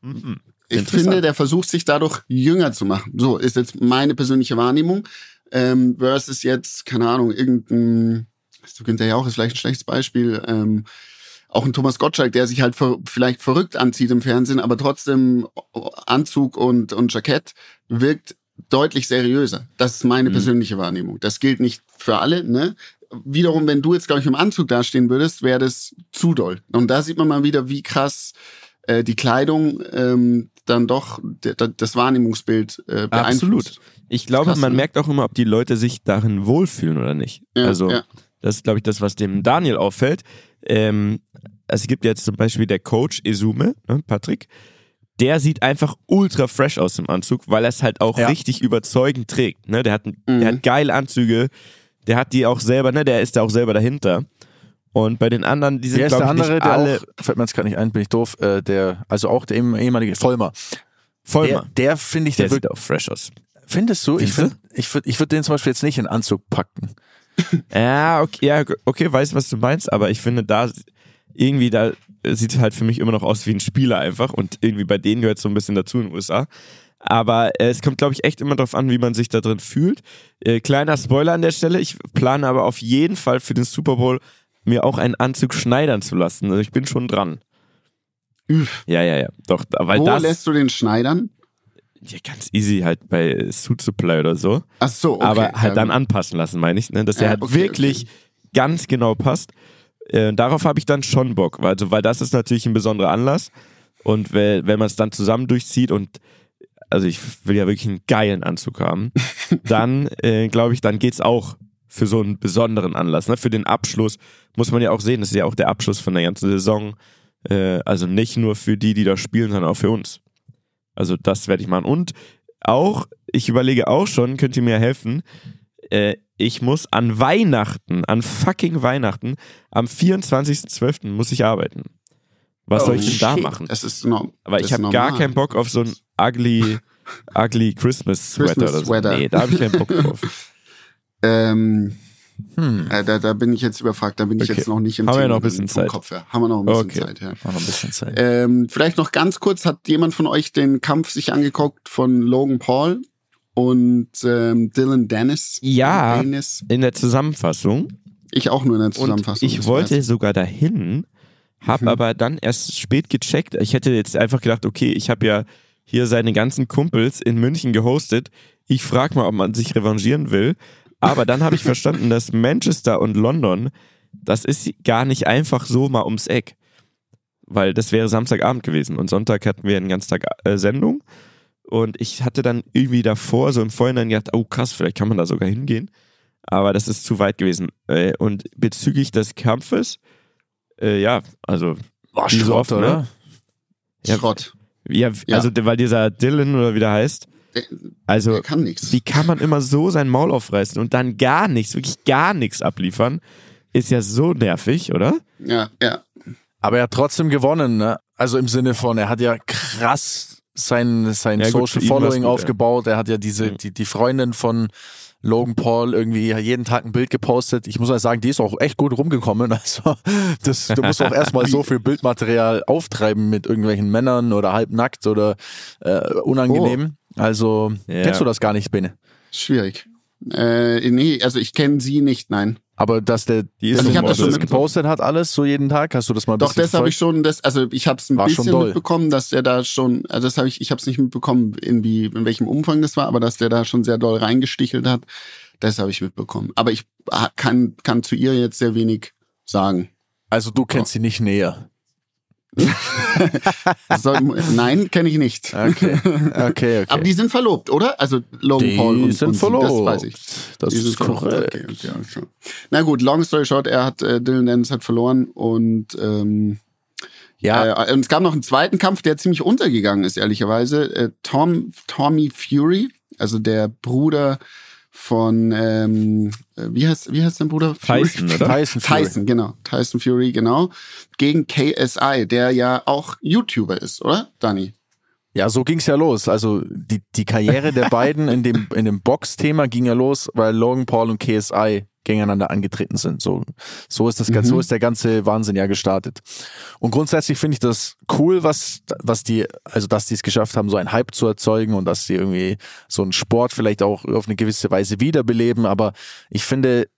Mhm. 0.00 0.36
ich 0.68 0.82
finde, 0.88 1.20
der 1.20 1.34
versucht 1.34 1.68
sich 1.68 1.84
dadurch 1.84 2.20
jünger 2.28 2.70
zu 2.72 2.84
machen. 2.84 3.12
So 3.16 3.38
ist 3.38 3.56
jetzt 3.56 3.80
meine 3.80 4.14
persönliche 4.14 4.56
Wahrnehmung. 4.56 5.08
Ähm, 5.50 5.96
versus 5.98 6.42
jetzt, 6.42 6.84
keine 6.86 7.08
Ahnung, 7.08 7.30
irgendein, 7.32 8.26
du 8.76 8.84
Günther 8.84 9.06
ja 9.06 9.16
auch 9.16 9.26
ist 9.26 9.34
vielleicht 9.34 9.56
ein 9.56 9.58
schlechtes 9.58 9.84
Beispiel, 9.84 10.42
ähm, 10.46 10.84
auch 11.48 11.64
ein 11.64 11.72
Thomas 11.72 11.98
Gottschalk, 11.98 12.32
der 12.32 12.46
sich 12.46 12.60
halt 12.60 12.76
ver 12.76 12.98
vielleicht 13.06 13.40
verrückt 13.40 13.76
anzieht 13.76 14.10
im 14.10 14.20
Fernsehen, 14.20 14.60
aber 14.60 14.76
trotzdem 14.76 15.48
Anzug 16.06 16.56
und, 16.58 16.92
und 16.92 17.12
Jackett 17.14 17.54
wirkt 17.88 18.36
deutlich 18.68 19.08
seriöser. 19.08 19.66
Das 19.78 19.94
ist 19.96 20.04
meine 20.04 20.28
Mhm. 20.28 20.34
persönliche 20.34 20.76
Wahrnehmung. 20.76 21.18
Das 21.20 21.40
gilt 21.40 21.60
nicht 21.60 21.82
für 21.96 22.18
alle, 22.18 22.44
ne? 22.44 22.76
Wiederum, 23.24 23.66
wenn 23.66 23.80
du 23.80 23.94
jetzt, 23.94 24.06
glaube 24.08 24.20
ich, 24.20 24.26
im 24.26 24.34
Anzug 24.34 24.68
dastehen 24.68 25.08
würdest, 25.08 25.42
wäre 25.42 25.58
das 25.58 25.94
zu 26.12 26.34
doll. 26.34 26.60
Und 26.72 26.88
da 26.88 27.00
sieht 27.02 27.16
man 27.16 27.28
mal 27.28 27.42
wieder, 27.42 27.70
wie 27.70 27.82
krass 27.82 28.34
äh, 28.82 29.02
die 29.02 29.16
Kleidung 29.16 29.82
ähm, 29.92 30.50
dann 30.66 30.86
doch 30.86 31.18
das 31.40 31.96
Wahrnehmungsbild 31.96 32.84
äh, 32.88 33.08
beeinflusst. 33.08 33.78
Absolut. 33.78 33.80
Ich 34.08 34.26
glaube, 34.26 34.46
Krass, 34.46 34.58
man 34.58 34.72
ne? 34.72 34.76
merkt 34.76 34.96
auch 34.98 35.08
immer, 35.08 35.24
ob 35.24 35.34
die 35.34 35.44
Leute 35.44 35.76
sich 35.76 36.02
darin 36.02 36.46
wohlfühlen 36.46 36.98
oder 36.98 37.14
nicht. 37.14 37.42
Ja, 37.56 37.64
also, 37.64 37.90
ja. 37.90 38.04
das 38.40 38.56
ist, 38.56 38.64
glaube 38.64 38.78
ich, 38.78 38.82
das, 38.82 39.00
was 39.00 39.14
dem 39.16 39.42
Daniel 39.42 39.76
auffällt. 39.76 40.22
Ähm, 40.66 41.20
also, 41.66 41.82
es 41.82 41.86
gibt 41.88 42.04
jetzt 42.04 42.24
zum 42.24 42.36
Beispiel 42.36 42.66
der 42.66 42.78
Coach 42.78 43.20
Esume, 43.24 43.74
ne, 43.86 44.00
Patrick, 44.06 44.46
der 45.20 45.40
sieht 45.40 45.62
einfach 45.62 45.96
ultra 46.06 46.46
fresh 46.46 46.78
aus 46.78 46.98
im 46.98 47.10
Anzug, 47.10 47.42
weil 47.48 47.64
er 47.64 47.68
es 47.70 47.82
halt 47.82 48.00
auch 48.00 48.18
Ja. 48.18 48.28
richtig 48.28 48.62
überzeugend 48.62 49.28
trägt. 49.28 49.68
Ne? 49.68 49.82
Der, 49.82 49.92
hat, 49.92 50.06
Mhm. 50.06 50.14
der 50.26 50.46
hat 50.48 50.62
geile 50.62 50.94
Anzüge, 50.94 51.48
der 52.06 52.16
hat 52.16 52.32
die 52.32 52.46
auch 52.46 52.60
selber, 52.60 52.92
ne? 52.92 53.04
der 53.04 53.20
ist 53.20 53.34
da 53.36 53.42
auch 53.42 53.50
selber 53.50 53.74
dahinter. 53.74 54.22
Und 54.92 55.18
bei 55.18 55.28
den 55.28 55.44
anderen, 55.44 55.80
die 55.80 55.88
sind, 55.88 55.98
Wer 55.98 56.06
ist 56.06 56.12
der 56.12 56.20
glaube 56.20 56.36
ich, 56.36 56.42
andere, 56.42 56.54
nicht 56.54 56.64
der 56.64 56.72
alle 56.72 56.96
auch, 57.18 57.24
fällt 57.24 57.36
mir 57.36 57.44
jetzt 57.44 57.54
gerade 57.54 57.68
nicht 57.68 57.78
ein, 57.78 57.90
bin 57.90 58.02
ich 58.02 58.08
doof, 58.08 58.36
äh, 58.40 58.62
der, 58.62 59.04
also 59.08 59.28
auch 59.28 59.44
der 59.44 59.56
ehem- 59.58 59.74
ehemalige 59.76 60.14
Vollmer. 60.16 60.52
Vollmer. 61.24 61.66
Der, 61.76 61.88
der 61.90 61.96
finde 61.98 62.30
ich, 62.30 62.36
Der 62.36 62.44
der, 62.46 62.54
sieht 62.54 62.62
wirkt, 62.64 62.72
auch 62.72 62.78
fresh 62.78 63.08
aus. 63.10 63.30
Findest 63.68 64.06
du? 64.06 64.18
Ich 64.18 64.32
Findest 64.32 64.56
finde, 64.60 64.74
ich 64.74 64.94
würde 64.94 65.08
ich 65.08 65.18
würd 65.18 65.32
den 65.32 65.42
zum 65.44 65.54
Beispiel 65.54 65.70
jetzt 65.70 65.82
nicht 65.82 65.98
in 65.98 66.06
Anzug 66.06 66.48
packen. 66.50 66.94
Ja, 67.72 68.20
okay, 68.20 68.46
ja, 68.46 68.64
okay, 68.84 69.12
weiß, 69.12 69.32
was 69.32 69.48
du 69.48 69.58
meinst, 69.58 69.92
aber 69.92 70.10
ich 70.10 70.20
finde 70.20 70.42
da 70.42 70.68
irgendwie 71.34 71.70
da 71.70 71.92
sieht 72.26 72.52
es 72.52 72.58
halt 72.58 72.74
für 72.74 72.82
mich 72.82 72.98
immer 72.98 73.12
noch 73.12 73.22
aus 73.22 73.46
wie 73.46 73.52
ein 73.52 73.60
Spieler 73.60 73.98
einfach 73.98 74.32
und 74.32 74.58
irgendwie 74.60 74.84
bei 74.84 74.98
denen 74.98 75.22
gehört 75.22 75.38
so 75.38 75.48
ein 75.48 75.54
bisschen 75.54 75.76
dazu 75.76 75.98
in 75.98 76.06
den 76.06 76.14
USA. 76.14 76.46
Aber 76.98 77.52
äh, 77.60 77.68
es 77.68 77.80
kommt, 77.80 77.98
glaube 77.98 78.14
ich, 78.14 78.24
echt 78.24 78.40
immer 78.40 78.56
darauf 78.56 78.74
an, 78.74 78.90
wie 78.90 78.98
man 78.98 79.14
sich 79.14 79.28
da 79.28 79.40
drin 79.40 79.60
fühlt. 79.60 80.00
Äh, 80.40 80.60
kleiner 80.60 80.96
Spoiler 80.96 81.32
an 81.32 81.42
der 81.42 81.52
Stelle, 81.52 81.80
ich 81.80 81.96
plane 82.12 82.46
aber 82.46 82.64
auf 82.64 82.78
jeden 82.78 83.14
Fall 83.14 83.38
für 83.40 83.54
den 83.54 83.64
Super 83.64 83.96
Bowl 83.96 84.18
mir 84.64 84.84
auch 84.84 84.98
einen 84.98 85.14
Anzug 85.14 85.54
schneidern 85.54 86.02
zu 86.02 86.16
lassen. 86.16 86.46
Also 86.46 86.58
ich 86.60 86.72
bin 86.72 86.86
schon 86.86 87.06
dran. 87.06 87.40
Üff. 88.50 88.82
Ja, 88.86 89.02
ja, 89.02 89.16
ja. 89.16 89.28
Doch, 89.46 89.64
weil 89.78 90.00
Wo 90.00 90.06
das 90.06 90.22
lässt 90.22 90.46
du 90.46 90.52
den 90.52 90.68
schneidern? 90.68 91.30
Ja, 92.02 92.18
ganz 92.22 92.48
easy 92.52 92.80
halt 92.80 93.08
bei 93.08 93.50
Suit 93.50 93.80
Supply 93.80 94.20
oder 94.20 94.36
so. 94.36 94.62
Ach 94.78 94.88
so, 94.88 95.14
okay. 95.16 95.24
aber 95.24 95.52
halt 95.52 95.76
dann 95.76 95.90
anpassen 95.90 96.38
lassen, 96.38 96.60
meine 96.60 96.78
ich, 96.78 96.90
ne? 96.90 97.04
dass 97.04 97.16
der 97.16 97.30
halt 97.30 97.42
okay, 97.42 97.54
wirklich 97.54 98.06
ganz 98.54 98.86
genau 98.86 99.14
passt. 99.14 99.52
Äh, 100.08 100.32
darauf 100.32 100.64
habe 100.64 100.78
ich 100.78 100.86
dann 100.86 101.02
schon 101.02 101.34
Bock, 101.34 101.60
weil, 101.60 101.72
also, 101.72 101.90
weil 101.90 102.02
das 102.02 102.20
ist 102.20 102.32
natürlich 102.32 102.66
ein 102.66 102.72
besonderer 102.72 103.10
Anlass 103.10 103.50
und 104.04 104.32
wenn, 104.32 104.66
wenn 104.66 104.78
man 104.78 104.86
es 104.86 104.96
dann 104.96 105.12
zusammen 105.12 105.46
durchzieht 105.46 105.90
und 105.90 106.18
also 106.90 107.06
ich 107.06 107.20
will 107.44 107.56
ja 107.56 107.66
wirklich 107.66 107.88
einen 107.88 108.00
geilen 108.06 108.42
Anzug 108.42 108.80
haben, 108.80 109.12
dann 109.64 110.08
äh, 110.22 110.48
glaube 110.48 110.74
ich, 110.74 110.80
dann 110.80 110.98
geht's 110.98 111.20
auch 111.20 111.56
für 111.88 112.06
so 112.06 112.20
einen 112.20 112.38
besonderen 112.38 112.94
Anlass. 112.94 113.28
Ne? 113.28 113.36
Für 113.36 113.50
den 113.50 113.66
Abschluss 113.66 114.18
muss 114.56 114.70
man 114.70 114.82
ja 114.82 114.90
auch 114.90 115.00
sehen, 115.00 115.20
das 115.20 115.30
ist 115.30 115.36
ja 115.36 115.44
auch 115.44 115.54
der 115.54 115.68
Abschluss 115.68 116.00
von 116.00 116.14
der 116.14 116.22
ganzen 116.22 116.50
Saison. 116.50 116.94
Äh, 117.48 117.80
also 117.84 118.06
nicht 118.06 118.36
nur 118.36 118.56
für 118.56 118.76
die, 118.76 118.94
die 118.94 119.04
da 119.04 119.16
spielen, 119.16 119.50
sondern 119.50 119.70
auch 119.70 119.76
für 119.76 119.90
uns. 119.90 120.20
Also 120.98 121.16
das 121.16 121.48
werde 121.48 121.62
ich 121.62 121.68
machen. 121.68 121.84
Und 121.84 122.12
auch, 122.60 123.06
ich 123.26 123.48
überlege 123.48 123.86
auch 123.88 124.06
schon, 124.06 124.36
könnt 124.36 124.56
ihr 124.56 124.62
mir 124.62 124.78
helfen, 124.78 125.22
äh, 125.90 126.16
ich 126.36 126.60
muss 126.62 126.92
an 126.92 127.18
Weihnachten, 127.18 128.04
an 128.04 128.22
fucking 128.22 128.82
Weihnachten, 128.82 129.36
am 129.70 129.86
24.12. 129.86 131.08
muss 131.08 131.32
ich 131.32 131.44
arbeiten. 131.44 131.82
Was 132.66 132.84
soll 132.86 132.96
ich 132.96 133.08
denn 133.10 133.18
da 133.20 133.32
Oh, 133.32 133.34
shit. 133.36 133.42
machen? 133.44 133.66
Das 133.68 133.82
ist 133.84 134.04
norm 134.04 134.32
Aber 134.44 134.60
ich 134.60 134.72
habe 134.72 134.90
gar 134.90 135.16
keinen 135.16 135.34
Bock 135.34 135.54
auf 135.56 135.70
so 135.70 135.80
ein 135.80 135.92
ugly, 136.20 136.78
ugly 137.34 137.74
Christmas 137.74 138.32
Sweater 138.34 138.54
Christmas 138.54 138.70
oder 138.70 138.78
so. 138.80 138.84
Sweater. 138.86 139.16
Nee, 139.16 139.28
da 139.28 139.40
habe 139.40 139.52
ich 139.52 139.58
keinen 139.58 139.72
Bock 139.72 139.88
drauf. 139.88 140.20
Ähm, 141.20 141.96
Hm. 142.56 142.88
äh, 142.90 143.04
da, 143.04 143.18
da 143.18 143.32
bin 143.34 143.52
ich 143.52 143.60
jetzt 143.60 143.80
überfragt, 143.80 144.18
da 144.20 144.24
bin 144.24 144.38
ich 144.38 144.48
Okay. 144.50 144.58
jetzt 144.58 144.68
noch 144.68 144.80
nicht 144.80 144.98
im 144.98 145.06
Haben 145.08 145.16
wir 145.16 145.22
Thema 145.22 145.28
noch 145.28 145.36
ein 145.36 145.42
bisschen 145.42 145.68
Zeit. 145.68 145.88
Kopf 145.88 146.10
her. 146.10 146.24
Haben 146.28 146.42
wir 146.42 146.48
noch 146.48 146.60
ein 146.60 146.66
bisschen 146.66 146.84
Okay. 146.84 147.00
Zeit, 147.00 147.20
ja. 147.20 147.28
Noch 147.44 147.56
ein 147.58 147.64
bisschen 147.66 147.92
Zeit. 147.92 148.14
Ähm, 148.16 148.66
vielleicht 148.68 148.96
noch 148.96 149.12
ganz 149.12 149.40
kurz, 149.40 149.64
hat 149.64 149.86
jemand 149.88 150.14
von 150.14 150.26
euch 150.26 150.52
den 150.52 150.80
Kampf 150.80 151.10
sich 151.10 151.32
angeguckt 151.32 151.88
von 151.88 152.20
Logan 152.22 152.58
Paul 152.58 153.02
und 153.54 154.08
ähm, 154.24 154.70
Dylan 154.72 155.08
Dennis? 155.08 155.58
Ja. 155.62 156.18
Dennis? 156.22 156.64
In 156.68 156.80
der 156.80 156.92
Zusammenfassung. 156.92 157.88
Ich 158.30 158.50
auch 158.50 158.64
nur 158.64 158.74
in 158.76 158.80
der 158.80 158.86
Und 158.88 158.94
Zusammenfassung. 158.94 159.48
ich 159.48 159.56
das 159.56 159.66
wollte 159.66 159.96
weiß 159.96 160.06
sogar 160.06 160.32
dahin, 160.32 161.06
habe 161.60 161.84
Mhm. 161.84 161.88
aber 161.88 162.14
dann 162.14 162.38
erst 162.38 162.78
spät 162.78 163.08
gecheckt. 163.10 163.54
Ich 163.60 163.72
hätte 163.74 163.90
jetzt 163.90 164.16
einfach 164.16 164.40
gedacht, 164.40 164.66
okay, 164.66 164.92
ich 164.92 165.10
habe 165.10 165.26
ja 165.26 165.44
hier 165.84 166.06
seine 166.06 166.32
ganzen 166.32 166.68
Kumpels 166.68 167.20
in 167.20 167.38
München 167.38 167.72
gehostet. 167.72 168.30
Ich 168.66 168.82
frage 168.82 169.14
mal, 169.14 169.26
ob 169.26 169.34
man 169.34 169.54
sich 169.54 169.74
revanchieren 169.74 170.30
will. 170.30 170.54
Aber 171.00 171.26
dann 171.26 171.42
habe 171.42 171.54
ich 171.54 171.62
verstanden, 171.62 172.10
dass 172.10 172.32
Manchester 172.32 173.00
und 173.00 173.16
London, 173.16 173.70
das 174.12 174.44
ist 174.44 174.70
gar 174.84 175.04
nicht 175.04 175.26
einfach 175.26 175.64
so 175.66 175.88
mal 175.88 176.04
ums 176.04 176.26
Eck. 176.26 176.56
Weil 177.46 177.72
das 177.72 177.92
wäre 177.92 178.08
Samstagabend 178.08 178.62
gewesen 178.62 178.96
und 178.96 179.08
Sonntag 179.08 179.46
hatten 179.46 179.66
wir 179.66 179.76
einen 179.76 179.88
ganzen 179.88 180.10
Tag 180.10 180.24
äh, 180.44 180.58
Sendung. 180.58 181.02
Und 181.62 182.00
ich 182.00 182.22
hatte 182.22 182.42
dann 182.42 182.62
irgendwie 182.72 183.02
davor 183.02 183.52
so 183.52 183.62
im 183.62 183.70
Vorhinein 183.70 184.08
gedacht, 184.08 184.30
oh 184.32 184.44
krass, 184.44 184.72
vielleicht 184.72 184.96
kann 184.96 185.08
man 185.08 185.18
da 185.18 185.26
sogar 185.26 185.48
hingehen. 185.48 185.90
Aber 186.42 186.72
das 186.72 186.88
ist 186.88 187.04
zu 187.04 187.18
weit 187.18 187.38
gewesen. 187.38 187.68
Äh, 187.86 188.14
Und 188.18 188.44
bezüglich 188.56 189.10
des 189.10 189.34
Kampfes, 189.34 189.98
äh, 190.80 191.00
ja, 191.00 191.20
also, 191.42 191.76
War 192.12 192.30
wie 192.30 192.38
so 192.38 192.46
Schrott, 192.46 192.56
oft, 192.56 192.70
ne? 192.70 192.76
oder? 192.78 193.06
Schrott. 194.06 194.54
ja, 194.88 195.10
Ja. 195.26 195.36
also 195.36 195.50
weil 195.60 195.76
dieser 195.76 196.10
Dylan 196.10 196.54
oder 196.54 196.74
wie 196.74 196.80
der 196.80 196.92
heißt, 196.92 197.28
Der, 197.54 197.62
also 198.06 198.32
der 198.32 198.42
kann 198.42 198.62
nichts. 198.62 198.92
wie 198.92 199.00
kann 199.00 199.26
man 199.26 199.38
immer 199.38 199.60
so 199.60 199.90
sein 199.90 200.08
Maul 200.08 200.30
aufreißen 200.30 200.80
und 200.80 200.94
dann 200.94 201.16
gar 201.16 201.48
nichts, 201.48 201.74
wirklich 201.74 202.04
gar 202.04 202.34
nichts 202.34 202.62
abliefern, 202.62 203.20
ist 203.72 203.90
ja 203.90 204.02
so 204.02 204.32
nervig, 204.32 204.94
oder? 204.94 205.18
Ja, 205.38 205.70
ja. 205.82 206.02
Aber 206.60 206.78
er 206.78 206.84
hat 206.84 206.90
trotzdem 206.90 207.28
gewonnen, 207.28 207.76
ne? 207.76 207.98
Also 208.16 208.38
im 208.38 208.48
Sinne 208.48 208.74
von, 208.74 208.98
er 208.98 209.08
hat 209.08 209.20
ja 209.20 209.38
krass 209.38 210.38
sein, 210.54 211.12
sein 211.12 211.40
Ja, 211.40 211.50
Social 211.50 211.82
Following 211.82 212.22
gut, 212.22 212.28
ja. 212.28 212.28
aufgebaut. 212.28 212.86
Er 212.86 212.96
hat 212.96 213.08
ja 213.08 213.16
diese, 213.16 213.52
die, 213.52 213.72
die 213.72 213.84
Freundin 213.84 214.32
von 214.32 214.68
Logan 215.20 215.54
Paul 215.54 215.94
irgendwie 215.94 216.32
jeden 216.34 216.64
Tag 216.64 216.84
ein 216.84 216.92
Bild 216.92 217.10
gepostet. 217.10 217.66
Ich 217.66 217.78
muss 217.80 217.88
mal 217.88 217.98
sagen, 217.98 218.20
die 218.20 218.28
ist 218.28 218.40
auch 218.40 218.54
echt 218.60 218.76
gut 218.76 218.96
rumgekommen. 218.96 219.52
Also 219.58 219.96
das, 220.42 220.68
du 220.68 220.82
musst 220.82 221.02
auch 221.02 221.12
erstmal 221.12 221.46
so 221.46 221.62
viel 221.62 221.80
Bildmaterial 221.80 222.62
auftreiben 222.66 223.28
mit 223.30 223.46
irgendwelchen 223.46 223.90
Männern 223.90 224.32
oder 224.32 224.52
halbnackt 224.52 225.06
oder 225.06 225.36
äh, 225.80 226.14
unangenehm. 226.20 226.96
Also 227.18 227.72
Ja. 227.86 228.02
kennst 228.02 228.20
du 228.20 228.24
das 228.24 228.40
gar 228.40 228.52
nicht, 228.52 228.70
Bene? 228.70 228.94
Schwierig. 229.30 229.86
Äh, 230.32 230.90
nee, 230.90 231.22
also 231.22 231.38
ich 231.38 231.52
kenne 231.52 231.80
sie 231.80 232.00
nicht, 232.00 232.28
nein. 232.30 232.58
Aber 232.74 233.00
dass 233.00 233.24
der 233.24 233.44
Die 233.60 233.70
ist 233.70 233.78
Also 233.78 233.88
dass 233.88 233.92
ich 233.92 233.98
hab 233.98 234.06
das 234.06 234.16
schon 234.18 234.26
das 234.30 234.38
gepostet 234.40 234.86
hat, 234.86 235.00
alles 235.00 235.32
so 235.32 235.44
jeden 235.44 235.68
Tag, 235.68 235.94
hast 235.94 236.08
du 236.08 236.14
das 236.14 236.26
mal 236.26 236.34
ein 236.34 236.38
Doch, 236.40 236.52
das 236.54 236.74
habe 236.74 236.88
ich 236.88 236.96
schon, 236.96 237.22
das, 237.22 237.42
also 237.44 237.66
ich 237.70 237.86
habe 237.86 238.00
es 238.00 238.08
ein 238.10 238.16
War 238.16 238.26
bisschen 238.26 238.56
mitbekommen, 238.58 239.10
dass 239.10 239.28
der 239.30 239.42
da 239.42 239.62
schon, 239.64 240.04
also 240.08 240.26
das 240.26 240.36
habe 240.38 240.48
ich, 240.48 240.60
ich 240.60 240.70
habe 240.70 240.80
es 240.80 240.86
nicht 240.86 240.98
mitbekommen, 240.98 241.54
in, 241.62 241.84
wie, 241.84 242.06
in 242.06 242.24
welchem 242.24 242.48
Umfang 242.48 242.82
das 242.82 242.96
war, 242.96 243.06
aber 243.06 243.20
dass 243.20 243.36
der 243.36 243.48
da 243.48 243.64
schon 243.64 243.84
sehr 243.84 243.98
doll 243.98 244.18
reingestichelt 244.18 244.86
hat, 244.86 245.02
das 245.60 245.78
habe 245.78 245.90
ich 245.90 246.00
mitbekommen. 246.00 246.50
Aber 246.56 246.70
ich 246.72 246.84
ha- 247.12 247.30
kann, 247.36 247.74
kann 247.82 248.02
zu 248.02 248.14
ihr 248.16 248.38
jetzt 248.38 248.58
sehr 248.58 248.74
wenig 248.74 249.12
sagen. 249.44 249.90
Also 250.30 250.50
du 250.50 250.64
kennst 250.66 250.92
sie 250.92 251.00
nicht 251.00 251.20
näher. 251.20 251.70
Soll, 253.98 254.20
nein, 254.54 254.90
kenne 254.90 255.08
ich 255.08 255.18
nicht. 255.18 255.54
Okay, 255.54 255.98
okay, 256.04 256.48
okay. 256.50 256.84
Aber 256.88 257.02
die 257.02 257.12
sind 257.12 257.30
verlobt, 257.30 257.70
oder? 257.70 258.00
Also 258.00 258.20
Logan 258.40 258.68
Die 258.68 258.76
Paul 258.76 259.02
und, 259.04 259.12
sind 259.12 259.28
und 259.28 259.34
verlobt. 259.34 259.64
das 259.64 259.72
weiß 259.72 260.02
ich. 260.04 260.14
Das 260.58 260.72
Die 260.74 260.80
ist 260.80 260.98
korrekt. 260.98 261.54
Okay, 261.54 261.66
okay. 261.68 262.26
Na 262.70 262.82
gut, 262.82 263.02
long 263.02 263.22
story 263.22 263.44
short, 263.44 263.66
er 263.66 263.84
hat 263.84 264.02
äh, 264.02 264.20
Dylan 264.20 264.46
Dennis 264.46 264.70
hat 264.70 264.82
verloren 264.82 265.26
und 265.34 265.88
ähm, 266.00 266.58
Ja, 267.38 267.84
äh, 267.86 267.92
und 267.92 268.00
es 268.00 268.08
gab 268.08 268.22
noch 268.22 268.32
einen 268.32 268.42
zweiten 268.42 268.78
Kampf, 268.78 269.02
der 269.02 269.16
ziemlich 269.16 269.42
untergegangen 269.42 270.04
ist, 270.04 270.16
ehrlicherweise. 270.16 270.94
Äh, 270.96 271.10
Tom, 271.22 271.72
Tommy 271.86 272.30
Fury, 272.34 272.88
also 273.18 273.38
der 273.38 273.68
Bruder 273.68 274.38
von, 275.00 275.52
ähm, 275.52 276.32
äh, 276.56 276.66
wie 276.70 276.86
heißt, 276.86 277.12
wie 277.12 277.22
heißt 277.22 277.36
sein 277.36 277.48
Bruder? 277.48 277.74
Tyson, 277.80 278.30
oder? 278.30 278.48
Tyson 278.48 278.80
Fury. 278.82 279.04
Tyson, 279.04 279.26
genau. 279.26 279.54
Tyson 279.62 280.00
Fury, 280.00 280.32
genau. 280.32 280.70
Gegen 281.16 281.46
KSI, 281.46 282.26
der 282.26 282.50
ja 282.50 282.82
auch 282.84 283.16
YouTuber 283.22 283.80
ist, 283.80 284.02
oder, 284.02 284.28
Dani? 284.40 284.74
Ja, 285.34 285.48
so 285.48 285.62
ging's 285.62 285.86
ja 285.86 285.94
los. 285.94 286.28
Also 286.28 286.62
die, 286.68 287.02
die 287.14 287.24
Karriere 287.24 287.72
der 287.72 287.88
beiden 287.90 288.28
in 288.28 288.42
dem, 288.42 288.66
in 288.74 288.84
dem 288.86 289.02
Box-Thema 289.02 289.68
ging 289.68 289.84
ja 289.86 289.92
los, 289.92 290.28
weil 290.34 290.54
Logan 290.56 290.86
Paul 290.86 291.10
und 291.10 291.18
KSI 291.20 291.84
gegeneinander 292.04 292.50
angetreten 292.50 292.96
sind. 292.96 293.20
So, 293.20 293.42
so 293.88 294.08
ist 294.08 294.18
das 294.18 294.32
Ganze, 294.32 294.48
Mhm. 294.50 294.54
so 294.54 294.60
ist 294.60 294.70
der 294.70 294.78
ganze 294.78 295.26
Wahnsinn 295.26 295.56
ja 295.56 295.66
gestartet. 295.66 296.20
Und 296.80 296.90
grundsätzlich 296.90 297.36
finde 297.36 297.56
ich 297.56 297.58
das 297.60 297.96
cool, 298.18 298.42
was, 298.42 298.80
was 299.02 299.22
die, 299.24 299.44
also 299.64 299.86
dass 299.86 300.06
die 300.06 300.14
es 300.14 300.22
geschafft 300.22 300.56
haben, 300.56 300.70
so 300.70 300.78
einen 300.78 300.90
Hype 300.92 301.14
zu 301.14 301.26
erzeugen 301.26 301.74
und 301.74 301.84
dass 301.84 302.06
sie 302.06 302.14
irgendwie 302.14 302.56
so 302.88 303.02
einen 303.02 303.12
Sport 303.12 303.52
vielleicht 303.52 303.82
auch 303.82 304.06
auf 304.06 304.26
eine 304.26 304.36
gewisse 304.36 304.70
Weise 304.70 305.00
wiederbeleben. 305.00 305.66
Aber 305.66 305.92
ich 306.30 306.44
finde, 306.44 306.88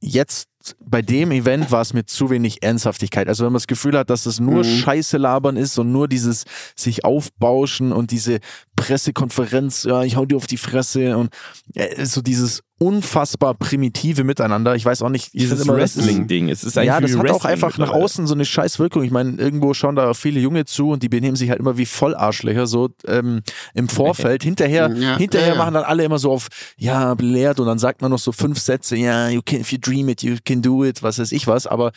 jetzt 0.00 0.48
bei 0.84 1.02
dem 1.02 1.30
Event 1.30 1.70
war 1.70 1.80
es 1.80 1.94
mit 1.94 2.10
zu 2.10 2.30
wenig 2.30 2.62
Ernsthaftigkeit. 2.62 3.28
Also 3.28 3.44
wenn 3.44 3.52
man 3.52 3.58
das 3.58 3.66
Gefühl 3.66 3.96
hat, 3.96 4.10
dass 4.10 4.26
es 4.26 4.40
nur 4.40 4.58
Mhm. 4.64 4.64
Scheiße 4.64 5.16
labern 5.16 5.56
ist 5.56 5.78
und 5.78 5.90
nur 5.92 6.08
dieses 6.08 6.44
sich 6.76 7.04
aufbauschen 7.04 7.92
und 7.92 8.10
diese 8.10 8.40
Pressekonferenz, 8.76 9.84
ja, 9.84 10.02
ich 10.02 10.16
hau 10.16 10.26
dir 10.26 10.36
auf 10.36 10.46
die 10.46 10.56
Fresse 10.56 11.16
und 11.16 11.30
äh, 11.74 12.04
so 12.04 12.20
dieses 12.22 12.62
unfassbar 12.82 13.52
primitive 13.54 14.24
Miteinander. 14.24 14.74
Ich 14.74 14.86
weiß 14.86 15.02
auch 15.02 15.10
nicht, 15.10 15.34
ich 15.34 15.42
Dieses 15.42 15.58
das 15.58 15.68
Wrestling-Ding. 15.68 16.48
Es 16.48 16.64
ist 16.64 16.78
eigentlich 16.78 16.86
ja, 16.86 17.00
das 17.00 17.14
hat 17.14 17.30
auch 17.30 17.44
einfach 17.44 17.76
nach 17.76 17.90
außen 17.90 18.26
so 18.26 18.32
eine 18.32 18.46
scheiß 18.46 18.78
Wirkung. 18.78 19.02
Ich 19.02 19.10
meine, 19.10 19.36
irgendwo 19.36 19.74
schauen 19.74 19.96
da 19.96 20.14
viele 20.14 20.40
Junge 20.40 20.64
zu 20.64 20.88
und 20.88 21.02
die 21.02 21.10
benehmen 21.10 21.36
sich 21.36 21.50
halt 21.50 21.60
immer 21.60 21.76
wie 21.76 21.84
Vollarschlöcher, 21.84 22.66
so 22.66 22.88
ähm, 23.06 23.42
im 23.74 23.90
Vorfeld. 23.90 24.42
Hinterher, 24.50 24.90
Ja, 24.96 25.18
hinterher 25.18 25.48
ja, 25.48 25.52
ja. 25.54 25.58
machen 25.58 25.74
dann 25.74 25.84
alle 25.84 26.04
immer 26.04 26.18
so 26.18 26.32
auf, 26.32 26.48
ja, 26.78 27.12
belehrt 27.12 27.60
und 27.60 27.66
dann 27.66 27.78
sagt 27.78 28.00
man 28.00 28.10
noch 28.10 28.18
so 28.18 28.32
fünf 28.32 28.58
Sätze, 28.58 28.96
ja, 28.96 29.28
you 29.28 29.42
can, 29.44 29.60
if 29.60 29.72
you 29.72 29.78
dream 29.78 30.08
it, 30.08 30.22
you 30.22 30.36
can 30.50 30.62
do 30.62 30.84
it, 30.84 31.02
was 31.02 31.18
weiß 31.18 31.32
ich 31.32 31.46
was, 31.46 31.66
aber 31.66 31.92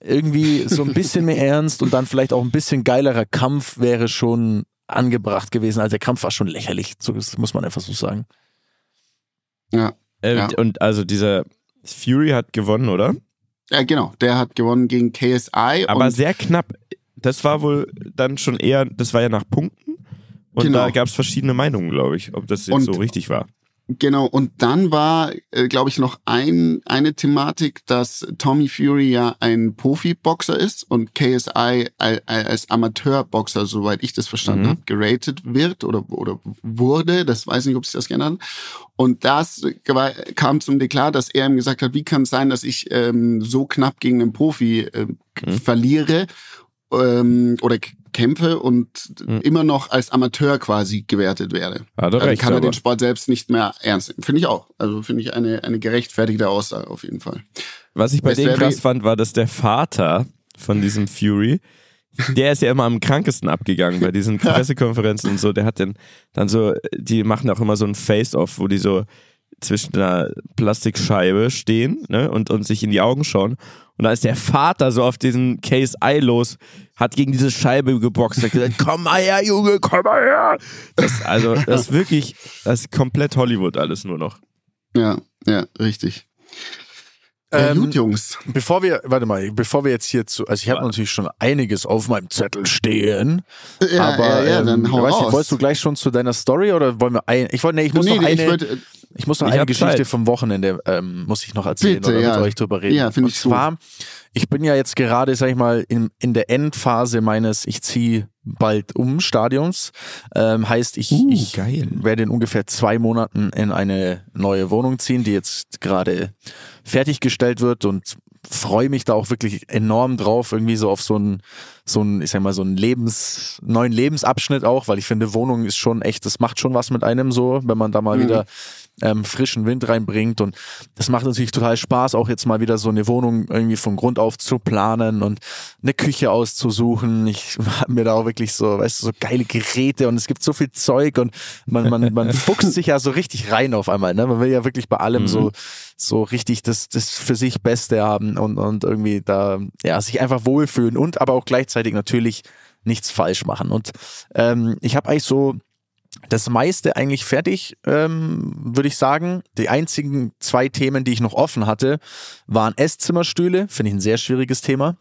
irgendwie 0.00 0.68
so 0.68 0.82
ein 0.84 0.94
bisschen 0.94 1.24
mehr 1.24 1.38
ernst 1.46 1.82
und 1.82 1.92
dann 1.92 2.06
vielleicht 2.06 2.32
auch 2.32 2.42
ein 2.42 2.50
bisschen 2.50 2.84
geilerer 2.84 3.24
Kampf 3.26 3.78
wäre 3.78 4.08
schon 4.08 4.64
angebracht 4.86 5.50
gewesen. 5.50 5.80
Also 5.80 5.90
der 5.90 5.98
Kampf 5.98 6.22
war 6.22 6.30
schon 6.30 6.46
lächerlich, 6.46 6.94
das 6.98 7.36
muss 7.38 7.54
man 7.54 7.64
einfach 7.64 7.80
so 7.80 7.92
sagen. 7.92 8.26
Ja. 9.72 9.92
Äh, 10.22 10.36
Ja. 10.36 10.48
Und 10.56 10.80
also 10.80 11.04
dieser 11.04 11.44
Fury 11.84 12.30
hat 12.30 12.52
gewonnen, 12.52 12.88
oder? 12.88 13.14
Ja, 13.70 13.82
genau. 13.82 14.12
Der 14.20 14.38
hat 14.38 14.54
gewonnen 14.54 14.86
gegen 14.88 15.12
KSI. 15.12 15.86
Aber 15.88 16.04
und 16.04 16.10
sehr 16.12 16.34
knapp. 16.34 16.72
Das 17.16 17.42
war 17.44 17.62
wohl 17.62 17.90
dann 18.14 18.38
schon 18.38 18.56
eher, 18.56 18.84
das 18.84 19.12
war 19.14 19.22
ja 19.22 19.28
nach 19.28 19.44
Punkten. 19.48 19.96
Und 20.54 20.62
Genau. 20.64 20.78
da 20.78 20.90
gab 20.90 21.08
es 21.08 21.14
verschiedene 21.14 21.52
Meinungen, 21.54 21.90
glaube 21.90 22.16
ich, 22.16 22.32
ob 22.34 22.46
das 22.46 22.66
jetzt 22.66 22.74
Und- 22.74 22.82
so 22.84 22.92
richtig 22.92 23.28
war. 23.28 23.46
Genau, 23.88 24.26
und 24.26 24.50
dann 24.58 24.90
war, 24.90 25.32
äh, 25.52 25.68
glaube 25.68 25.90
ich, 25.90 25.98
noch 25.98 26.18
ein, 26.24 26.80
eine 26.86 27.14
Thematik, 27.14 27.86
dass 27.86 28.26
Tommy 28.36 28.66
Fury 28.68 29.10
ja 29.10 29.36
ein 29.38 29.76
Profiboxer 29.76 30.58
ist 30.58 30.82
und 30.90 31.14
KSI 31.14 31.50
al- 31.54 31.90
al- 31.98 32.20
als 32.26 32.68
Amateurboxer, 32.68 33.64
soweit 33.66 34.02
ich 34.02 34.12
das 34.12 34.26
verstanden 34.26 34.64
Mhm. 34.64 34.68
habe, 34.70 34.80
geratet 34.86 35.42
wird 35.44 35.84
oder, 35.84 36.04
oder 36.10 36.40
wurde. 36.64 37.24
Das 37.24 37.46
weiß 37.46 37.66
nicht, 37.66 37.76
ob 37.76 37.86
sich 37.86 37.92
das 37.92 38.08
geändert 38.08 38.40
hat. 38.40 38.48
Und 38.96 39.24
das 39.24 39.62
kam 40.34 40.60
zum 40.60 40.80
Deklar, 40.80 41.12
dass 41.12 41.28
er 41.28 41.46
ihm 41.46 41.54
gesagt 41.54 41.80
hat, 41.82 41.94
wie 41.94 42.02
kann 42.02 42.22
es 42.22 42.30
sein, 42.30 42.50
dass 42.50 42.64
ich 42.64 42.86
ähm, 42.90 43.40
so 43.40 43.66
knapp 43.66 44.00
gegen 44.00 44.20
einen 44.20 44.32
Profi 44.32 44.80
äh, 44.80 45.06
Mhm. 45.46 45.52
verliere 45.60 46.26
ähm, 46.92 47.56
oder 47.60 47.76
kämpfe 48.16 48.58
und 48.58 48.88
Mhm. 49.26 49.40
immer 49.42 49.62
noch 49.62 49.90
als 49.90 50.10
Amateur 50.10 50.58
quasi 50.58 51.02
gewertet 51.06 51.52
werde. 51.52 51.84
Er 51.96 52.04
Also 52.04 52.18
recht. 52.18 52.40
kann 52.40 52.54
er 52.54 52.60
den 52.62 52.72
Sport 52.72 53.00
selbst 53.00 53.28
nicht 53.28 53.50
mehr 53.50 53.74
ernst 53.82 54.08
nehmen. 54.08 54.22
Finde 54.22 54.38
ich 54.40 54.46
auch. 54.46 54.68
Also 54.78 55.02
finde 55.02 55.20
ich 55.22 55.34
eine, 55.34 55.62
eine 55.64 55.78
gerechtfertigte 55.78 56.48
Aussage 56.48 56.88
auf 56.88 57.02
jeden 57.04 57.20
Fall. 57.20 57.42
Was 57.94 58.12
ich 58.14 58.22
bei 58.22 58.30
Es 58.30 58.36
denen 58.36 58.48
wäre- 58.48 58.58
krass 58.58 58.80
fand, 58.80 59.02
war, 59.04 59.16
dass 59.16 59.32
der 59.34 59.48
Vater 59.48 60.24
von 60.56 60.80
diesem 60.80 61.06
Fury, 61.08 61.60
der 62.34 62.52
ist 62.52 62.62
ja 62.62 62.70
immer 62.70 62.84
am 62.84 63.00
krankesten 63.00 63.48
abgegangen 63.50 64.00
bei 64.00 64.10
diesen 64.12 64.38
Pressekonferenzen 64.38 65.30
und 65.32 65.38
so. 65.40 65.52
Der 65.52 65.64
hat 65.66 65.78
dann, 65.80 65.94
dann 66.32 66.48
so, 66.48 66.72
die 66.96 67.22
machen 67.24 67.50
auch 67.50 67.60
immer 67.60 67.76
so 67.76 67.84
ein 67.84 67.94
Face-Off, 67.94 68.58
wo 68.58 68.66
die 68.68 68.78
so 68.78 69.04
zwischen 69.60 69.94
einer 69.94 70.30
Plastikscheibe 70.56 71.50
stehen 71.50 72.04
ne, 72.08 72.30
und, 72.30 72.50
und 72.50 72.66
sich 72.66 72.82
in 72.82 72.90
die 72.90 73.00
Augen 73.00 73.24
schauen. 73.24 73.56
Und 73.98 74.04
da 74.04 74.12
ist 74.12 74.24
der 74.24 74.36
Vater 74.36 74.92
so 74.92 75.02
auf 75.04 75.16
diesen 75.18 75.60
Case 75.60 75.96
Eye 76.02 76.20
los, 76.20 76.56
hat 76.96 77.16
gegen 77.16 77.32
diese 77.32 77.50
Scheibe 77.50 77.98
geboxt, 77.98 78.42
hat 78.42 78.52
gesagt, 78.52 78.74
komm 78.78 79.04
mal 79.04 79.20
her, 79.20 79.44
Junge, 79.44 79.78
komm 79.80 80.02
mal 80.02 80.22
her. 80.22 80.58
Das, 80.96 81.22
also, 81.22 81.54
das 81.54 81.82
ist 81.82 81.92
wirklich, 81.92 82.34
das 82.64 82.80
ist 82.80 82.92
komplett 82.92 83.36
Hollywood 83.36 83.76
alles 83.76 84.04
nur 84.04 84.18
noch. 84.18 84.38
Ja, 84.96 85.16
ja, 85.46 85.64
richtig. 85.78 86.26
Ja, 87.52 87.70
Ähm, 87.70 87.80
gut, 87.80 87.94
Jungs. 87.94 88.38
Bevor 88.46 88.82
wir, 88.82 89.00
warte 89.04 89.24
mal, 89.24 89.50
bevor 89.52 89.84
wir 89.84 89.92
jetzt 89.92 90.06
hier 90.06 90.26
zu, 90.26 90.46
also 90.48 90.62
ich 90.62 90.68
habe 90.68 90.82
natürlich 90.84 91.10
schon 91.12 91.28
einiges 91.38 91.86
auf 91.86 92.08
meinem 92.08 92.28
Zettel 92.28 92.66
stehen, 92.66 93.42
Ja, 93.88 94.08
aber 94.14 94.26
ja, 94.26 94.44
ja, 94.44 94.60
ähm, 94.60 94.66
dann 94.66 94.92
hau 94.92 94.98
ich 94.98 95.04
weiß 95.04 95.14
nicht, 95.14 95.24
raus. 95.26 95.32
wolltest 95.32 95.52
du 95.52 95.58
gleich 95.58 95.78
schon 95.78 95.94
zu 95.94 96.10
deiner 96.10 96.32
Story 96.32 96.72
oder 96.72 97.00
wollen 97.00 97.14
wir 97.14 97.28
ein, 97.28 97.48
ich 97.52 97.62
wollte, 97.62 97.76
nee, 97.76 97.86
ich 97.86 97.94
muss 97.94 98.04
nee, 98.04 98.16
noch 98.16 98.20
nee, 98.22 98.26
eine, 98.26 98.42
ich 98.42 98.48
würde, 98.50 98.78
ich 99.16 99.26
muss 99.26 99.40
noch 99.40 99.48
Ich 99.48 99.54
eine 99.54 99.66
Geschichte 99.66 99.96
Zeit. 99.98 100.06
vom 100.06 100.26
Wochenende, 100.26 100.78
ähm, 100.86 101.24
muss 101.26 101.44
ich 101.44 101.54
noch 101.54 101.66
erzählen 101.66 101.96
Bitte, 102.00 102.10
oder 102.10 102.20
ja. 102.20 102.36
mit 102.36 102.44
euch 102.46 102.54
drüber 102.54 102.82
reden. 102.82 102.96
Ja, 102.96 103.10
finde 103.10 103.26
Und 103.28 103.34
ich 103.34 103.42
gut. 103.42 103.50
zwar, 103.52 103.76
ich 104.32 104.48
bin 104.48 104.62
ja 104.64 104.74
jetzt 104.74 104.96
gerade, 104.96 105.34
sag 105.34 105.48
ich 105.48 105.56
mal, 105.56 105.84
in, 105.88 106.10
in 106.18 106.34
der 106.34 106.50
Endphase 106.50 107.20
meines, 107.20 107.66
ich 107.66 107.82
ziehe 107.82 108.28
bald 108.44 108.94
um 108.94 109.18
Stadions, 109.20 109.90
ähm, 110.34 110.68
heißt 110.68 110.98
ich, 110.98 111.10
Uh, 111.12 111.28
ich 111.32 111.52
geil. 111.54 111.88
werde 111.90 112.22
in 112.24 112.30
ungefähr 112.30 112.66
zwei 112.66 112.98
Monaten 112.98 113.50
in 113.50 113.72
eine 113.72 114.24
neue 114.34 114.70
Wohnung 114.70 114.98
ziehen, 114.98 115.24
die 115.24 115.32
jetzt 115.32 115.80
gerade 115.80 116.32
fertiggestellt 116.84 117.60
wird 117.60 117.84
und 117.84 118.16
freue 118.48 118.88
mich 118.88 119.04
da 119.04 119.14
auch 119.14 119.28
wirklich 119.30 119.68
enorm 119.68 120.16
drauf, 120.16 120.52
irgendwie 120.52 120.76
so 120.76 120.88
auf 120.88 121.02
so 121.02 121.16
einen, 121.16 121.40
so 121.84 122.00
einen, 122.00 122.22
ich 122.22 122.30
sag 122.30 122.42
mal, 122.42 122.52
so 122.52 122.62
einen 122.62 122.76
Lebens, 122.76 123.58
neuen 123.62 123.90
Lebensabschnitt 123.90 124.64
auch, 124.64 124.86
weil 124.86 124.98
ich 124.98 125.06
finde, 125.06 125.34
Wohnung 125.34 125.64
ist 125.64 125.76
schon 125.76 126.00
echt, 126.02 126.24
das 126.26 126.38
macht 126.38 126.60
schon 126.60 126.72
was 126.72 126.90
mit 126.90 127.02
einem 127.02 127.32
so, 127.32 127.60
wenn 127.64 127.76
man 127.76 127.90
da 127.90 128.00
mal 128.02 128.18
Mhm. 128.18 128.22
wieder 128.22 128.44
ähm, 129.02 129.24
frischen 129.24 129.66
Wind 129.66 129.86
reinbringt 129.88 130.40
und 130.40 130.56
das 130.94 131.08
macht 131.10 131.26
natürlich 131.26 131.50
total 131.50 131.76
Spaß, 131.76 132.14
auch 132.14 132.28
jetzt 132.30 132.46
mal 132.46 132.60
wieder 132.60 132.78
so 132.78 132.88
eine 132.88 133.06
Wohnung 133.06 133.46
irgendwie 133.50 133.76
von 133.76 133.96
Grund 133.96 134.18
auf 134.18 134.38
zu 134.38 134.58
planen 134.58 135.22
und 135.22 135.40
eine 135.82 135.92
Küche 135.92 136.30
auszusuchen. 136.30 137.26
Ich 137.26 137.58
habe 137.80 137.92
mir 137.92 138.04
da 138.04 138.14
auch 138.14 138.24
wirklich 138.24 138.54
so, 138.54 138.78
weißt 138.78 139.02
du, 139.02 139.06
so 139.06 139.12
geile 139.20 139.44
Geräte 139.44 140.08
und 140.08 140.16
es 140.16 140.26
gibt 140.26 140.42
so 140.42 140.52
viel 140.54 140.72
Zeug 140.72 141.18
und 141.18 141.34
man, 141.66 141.90
man, 141.90 142.12
man 142.14 142.32
fuchst 142.32 142.72
sich 142.72 142.86
ja 142.86 142.98
so 142.98 143.10
richtig 143.10 143.52
rein 143.52 143.74
auf 143.74 143.88
einmal. 143.90 144.14
Ne? 144.14 144.26
Man 144.26 144.40
will 144.40 144.50
ja 144.50 144.64
wirklich 144.64 144.88
bei 144.88 144.96
allem 144.96 145.26
Mhm. 145.26 145.28
so, 145.28 145.50
so 145.96 146.22
richtig 146.22 146.62
das, 146.62 146.88
das 146.88 147.10
für 147.10 147.34
sich 147.34 147.62
Beste 147.62 148.02
haben 148.02 148.38
und, 148.38 148.58
und 148.58 148.84
irgendwie 148.84 149.20
da, 149.20 149.58
ja, 149.82 150.00
sich 150.00 150.20
einfach 150.20 150.44
wohlfühlen 150.44 150.96
und 150.96 151.20
aber 151.20 151.32
auch 151.32 151.44
gleichzeitig 151.44 151.92
natürlich 151.94 152.42
nichts 152.84 153.10
falsch 153.10 153.44
machen. 153.44 153.70
Und 153.70 153.90
ähm, 154.34 154.76
ich 154.80 154.96
habe 154.96 155.08
eigentlich 155.08 155.24
so 155.24 155.56
das 156.28 156.48
meiste 156.48 156.96
eigentlich 156.96 157.24
fertig, 157.24 157.76
ähm, 157.86 158.52
würde 158.56 158.88
ich 158.88 158.96
sagen. 158.96 159.42
Die 159.58 159.68
einzigen 159.68 160.32
zwei 160.40 160.68
Themen, 160.68 161.04
die 161.04 161.12
ich 161.12 161.20
noch 161.20 161.34
offen 161.34 161.66
hatte, 161.66 161.98
waren 162.46 162.74
Esszimmerstühle, 162.76 163.68
finde 163.68 163.90
ich 163.90 163.94
ein 163.96 164.00
sehr 164.00 164.18
schwieriges 164.18 164.60
Thema, 164.60 164.96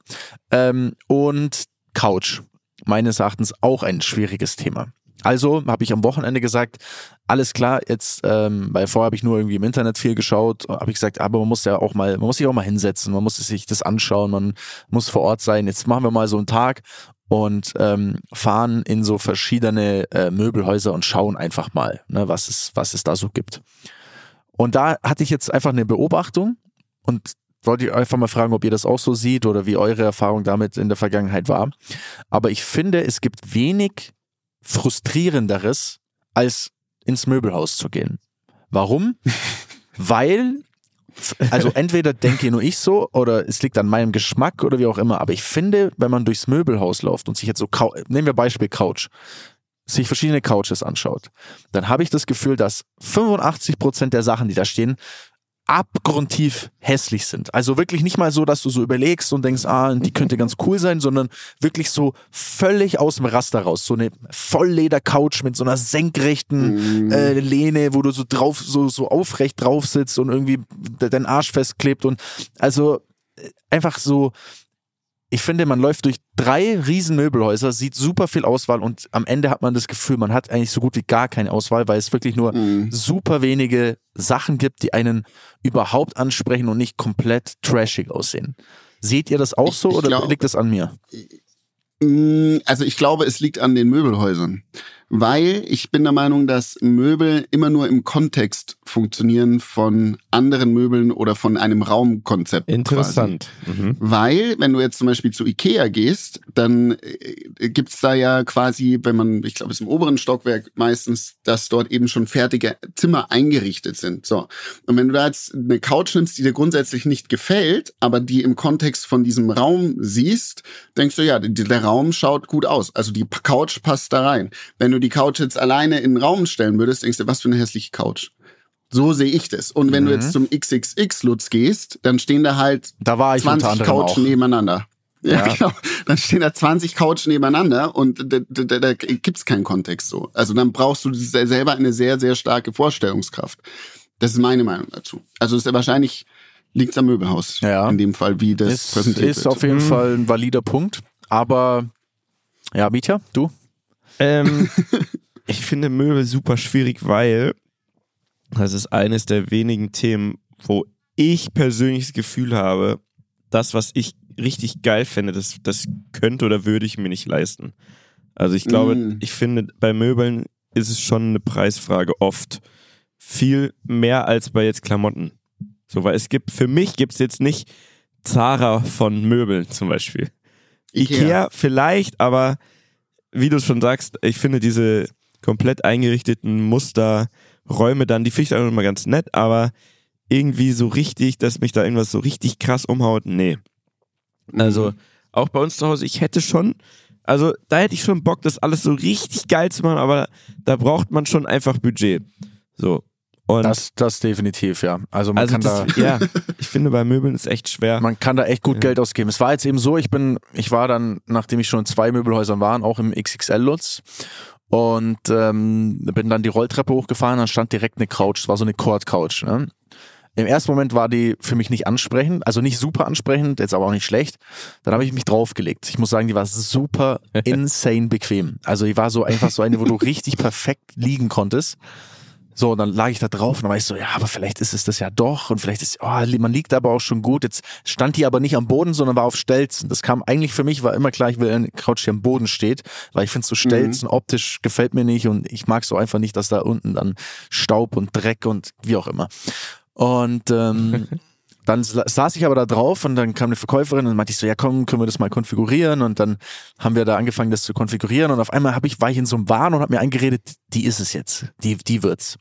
ähm, 0.52 0.94
und 1.08 1.66
Couch. 1.94 2.42
Meines 2.86 3.20
Erachtens 3.20 3.54
auch 3.62 3.84
ein 3.84 4.02
schwieriges 4.02 4.56
Thema. 4.56 4.88
Also 5.24 5.64
habe 5.66 5.84
ich 5.84 5.92
am 5.92 6.04
Wochenende 6.04 6.40
gesagt, 6.40 6.78
alles 7.28 7.54
klar, 7.54 7.82
jetzt, 7.88 8.22
ähm, 8.24 8.68
weil 8.72 8.86
vorher 8.86 9.08
habe 9.08 9.16
ich 9.16 9.24
nur 9.24 9.38
irgendwie 9.38 9.56
im 9.56 9.64
Internet 9.64 9.98
viel 9.98 10.14
geschaut, 10.14 10.66
habe 10.70 10.92
ich 10.92 10.96
gesagt, 10.96 11.20
aber 11.20 11.40
man 11.40 11.48
muss 11.48 11.66
ja 11.66 11.80
auch 11.80 11.96
mal, 11.96 12.12
man 12.12 12.28
muss 12.28 12.38
sich 12.38 12.46
auch 12.46 12.54
mal 12.54 12.62
hinsetzen, 12.62 13.12
man 13.12 13.24
muss 13.24 13.38
sich 13.38 13.66
das 13.66 13.82
anschauen, 13.82 14.30
man 14.30 14.54
muss 14.90 15.10
vor 15.10 15.24
Ort 15.24 15.42
sein. 15.42 15.66
Jetzt 15.66 15.88
machen 15.88 16.04
wir 16.04 16.12
mal 16.12 16.28
so 16.28 16.38
einen 16.38 16.46
Tag 16.46 16.82
und 17.28 17.74
ähm, 17.80 18.20
fahren 18.34 18.84
in 18.84 19.04
so 19.04 19.18
verschiedene 19.18 20.10
äh, 20.12 20.32
Möbelhäuser 20.32 20.94
und 20.94 21.06
schauen 21.06 21.38
einfach 21.38 21.74
mal, 21.74 22.02
ne, 22.08 22.28
was 22.28 22.48
es, 22.48 22.72
was 22.76 22.94
es 22.94 23.04
da 23.04 23.16
so 23.16 23.30
gibt. 23.30 23.62
Und 24.52 24.76
da 24.76 24.98
hatte 25.04 25.24
ich 25.24 25.30
jetzt 25.30 25.54
einfach 25.54 25.72
eine 25.72 25.86
Beobachtung 25.86 26.58
und 27.02 27.34
wollte 27.64 27.86
ich 27.86 27.94
einfach 27.94 28.18
mal 28.18 28.28
fragen, 28.28 28.54
ob 28.54 28.64
ihr 28.64 28.72
das 28.72 28.86
auch 28.86 29.00
so 29.00 29.14
seht 29.16 29.46
oder 29.46 29.66
wie 29.66 29.78
eure 29.78 30.04
Erfahrung 30.04 30.44
damit 30.44 30.78
in 30.78 30.88
der 30.88 30.96
Vergangenheit 30.96 31.50
war. 31.50 31.72
Aber 32.30 32.52
ich 32.52 32.64
finde, 32.64 33.04
es 33.04 33.22
gibt 33.22 33.54
wenig 33.54 34.14
frustrierenderes, 34.62 36.00
als 36.34 36.72
ins 37.06 37.28
Möbelhaus 37.28 37.78
zu 37.78 37.90
gehen. 37.90 38.20
Warum? 38.70 39.16
Weil 39.98 40.64
also 41.52 41.70
entweder 41.70 42.14
denke 42.14 42.52
nur 42.52 42.62
ich 42.62 42.78
so 42.78 43.10
oder 43.14 43.48
es 43.48 43.62
liegt 43.62 43.78
an 43.78 43.88
meinem 43.88 44.12
Geschmack 44.12 44.64
oder 44.64 44.80
wie 44.80 44.86
auch 44.86 44.98
immer, 44.98 45.22
aber 45.22 45.34
ich 45.34 45.44
finde, 45.44 45.92
wenn 45.98 46.12
man 46.12 46.26
durchs 46.26 46.48
Möbelhaus 46.48 47.02
läuft 47.02 47.28
und 47.28 47.38
sich 47.38 47.48
jetzt 47.48 47.60
so, 47.60 47.68
nehmen 48.08 48.26
wir 48.26 48.34
Beispiel 48.34 48.70
Couch, 48.70 49.08
sich 49.88 50.08
verschiedene 50.08 50.42
Couches 50.42 50.84
anschaut, 50.84 51.30
dann 51.72 51.88
habe 51.88 52.04
ich 52.04 52.10
das 52.10 52.26
Gefühl, 52.26 52.56
dass 52.56 52.84
85 53.02 53.78
Prozent 53.78 54.14
der 54.14 54.24
Sachen, 54.24 54.48
die 54.48 54.56
da 54.56 54.66
stehen, 54.66 54.96
abgrundtief 55.68 56.70
hässlich 56.80 57.26
sind. 57.26 57.54
Also 57.54 57.78
wirklich 57.78 58.04
nicht 58.04 58.18
mal 58.18 58.32
so, 58.32 58.46
dass 58.46 58.62
du 58.62 58.70
so 58.70 58.84
überlegst 58.84 59.34
und 59.34 59.44
denkst, 59.44 59.66
ah, 59.66 59.96
die 59.96 60.12
könnte 60.12 60.38
ganz 60.38 60.56
cool 60.66 60.78
sein, 60.78 61.00
sondern 61.00 61.30
wirklich 61.60 61.90
so 61.90 62.14
völlig 62.30 63.00
aus 63.00 63.16
dem 63.16 63.26
Raster 63.26 63.62
raus. 63.62 63.86
So 63.86 63.96
eine 63.96 64.12
Vollleder-Couch 64.30 65.44
mit 65.44 65.56
so 65.56 65.64
einer 65.64 65.78
senkrechten 65.78 67.08
mm. 67.08 67.12
äh, 67.12 67.40
Lehne, 67.40 67.94
wo 67.94 68.02
du 68.02 68.12
so 68.12 68.24
drauf, 68.28 68.60
so, 68.60 68.90
so 68.90 69.10
aufrecht 69.10 69.62
drauf 69.62 69.88
sitzt 69.88 70.20
und 70.20 70.30
irgendwie 70.30 70.60
dein 71.00 71.26
Arsch 71.26 71.52
festklebt 71.52 72.06
und 72.06 72.22
also 72.60 73.02
äh, 73.36 73.50
einfach 73.70 73.98
so 73.98 74.34
ich 75.30 75.42
finde, 75.42 75.66
man 75.66 75.80
läuft 75.80 76.06
durch 76.06 76.18
drei 76.36 76.80
riesen 76.80 77.16
Möbelhäuser, 77.16 77.72
sieht 77.72 77.96
super 77.96 78.28
viel 78.28 78.46
Auswahl 78.46 78.82
und 78.82 79.08
am 79.12 79.26
Ende 79.26 79.50
hat 79.50 79.62
man 79.62 79.74
das 79.74 79.88
Gefühl, 79.88 80.18
man 80.18 80.34
hat 80.34 80.52
eigentlich 80.52 80.72
so 80.72 80.82
gut 80.82 80.96
wie 80.96 81.02
gar 81.02 81.28
keine 81.28 81.52
Auswahl, 81.52 81.88
weil 81.88 81.98
es 81.98 82.14
wirklich 82.14 82.36
nur 82.36 82.54
mhm. 82.54 82.92
super 82.92 83.42
wenige 83.42 83.98
Sachen 84.14 84.58
gibt, 84.58 84.84
die 84.84 84.94
einen 84.94 85.24
überhaupt 85.64 86.18
ansprechen 86.18 86.70
und 86.70 86.78
nicht 86.78 86.98
komplett 86.98 87.54
trashig 87.62 88.12
aussehen. 88.12 88.56
Seht 89.02 89.32
ihr 89.32 89.38
das 89.38 89.54
auch 89.54 89.74
so 89.74 89.90
ich, 89.90 89.94
ich 89.94 90.00
oder 90.00 90.08
glaub, 90.10 90.30
liegt 90.30 90.44
das 90.44 90.56
an 90.56 90.70
mir? 90.70 90.98
Mm, 92.00 92.58
also 92.66 92.84
ich 92.84 92.98
glaube, 92.98 93.26
es 93.26 93.40
liegt 93.40 93.60
an 93.60 93.76
den 93.76 93.90
Möbelhäusern 93.90 94.64
weil 95.10 95.64
ich 95.68 95.92
bin 95.92 96.04
der 96.04 96.12
Meinung, 96.12 96.48
dass 96.48 96.78
Möbel 96.82 97.46
immer 97.52 97.70
nur 97.70 97.88
im 97.88 98.04
Kontext 98.04 98.78
funktionieren 98.86 99.60
von 99.60 100.18
anderen 100.32 100.74
Möbeln 100.74 101.12
oder 101.12 101.36
von 101.36 101.58
einem 101.58 101.82
Raumkonzept. 101.82 102.70
Interessant. 102.70 103.50
Mhm. 103.66 103.98
Weil, 104.00 104.56
wenn 104.60 104.74
du 104.74 104.80
jetzt 104.80 104.98
zum 104.98 105.08
Beispiel 105.08 105.32
zu 105.32 105.46
Ikea 105.46 105.88
gehst, 105.88 106.42
dann 106.54 106.98
äh, 107.02 107.70
gibt's 107.70 108.02
da 108.02 108.14
ja 108.14 108.44
quasi, 108.44 109.00
wenn 109.04 109.16
man, 109.16 109.44
ich 109.44 109.56
glaube, 109.56 109.72
es 109.72 109.80
ist 109.80 109.82
im 109.82 109.88
oberen 109.88 110.18
Stockwerk 110.18 110.72
meistens, 110.76 111.36
dass 111.44 111.70
dort 111.70 111.92
eben 111.92 112.08
schon 112.08 112.28
fertige 112.28 112.78
Zimmer 112.96 113.32
eingerichtet 113.32 113.98
sind. 113.98 114.26
So. 114.26 114.48
Und 114.86 114.98
wenn 114.98 115.08
du 115.08 115.14
da 115.14 115.28
jetzt 115.28 115.54
eine 115.54 115.80
Couch 115.80 116.16
nimmst, 116.16 116.38
die 116.38 116.44
dir 116.44 116.54
grundsätzlich 116.54 117.06
nicht 117.06 117.30
gefällt, 117.30 117.94
aber 118.00 118.20
die 118.20 118.42
im 118.42 118.56
Kontext 118.56 119.06
von 119.06 119.24
diesem 119.24 119.50
Raum 119.50 119.96
siehst, 120.00 120.64
denkst 120.98 121.16
du, 121.16 121.24
ja, 121.24 121.40
der 121.40 121.84
Raum 121.84 122.12
schaut 122.12 122.48
gut 122.48 122.66
aus. 122.66 122.96
Also 122.96 123.12
die 123.12 123.26
Couch 123.44 123.82
passt 123.82 124.14
da 124.14 124.26
rein. 124.26 124.50
Wenn 124.80 124.92
du 124.96 125.00
die 125.00 125.10
Couch 125.10 125.40
jetzt 125.40 125.58
alleine 125.58 126.00
in 126.00 126.16
den 126.16 126.24
Raum 126.24 126.46
stellen 126.46 126.78
würdest, 126.80 127.04
denkst 127.04 127.18
du, 127.18 127.28
was 127.28 127.42
für 127.42 127.50
eine 127.50 127.58
hässliche 127.58 127.92
Couch. 127.92 128.32
So 128.92 129.14
sehe 129.14 129.32
ich 129.32 129.50
das. 129.50 129.72
Und 129.72 129.92
wenn 129.92 130.04
mhm. 130.04 130.08
du 130.08 130.14
jetzt 130.14 130.32
zum 130.32 130.50
XXX-Lutz 130.50 131.50
gehst, 131.50 132.00
dann 132.04 132.20
stehen 132.20 132.44
da 132.44 132.56
halt 132.56 132.94
da 133.00 133.18
war 133.18 133.36
ich 133.36 133.44
20 133.44 133.84
Couchen 133.84 134.24
nebeneinander. 134.24 134.88
Ja, 135.22 135.48
ja, 135.48 135.54
genau. 135.54 135.72
Dann 136.06 136.18
stehen 136.18 136.42
da 136.42 136.54
20 136.54 136.96
Couchen 136.96 137.32
nebeneinander 137.32 137.96
und 137.96 138.32
da, 138.32 138.40
da, 138.48 138.64
da, 138.64 138.80
da 138.80 138.94
gibt's 138.94 139.46
keinen 139.46 139.64
Kontext 139.64 140.10
so. 140.10 140.30
Also 140.34 140.54
dann 140.54 140.72
brauchst 140.72 141.04
du 141.04 141.14
selber 141.14 141.74
eine 141.74 141.94
sehr, 141.94 142.20
sehr 142.20 142.36
starke 142.36 142.74
Vorstellungskraft. 142.74 143.60
Das 144.20 144.32
ist 144.32 144.38
meine 144.38 144.64
Meinung 144.64 144.88
dazu. 144.92 145.22
Also 145.40 145.58
ist 145.58 145.66
ja 145.66 145.74
wahrscheinlich 145.74 146.26
liegt's 146.74 146.98
am 146.98 147.08
Möbelhaus. 147.08 147.60
Ja. 147.62 147.90
In 147.90 147.98
dem 147.98 148.14
Fall, 148.14 148.40
wie 148.40 148.56
das 148.56 148.74
ist, 148.74 148.94
präsentiert 148.94 149.30
ist 149.30 149.38
wird. 149.38 149.48
Ist 149.48 149.58
auf 149.58 149.64
jeden 149.64 149.78
mhm. 149.78 149.82
Fall 149.82 150.14
ein 150.14 150.30
valider 150.30 150.62
Punkt. 150.62 151.00
Aber 151.28 151.90
ja, 152.74 152.90
Mietja, 152.90 153.20
du? 153.34 153.50
Ähm, 154.20 154.70
ich 155.48 155.66
finde 155.66 155.90
Möbel 155.90 156.26
super 156.26 156.58
schwierig, 156.58 157.06
weil 157.06 157.54
das 158.52 158.74
ist 158.74 158.88
eines 158.88 159.26
der 159.26 159.52
wenigen 159.52 159.92
Themen, 159.92 160.38
wo 160.64 160.86
ich 161.16 161.54
persönlich 161.54 162.06
das 162.06 162.14
Gefühl 162.14 162.56
habe, 162.56 163.00
das, 163.50 163.74
was 163.74 163.92
ich 163.94 164.16
richtig 164.40 164.82
geil 164.82 165.06
fände, 165.06 165.32
das, 165.32 165.58
das 165.64 165.86
könnte 166.12 166.46
oder 166.46 166.66
würde 166.66 166.86
ich 166.86 166.98
mir 166.98 167.10
nicht 167.10 167.28
leisten. 167.28 167.74
Also 168.34 168.56
ich 168.56 168.66
glaube, 168.66 168.96
mm. 168.96 169.18
ich 169.22 169.32
finde, 169.32 169.68
bei 169.80 169.94
Möbeln 169.94 170.46
ist 170.74 170.90
es 170.90 171.00
schon 171.00 171.30
eine 171.30 171.40
Preisfrage 171.40 172.14
oft. 172.20 172.62
Viel 173.18 173.74
mehr 173.84 174.28
als 174.28 174.50
bei 174.50 174.66
jetzt 174.66 174.82
Klamotten. 174.82 175.32
So, 175.88 176.04
weil 176.04 176.16
es 176.16 176.28
gibt, 176.28 176.52
für 176.52 176.68
mich 176.68 176.98
gibt 176.98 177.14
es 177.14 177.20
jetzt 177.20 177.40
nicht 177.40 177.72
Zara 178.24 178.82
von 178.82 179.24
Möbeln 179.24 179.70
zum 179.70 179.88
Beispiel. 179.88 180.30
Ikea, 180.94 181.18
Ikea 181.18 181.48
vielleicht, 181.52 182.20
aber 182.20 182.58
wie 183.32 183.50
du 183.50 183.60
schon 183.60 183.82
sagst, 183.82 184.18
ich 184.22 184.38
finde 184.38 184.60
diese 184.60 185.08
komplett 185.42 185.86
eingerichteten 185.86 186.64
Musterräume 186.64 188.08
dann, 188.08 188.24
die 188.24 188.32
finde 188.32 188.44
ich 188.44 188.56
auch 188.56 188.68
immer 188.68 188.84
ganz 188.84 189.06
nett, 189.06 189.34
aber 189.34 189.72
irgendwie 190.30 190.72
so 190.72 190.88
richtig, 190.88 191.38
dass 191.38 191.60
mich 191.60 191.72
da 191.72 191.84
irgendwas 191.84 192.12
so 192.12 192.20
richtig 192.20 192.60
krass 192.60 192.86
umhaut, 192.86 193.26
nee. 193.26 193.58
Also, 194.54 194.94
auch 195.32 195.50
bei 195.50 195.60
uns 195.60 195.78
zu 195.78 195.88
Hause, 195.88 196.06
ich 196.06 196.22
hätte 196.22 196.42
schon, 196.42 196.76
also 197.24 197.54
da 197.68 197.80
hätte 197.80 197.94
ich 197.94 198.04
schon 198.04 198.24
Bock, 198.24 198.42
das 198.42 198.58
alles 198.58 198.84
so 198.84 198.94
richtig 198.94 199.48
geil 199.48 199.70
zu 199.72 199.84
machen, 199.84 199.98
aber 199.98 200.28
da 200.64 200.76
braucht 200.78 201.12
man 201.12 201.26
schon 201.26 201.46
einfach 201.46 201.78
Budget. 201.78 202.24
So. 202.76 203.04
Und 203.48 203.64
das, 203.64 203.92
das 203.96 204.20
definitiv, 204.20 204.82
ja. 204.82 205.00
Also 205.12 205.34
man 205.34 205.42
also 205.42 205.54
kann 205.54 205.62
das, 205.62 205.86
da. 205.96 206.02
Ja, 206.02 206.20
ich 206.58 206.68
finde 206.68 206.90
bei 206.90 207.04
Möbeln 207.04 207.36
ist 207.36 207.46
echt 207.46 207.70
schwer. 207.70 208.02
Man 208.02 208.20
kann 208.20 208.36
da 208.36 208.46
echt 208.46 208.64
gut 208.64 208.76
ja. 208.76 208.80
Geld 208.82 209.00
ausgeben. 209.00 209.30
Es 209.30 209.40
war 209.40 209.52
jetzt 209.52 209.66
eben 209.66 209.78
so, 209.78 209.98
ich 209.98 210.10
bin, 210.10 210.40
ich 210.54 210.72
war 210.72 210.88
dann, 210.88 211.20
nachdem 211.28 211.60
ich 211.60 211.68
schon 211.68 211.80
in 211.80 211.86
zwei 211.86 212.12
Möbelhäusern 212.12 212.60
war, 212.60 212.84
auch 212.84 212.98
im 212.98 213.12
XXL-Lutz 213.12 214.02
und 214.70 215.20
ähm, 215.30 216.00
bin 216.14 216.30
dann 216.30 216.42
die 216.42 216.50
Rolltreppe 216.50 216.94
hochgefahren, 216.94 217.38
dann 217.38 217.48
stand 217.48 217.72
direkt 217.72 217.98
eine 217.98 218.08
Couch, 218.08 218.40
es 218.40 218.48
war 218.48 218.58
so 218.58 218.66
eine 218.66 218.74
Cord-Couch. 218.74 219.44
Ne? 219.44 219.68
Im 220.36 220.48
ersten 220.48 220.72
Moment 220.72 220.94
war 220.94 221.08
die 221.08 221.36
für 221.40 221.56
mich 221.56 221.70
nicht 221.70 221.88
ansprechend, 221.88 222.46
also 222.46 222.60
nicht 222.60 222.78
super 222.78 223.08
ansprechend, 223.08 223.60
jetzt 223.60 223.74
aber 223.74 223.86
auch 223.86 223.92
nicht 223.92 224.06
schlecht. 224.06 224.36
Dann 224.84 224.94
habe 224.94 225.06
ich 225.06 225.14
mich 225.14 225.24
draufgelegt. 225.24 225.88
Ich 225.88 225.98
muss 225.98 226.10
sagen, 226.10 226.28
die 226.28 226.36
war 226.36 226.46
super 226.46 227.22
insane 227.46 228.08
bequem. 228.08 228.58
Also 228.66 228.86
die 228.86 228.98
war 228.98 229.10
so 229.10 229.24
einfach 229.24 229.50
so 229.50 229.62
eine, 229.62 229.80
wo 229.80 229.86
du 229.86 229.96
richtig 229.96 230.38
perfekt 230.38 230.92
liegen 230.96 231.30
konntest. 231.30 231.78
So, 232.58 232.72
und 232.72 232.78
dann 232.78 232.94
lag 232.94 233.10
ich 233.10 233.20
da 233.20 233.28
drauf 233.28 233.58
und 233.58 233.64
dann 233.64 233.70
war 233.70 233.78
ich 233.78 233.84
so, 233.84 233.98
ja, 233.98 234.08
aber 234.16 234.28
vielleicht 234.28 234.62
ist 234.62 234.74
es 234.74 234.86
das 234.86 235.00
ja 235.00 235.10
doch 235.10 235.50
und 235.50 235.60
vielleicht 235.60 235.82
ist, 235.82 235.98
oh, 236.02 236.26
man 236.40 236.54
liegt 236.54 236.74
aber 236.74 236.92
auch 236.92 237.02
schon 237.02 237.22
gut. 237.22 237.44
Jetzt 237.44 237.64
stand 237.84 238.16
die 238.16 238.26
aber 238.26 238.40
nicht 238.40 238.56
am 238.56 238.66
Boden, 238.66 238.94
sondern 238.94 239.18
war 239.18 239.26
auf 239.26 239.36
Stelzen. 239.36 239.90
Das 239.90 240.02
kam 240.02 240.24
eigentlich 240.26 240.54
für 240.54 240.64
mich, 240.64 240.82
war 240.82 240.94
immer 240.94 241.12
klar, 241.12 241.30
ich 241.30 241.40
will 241.40 241.52
eine 241.52 241.70
Couch, 241.70 242.06
die 242.06 242.12
am 242.12 242.22
Boden 242.22 242.48
steht, 242.48 242.84
weil 243.12 243.26
ich 243.26 243.32
finde 243.32 243.46
so 243.46 243.56
Stelzen 243.56 244.08
mhm. 244.08 244.14
optisch 244.14 244.60
gefällt 244.62 244.94
mir 244.94 245.04
nicht 245.04 245.28
und 245.28 245.52
ich 245.52 245.68
mag 245.68 245.84
so 245.84 245.98
einfach 245.98 246.20
nicht, 246.20 246.38
dass 246.38 246.48
da 246.48 246.62
unten 246.62 246.94
dann 246.94 247.16
Staub 247.50 247.98
und 247.98 248.10
Dreck 248.14 248.46
und 248.46 248.72
wie 248.82 248.96
auch 248.96 249.08
immer. 249.08 249.28
Und 249.94 250.50
ähm, 250.50 251.08
Dann 251.66 251.84
saß 251.84 252.36
ich 252.36 252.46
aber 252.46 252.56
da 252.56 252.66
drauf 252.66 253.06
und 253.06 253.16
dann 253.16 253.34
kam 253.34 253.50
eine 253.50 253.56
Verkäuferin 253.56 254.06
und 254.06 254.16
meinte 254.16 254.32
ich 254.32 254.38
so, 254.38 254.48
ja 254.48 254.56
komm, 254.56 254.86
können 254.86 255.02
wir 255.02 255.08
das 255.08 255.20
mal 255.20 255.30
konfigurieren 255.30 256.02
und 256.02 256.20
dann 256.20 256.38
haben 256.80 256.96
wir 256.96 257.06
da 257.06 257.18
angefangen, 257.18 257.52
das 257.52 257.64
zu 257.64 257.74
konfigurieren 257.74 258.32
und 258.32 258.40
auf 258.40 258.54
einmal 258.54 258.76
habe 258.76 258.88
ich, 258.88 259.02
war 259.02 259.10
ich 259.10 259.18
in 259.18 259.26
so 259.26 259.36
einem 259.36 259.50
Wahn 259.50 259.74
und 259.74 259.82
habe 259.82 259.94
mir 259.94 260.00
eingeredet, 260.00 260.42
die 260.74 260.86
ist 260.86 261.00
es 261.00 261.14
jetzt, 261.14 261.48
die, 261.64 261.78
die 261.78 262.04
wird's. 262.04 262.38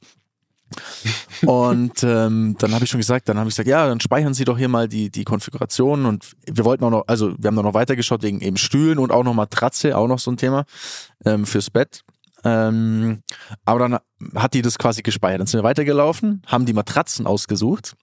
und 1.47 2.03
ähm, 2.03 2.57
dann 2.59 2.75
habe 2.75 2.85
ich 2.85 2.91
schon 2.91 2.99
gesagt, 2.99 3.29
dann 3.29 3.39
habe 3.39 3.49
ich 3.49 3.55
gesagt, 3.55 3.69
ja, 3.69 3.87
dann 3.87 4.01
speichern 4.01 4.35
Sie 4.35 4.45
doch 4.45 4.59
hier 4.59 4.69
mal 4.69 4.89
die, 4.89 5.11
die 5.11 5.25
Konfiguration 5.25 6.05
und 6.05 6.33
wir 6.47 6.65
wollten 6.65 6.85
auch 6.85 6.91
noch, 6.91 7.05
also 7.07 7.35
wir 7.39 7.49
haben 7.49 7.57
da 7.57 7.63
noch 7.63 7.75
weitergeschaut 7.75 8.23
wegen 8.23 8.41
eben 8.41 8.57
Stühlen 8.57 8.99
und 8.99 9.13
auch 9.13 9.25
noch 9.25 9.35
Matratze, 9.35 9.97
auch 9.97 10.09
noch 10.09 10.19
so 10.19 10.31
ein 10.31 10.37
Thema 10.37 10.65
ähm, 11.25 11.47
fürs 11.47 11.71
Bett. 11.71 12.03
Ähm, 12.45 13.23
aber 13.65 13.79
dann 13.79 13.99
hat 14.35 14.55
die 14.55 14.63
das 14.63 14.79
quasi 14.79 15.03
gespeichert. 15.03 15.41
Dann 15.41 15.47
sind 15.47 15.61
wir 15.61 15.65
weitergelaufen, 15.65 16.43
haben 16.47 16.67
die 16.67 16.75
Matratzen 16.75 17.27
ausgesucht 17.27 17.95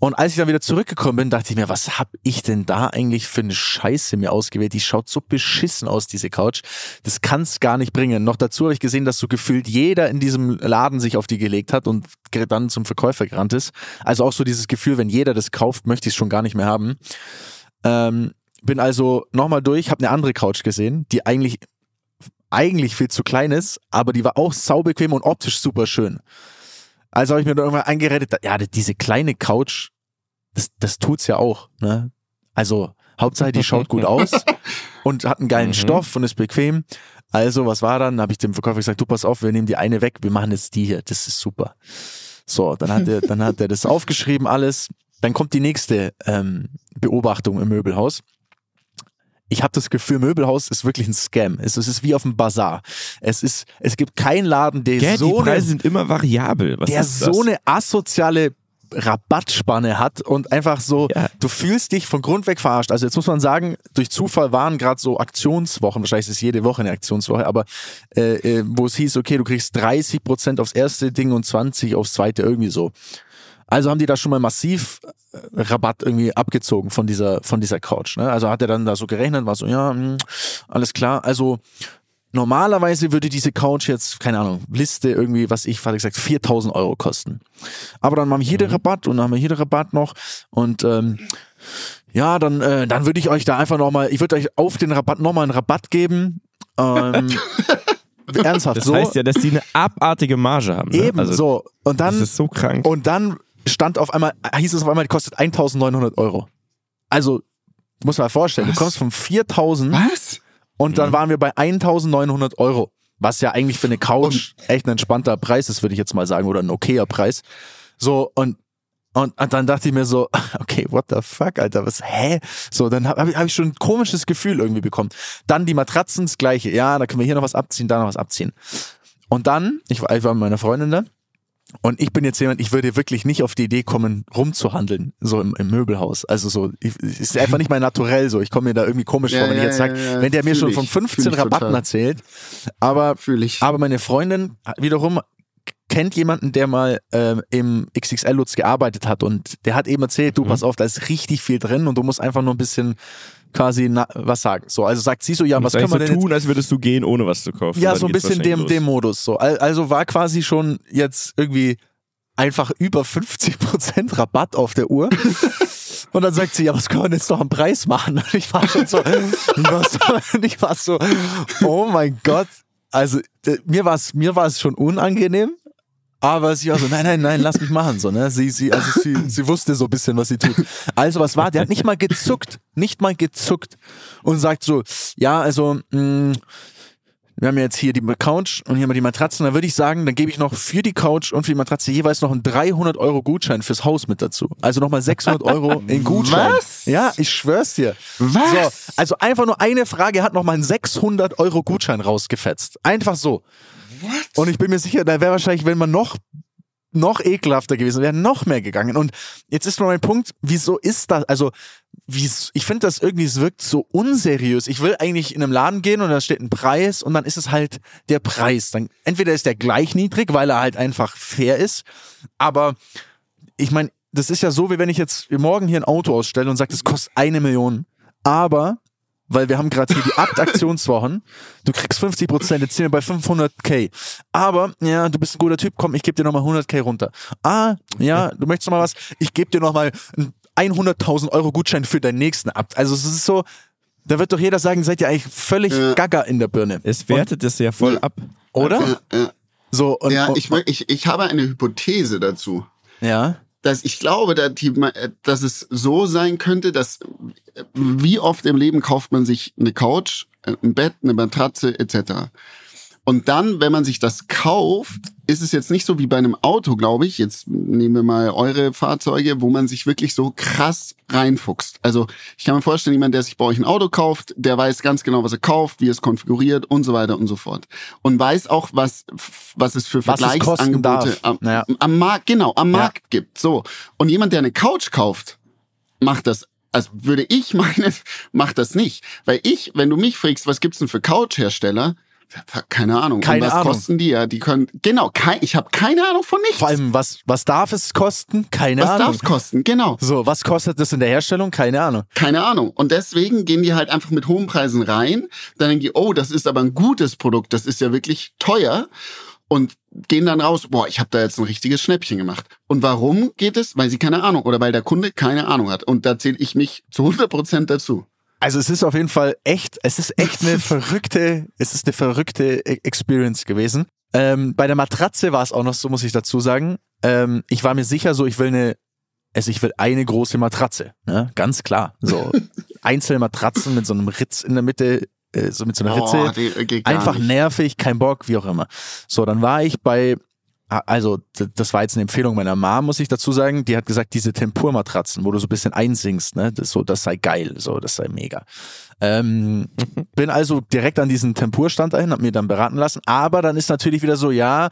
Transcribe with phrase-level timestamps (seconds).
[0.00, 2.88] und als ich dann wieder zurückgekommen bin, dachte ich mir, was hab ich denn da
[2.88, 4.72] eigentlich für eine Scheiße mir ausgewählt?
[4.72, 6.62] Die schaut so beschissen aus, diese Couch.
[7.02, 8.24] Das kann's gar nicht bringen.
[8.24, 11.38] Noch dazu habe ich gesehen, dass so gefühlt jeder in diesem Laden sich auf die
[11.38, 13.72] gelegt hat und dann zum Verkäufer gerannt ist.
[14.04, 16.54] Also auch so dieses Gefühl, wenn jeder das kauft, möchte ich es schon gar nicht
[16.54, 16.96] mehr haben.
[17.84, 18.32] Ähm,
[18.62, 21.58] bin also nochmal durch, habe eine andere Couch gesehen, die eigentlich
[22.50, 26.20] eigentlich viel zu klein ist, aber die war auch saubequem und optisch super schön.
[27.10, 29.90] Also habe ich mir dann irgendwann eingeredet, ja, diese kleine Couch,
[30.54, 31.68] das, das tut's ja auch.
[31.80, 32.10] Ne?
[32.54, 34.30] Also Hauptsache, die schaut gut aus
[35.04, 35.74] und hat einen geilen mhm.
[35.74, 36.84] Stoff und ist bequem.
[37.30, 38.20] Also, was war dann?
[38.20, 40.50] Habe ich dem Verkäufer gesagt, du pass auf, wir nehmen die eine weg, wir machen
[40.50, 41.74] jetzt die hier, das ist super.
[42.46, 44.88] So, dann hat er, dann hat er das aufgeschrieben, alles.
[45.20, 48.22] Dann kommt die nächste ähm, Beobachtung im Möbelhaus
[49.48, 51.58] ich habe das Gefühl, Möbelhaus ist wirklich ein Scam.
[51.60, 52.82] Es, es ist wie auf dem Bazar.
[53.20, 56.76] Es ist, es gibt keinen Laden, der ja, so die Preise eine, sind immer variabel.
[56.78, 58.52] Was der so eine asoziale
[58.90, 61.28] Rabattspanne hat und einfach so, Ja.
[61.40, 62.90] du fühlst dich von Grund weg verarscht.
[62.90, 66.64] Also jetzt muss man sagen, durch Zufall waren gerade so Aktionswochen, wahrscheinlich ist es jede
[66.64, 67.64] Woche eine Aktionswoche, aber
[68.16, 71.94] äh, äh, wo es hieß, okay, du kriegst 30 Prozent aufs erste Ding und 20
[71.94, 72.92] aufs zweite, irgendwie so.
[73.68, 75.00] Also haben die da schon mal massiv
[75.32, 78.16] äh, Rabatt irgendwie abgezogen von dieser, von dieser Couch.
[78.16, 78.30] Ne?
[78.30, 80.16] Also hat er dann da so gerechnet, war so, ja, hm,
[80.68, 81.24] alles klar.
[81.24, 81.58] Also
[82.32, 86.96] normalerweise würde diese Couch jetzt, keine Ahnung, Liste irgendwie, was ich, hatte gesagt, 4000 Euro
[86.96, 87.40] kosten.
[88.00, 90.14] Aber dann haben wir hier den Rabatt und dann haben wir hier den Rabatt noch
[90.50, 91.18] und ähm,
[92.12, 94.92] ja, dann, äh, dann würde ich euch da einfach nochmal, ich würde euch auf den
[94.92, 96.40] Rabatt nochmal einen Rabatt geben.
[96.78, 97.28] Ähm,
[98.34, 98.94] ernsthaft, Das so.
[98.94, 100.90] heißt ja, dass die eine abartige Marge haben.
[100.90, 101.04] Ne?
[101.04, 101.64] Eben also, so.
[101.84, 102.86] Und dann, Das ist so krank.
[102.86, 103.36] und dann
[103.66, 106.48] stand auf einmal, hieß es auf einmal, die kostet 1900 Euro.
[107.10, 107.42] Also,
[108.04, 108.74] musst dir mal vorstellen, Was?
[108.76, 110.40] du kommst von 4000 Was?
[110.76, 110.94] und Mhm.
[110.96, 112.92] dann waren wir bei 1900 Euro.
[113.18, 116.26] Was ja eigentlich für eine Couch echt ein entspannter Preis ist, würde ich jetzt mal
[116.26, 117.42] sagen, oder ein okayer Preis.
[117.96, 118.58] So, und,
[119.12, 120.28] und, und dann dachte ich mir so,
[120.60, 122.38] okay, what the fuck, Alter, was, hä?
[122.70, 125.08] So, dann habe hab ich, schon ein komisches Gefühl irgendwie bekommen.
[125.48, 126.70] Dann die Matratzen, das gleiche.
[126.70, 128.52] Ja, da können wir hier noch was abziehen, da noch was abziehen.
[129.28, 131.02] Und dann, ich war, ich war mit meiner Freundin da,
[131.82, 135.40] und ich bin jetzt jemand, ich würde wirklich nicht auf die Idee kommen, rumzuhandeln, so
[135.40, 136.24] im, im Möbelhaus.
[136.24, 138.40] Also so, ich, ist einfach nicht mein Naturell so.
[138.40, 140.32] Ich komme mir da irgendwie komisch Ja, vor, wenn ich ja, jetzt sage, ja, wenn
[140.32, 141.74] der mir schon ich, von fühl 15 ich Rabatten total.
[141.74, 142.22] erzählt.
[142.80, 143.62] Aber, ich.
[143.62, 145.20] aber meine Freundin wiederum
[145.88, 150.38] kennt jemanden, der mal ähm, im XXL Lutz gearbeitet hat und der hat eben erzählt,
[150.38, 152.94] du pass auf, da ist richtig viel drin und du musst einfach nur ein bisschen
[153.52, 154.64] quasi na, was sagen.
[154.68, 156.70] So, also sagt sie so, ja, was können wir so denn jetzt tun, als würdest
[156.70, 157.80] du gehen, ohne was zu kaufen.
[157.80, 159.24] ja, so ein bisschen dem, dem Modus.
[159.24, 159.36] So.
[159.38, 161.76] Al- Also war quasi schon jetzt irgendwie
[162.36, 165.08] einfach über 50% Rabatt auf der Uhr.
[166.12, 168.18] Und dann sagt sie, ja, was können wir denn jetzt noch am Preis machen?
[168.18, 170.98] Und ich war schon so, ich war so, ich war so
[171.64, 172.46] oh mein Gott.
[172.90, 173.20] Also
[173.66, 175.50] mir war es mir war's schon unangenehm,
[176.20, 177.98] aber sie war so, nein, nein, nein, lass mich machen.
[178.00, 178.30] So, ne?
[178.30, 180.54] Sie, sie, also sie, sie wusste so ein bisschen, was sie tut.
[180.94, 181.50] Also was war?
[181.50, 183.76] Der hat nicht mal gezuckt, nicht mal gezuckt
[184.22, 184.82] und sagt so,
[185.16, 186.34] ja, also, mh,
[187.40, 189.46] wir haben ja jetzt hier die Couch und hier haben wir die Matratzen.
[189.46, 191.92] Da würde ich sagen, dann gebe ich noch für die Couch und für die Matratze
[191.92, 194.48] jeweils noch einen 300 Euro Gutschein fürs Haus mit dazu.
[194.60, 196.50] Also nochmal 600 Euro in Gutschein.
[196.52, 196.84] Was?
[196.86, 197.94] Ja, ich schwör's dir.
[198.18, 198.86] Was?
[198.86, 202.80] So, also einfach nur eine Frage, er hat nochmal einen 600 Euro Gutschein rausgefetzt.
[202.82, 203.44] Einfach so.
[204.36, 206.16] Und ich bin mir sicher, da wäre wahrscheinlich, wenn man noch
[206.92, 208.96] noch ekelhafter gewesen, wäre noch mehr gegangen.
[208.96, 209.12] Und
[209.48, 211.50] jetzt ist nur mein Punkt, wieso ist das, also,
[212.06, 214.66] wie, ich finde das irgendwie, es wirkt so unseriös.
[214.66, 217.36] Ich will eigentlich in einem Laden gehen und da steht ein Preis und dann ist
[217.36, 217.78] es halt
[218.08, 218.70] der Preis.
[218.70, 221.84] Dann, entweder ist der gleich niedrig, weil er halt einfach fair ist,
[222.38, 222.74] aber
[223.56, 226.48] ich meine, das ist ja so, wie wenn ich jetzt morgen hier ein Auto ausstelle
[226.48, 227.84] und sage, das kostet eine Million,
[228.22, 228.78] aber
[229.28, 231.22] weil wir haben gerade hier die Abt-Aktionswochen.
[231.64, 233.90] Du kriegst 50 Prozent, jetzt sind wir bei 500k.
[234.32, 237.10] Aber, ja, du bist ein guter Typ, komm, ich gebe dir nochmal 100k runter.
[237.42, 238.94] Ah, ja, du möchtest noch mal was?
[239.18, 239.92] Ich gebe dir nochmal
[240.54, 242.76] einen 100.000 Euro Gutschein für deinen nächsten Abt.
[242.76, 243.44] Also es ist so,
[244.04, 245.92] da wird doch jeder sagen, seid ihr eigentlich völlig Ja.
[245.94, 246.80] gaga in der Birne.
[246.82, 248.14] Es wertet das ja voll ab.
[248.52, 248.80] Oder?
[248.80, 249.32] Ja, ja.
[249.70, 252.66] So, und, ja ich, ich, ich habe eine Hypothese dazu.
[253.00, 253.36] ja.
[253.62, 257.00] Dass ich glaube, dass, die, äh, dass es so sein könnte, dass
[257.54, 261.78] äh, wie oft im Leben kauft man sich eine Couch, äh, ein Bett, eine Matratze
[261.78, 262.30] etc.
[263.08, 266.34] Und dann, wenn man sich das kauft, ist es jetzt nicht so wie bei einem
[266.42, 267.16] Auto, glaube ich.
[267.16, 271.78] Jetzt nehmen wir mal eure Fahrzeuge, wo man sich wirklich so krass reinfuchst.
[271.80, 272.06] Also
[272.36, 275.04] ich kann mir vorstellen, jemand, der sich bei euch ein Auto kauft, der weiß ganz
[275.04, 277.64] genau, was er kauft, wie er es konfiguriert und so weiter und so fort.
[278.02, 279.06] Und weiß auch, was,
[279.56, 281.64] was es für Was Vergleichsangebote am, Ja.
[281.78, 282.76] am Markt, genau, am Ja.
[282.78, 283.38] Markt gibt.
[283.38, 283.64] So.
[283.96, 285.38] Und jemand, der eine Couch kauft,
[285.98, 286.46] macht das.
[286.72, 287.94] Also würde ich meinen,
[288.32, 289.02] macht das nicht.
[289.24, 291.96] Weil ich, wenn du mich fragst, was gibt's denn für Couchhersteller?
[292.68, 293.20] Keine Ahnung.
[293.20, 293.72] Keine Und was Ahnung.
[293.72, 294.08] kosten die?
[294.10, 294.68] Ja, die können.
[294.82, 296.58] Genau, kein, ich habe keine Ahnung von nichts.
[296.58, 298.46] Vor allem, was, was darf es kosten?
[298.50, 299.06] Keine was Ahnung.
[299.06, 299.64] darf's kosten?
[299.64, 299.96] Genau.
[300.00, 301.50] So, was kostet das in der Herstellung?
[301.50, 302.02] Keine Ahnung.
[302.14, 302.70] Keine Ahnung.
[302.70, 305.28] Und deswegen gehen die halt einfach mit hohen Preisen rein.
[305.56, 308.88] Dann denken die, oh, das ist aber ein gutes Produkt, das ist ja wirklich teuer.
[309.50, 309.72] Und
[310.08, 312.44] gehen dann raus, boah, ich habe da jetzt ein richtiges Schnäppchen gemacht.
[312.66, 313.78] Und warum geht es?
[313.78, 315.84] Weil sie keine Ahnung oder weil der Kunde keine Ahnung hat.
[315.84, 318.04] Und da zähle ich mich zu 100 Prozent dazu.
[318.40, 321.92] Also es ist auf jeden Fall echt, es ist echt eine verrückte, es ist eine
[321.92, 323.86] verrückte E- Experience gewesen.
[324.14, 326.76] Ähm, bei der Matratze war es auch noch so, muss ich dazu sagen.
[327.02, 328.76] Ähm, ich war mir sicher so, ich will eine,
[329.34, 331.30] also ich will eine große Matratze, ne?
[331.34, 331.94] ganz klar.
[332.00, 332.32] So
[332.82, 336.16] einzelne Matratzen mit so einem Ritz in der Mitte, äh, so mit so einer Ritze.
[336.16, 337.26] Boah, die, gar Einfach nicht.
[337.28, 338.66] nervig, kein Bock, wie auch immer.
[339.08, 340.16] So, dann war ich bei,
[340.68, 343.64] also d- das war jetzt eine Empfehlung meiner Mom, muss ich dazu sagen.
[343.64, 347.02] Die hat gesagt, diese Tempurmatratzen, wo du so ein bisschen einsinkst, ne, das, so, das
[347.02, 348.44] sei geil, so, das sei mega.
[349.00, 349.68] Ähm,
[350.16, 353.00] bin also direkt an diesen Tempurstand dahin, hab mir dann beraten lassen.
[353.06, 354.68] Aber dann ist natürlich wieder so, ja,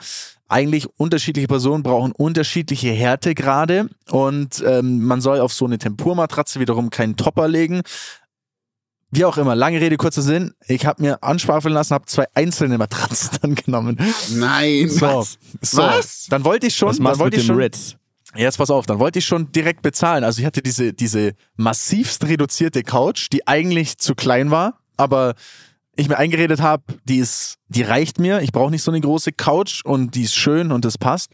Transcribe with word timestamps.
eigentlich 0.48 0.86
unterschiedliche 0.96 1.48
Personen 1.48 1.82
brauchen 1.82 2.12
unterschiedliche 2.12 2.90
Härtegrade 2.90 3.88
und 4.10 4.62
ähm, 4.64 5.04
man 5.04 5.20
soll 5.20 5.40
auf 5.40 5.52
so 5.52 5.64
eine 5.64 5.78
Tempurmatratze 5.78 6.60
wiederum 6.60 6.90
keinen 6.90 7.16
Topper 7.16 7.48
legen. 7.48 7.82
Wie 9.10 9.24
auch 9.24 9.38
immer, 9.38 9.54
lange 9.54 9.80
Rede, 9.80 9.96
kurzer 9.96 10.22
Sinn. 10.22 10.52
Ich 10.66 10.84
habe 10.84 11.00
mir 11.02 11.22
anschwafeln 11.22 11.72
lassen, 11.72 11.94
habe 11.94 12.06
zwei 12.06 12.24
einzelne 12.34 12.76
Matratzen 12.76 13.30
dann 13.42 13.54
genommen. 13.54 13.98
Nein, 14.30 14.88
So, 14.88 15.00
was? 15.06 15.38
so. 15.60 15.78
Was? 15.82 16.26
Dann 16.28 16.44
wollte 16.44 16.66
ich 16.66 16.74
schon, 16.76 16.88
Was 16.88 16.96
dann 16.96 17.04
machst 17.04 17.20
du 17.20 17.24
mit 17.24 17.32
wollte 17.32 17.36
ich 17.36 17.42
dem 17.44 17.46
schon, 17.46 17.56
Ritz? 17.56 17.96
Jetzt 18.34 18.58
pass 18.58 18.70
auf, 18.70 18.84
dann 18.86 18.98
wollte 18.98 19.18
ich 19.20 19.24
schon 19.24 19.50
direkt 19.52 19.82
bezahlen. 19.82 20.24
Also 20.24 20.40
ich 20.40 20.46
hatte 20.46 20.60
diese, 20.60 20.92
diese 20.92 21.32
massivst 21.56 22.24
reduzierte 22.24 22.82
Couch, 22.82 23.28
die 23.32 23.46
eigentlich 23.46 23.96
zu 23.98 24.14
klein 24.14 24.50
war, 24.50 24.78
aber 24.96 25.34
ich 25.94 26.08
mir 26.08 26.18
eingeredet 26.18 26.60
habe, 26.60 26.82
die 27.04 27.16
ist, 27.18 27.56
die 27.68 27.82
reicht 27.82 28.18
mir. 28.18 28.42
Ich 28.42 28.52
brauche 28.52 28.70
nicht 28.70 28.82
so 28.82 28.90
eine 28.90 29.00
große 29.00 29.32
Couch 29.32 29.82
und 29.84 30.14
die 30.14 30.22
ist 30.24 30.34
schön 30.34 30.70
und 30.70 30.84
das 30.84 30.98
passt. 30.98 31.30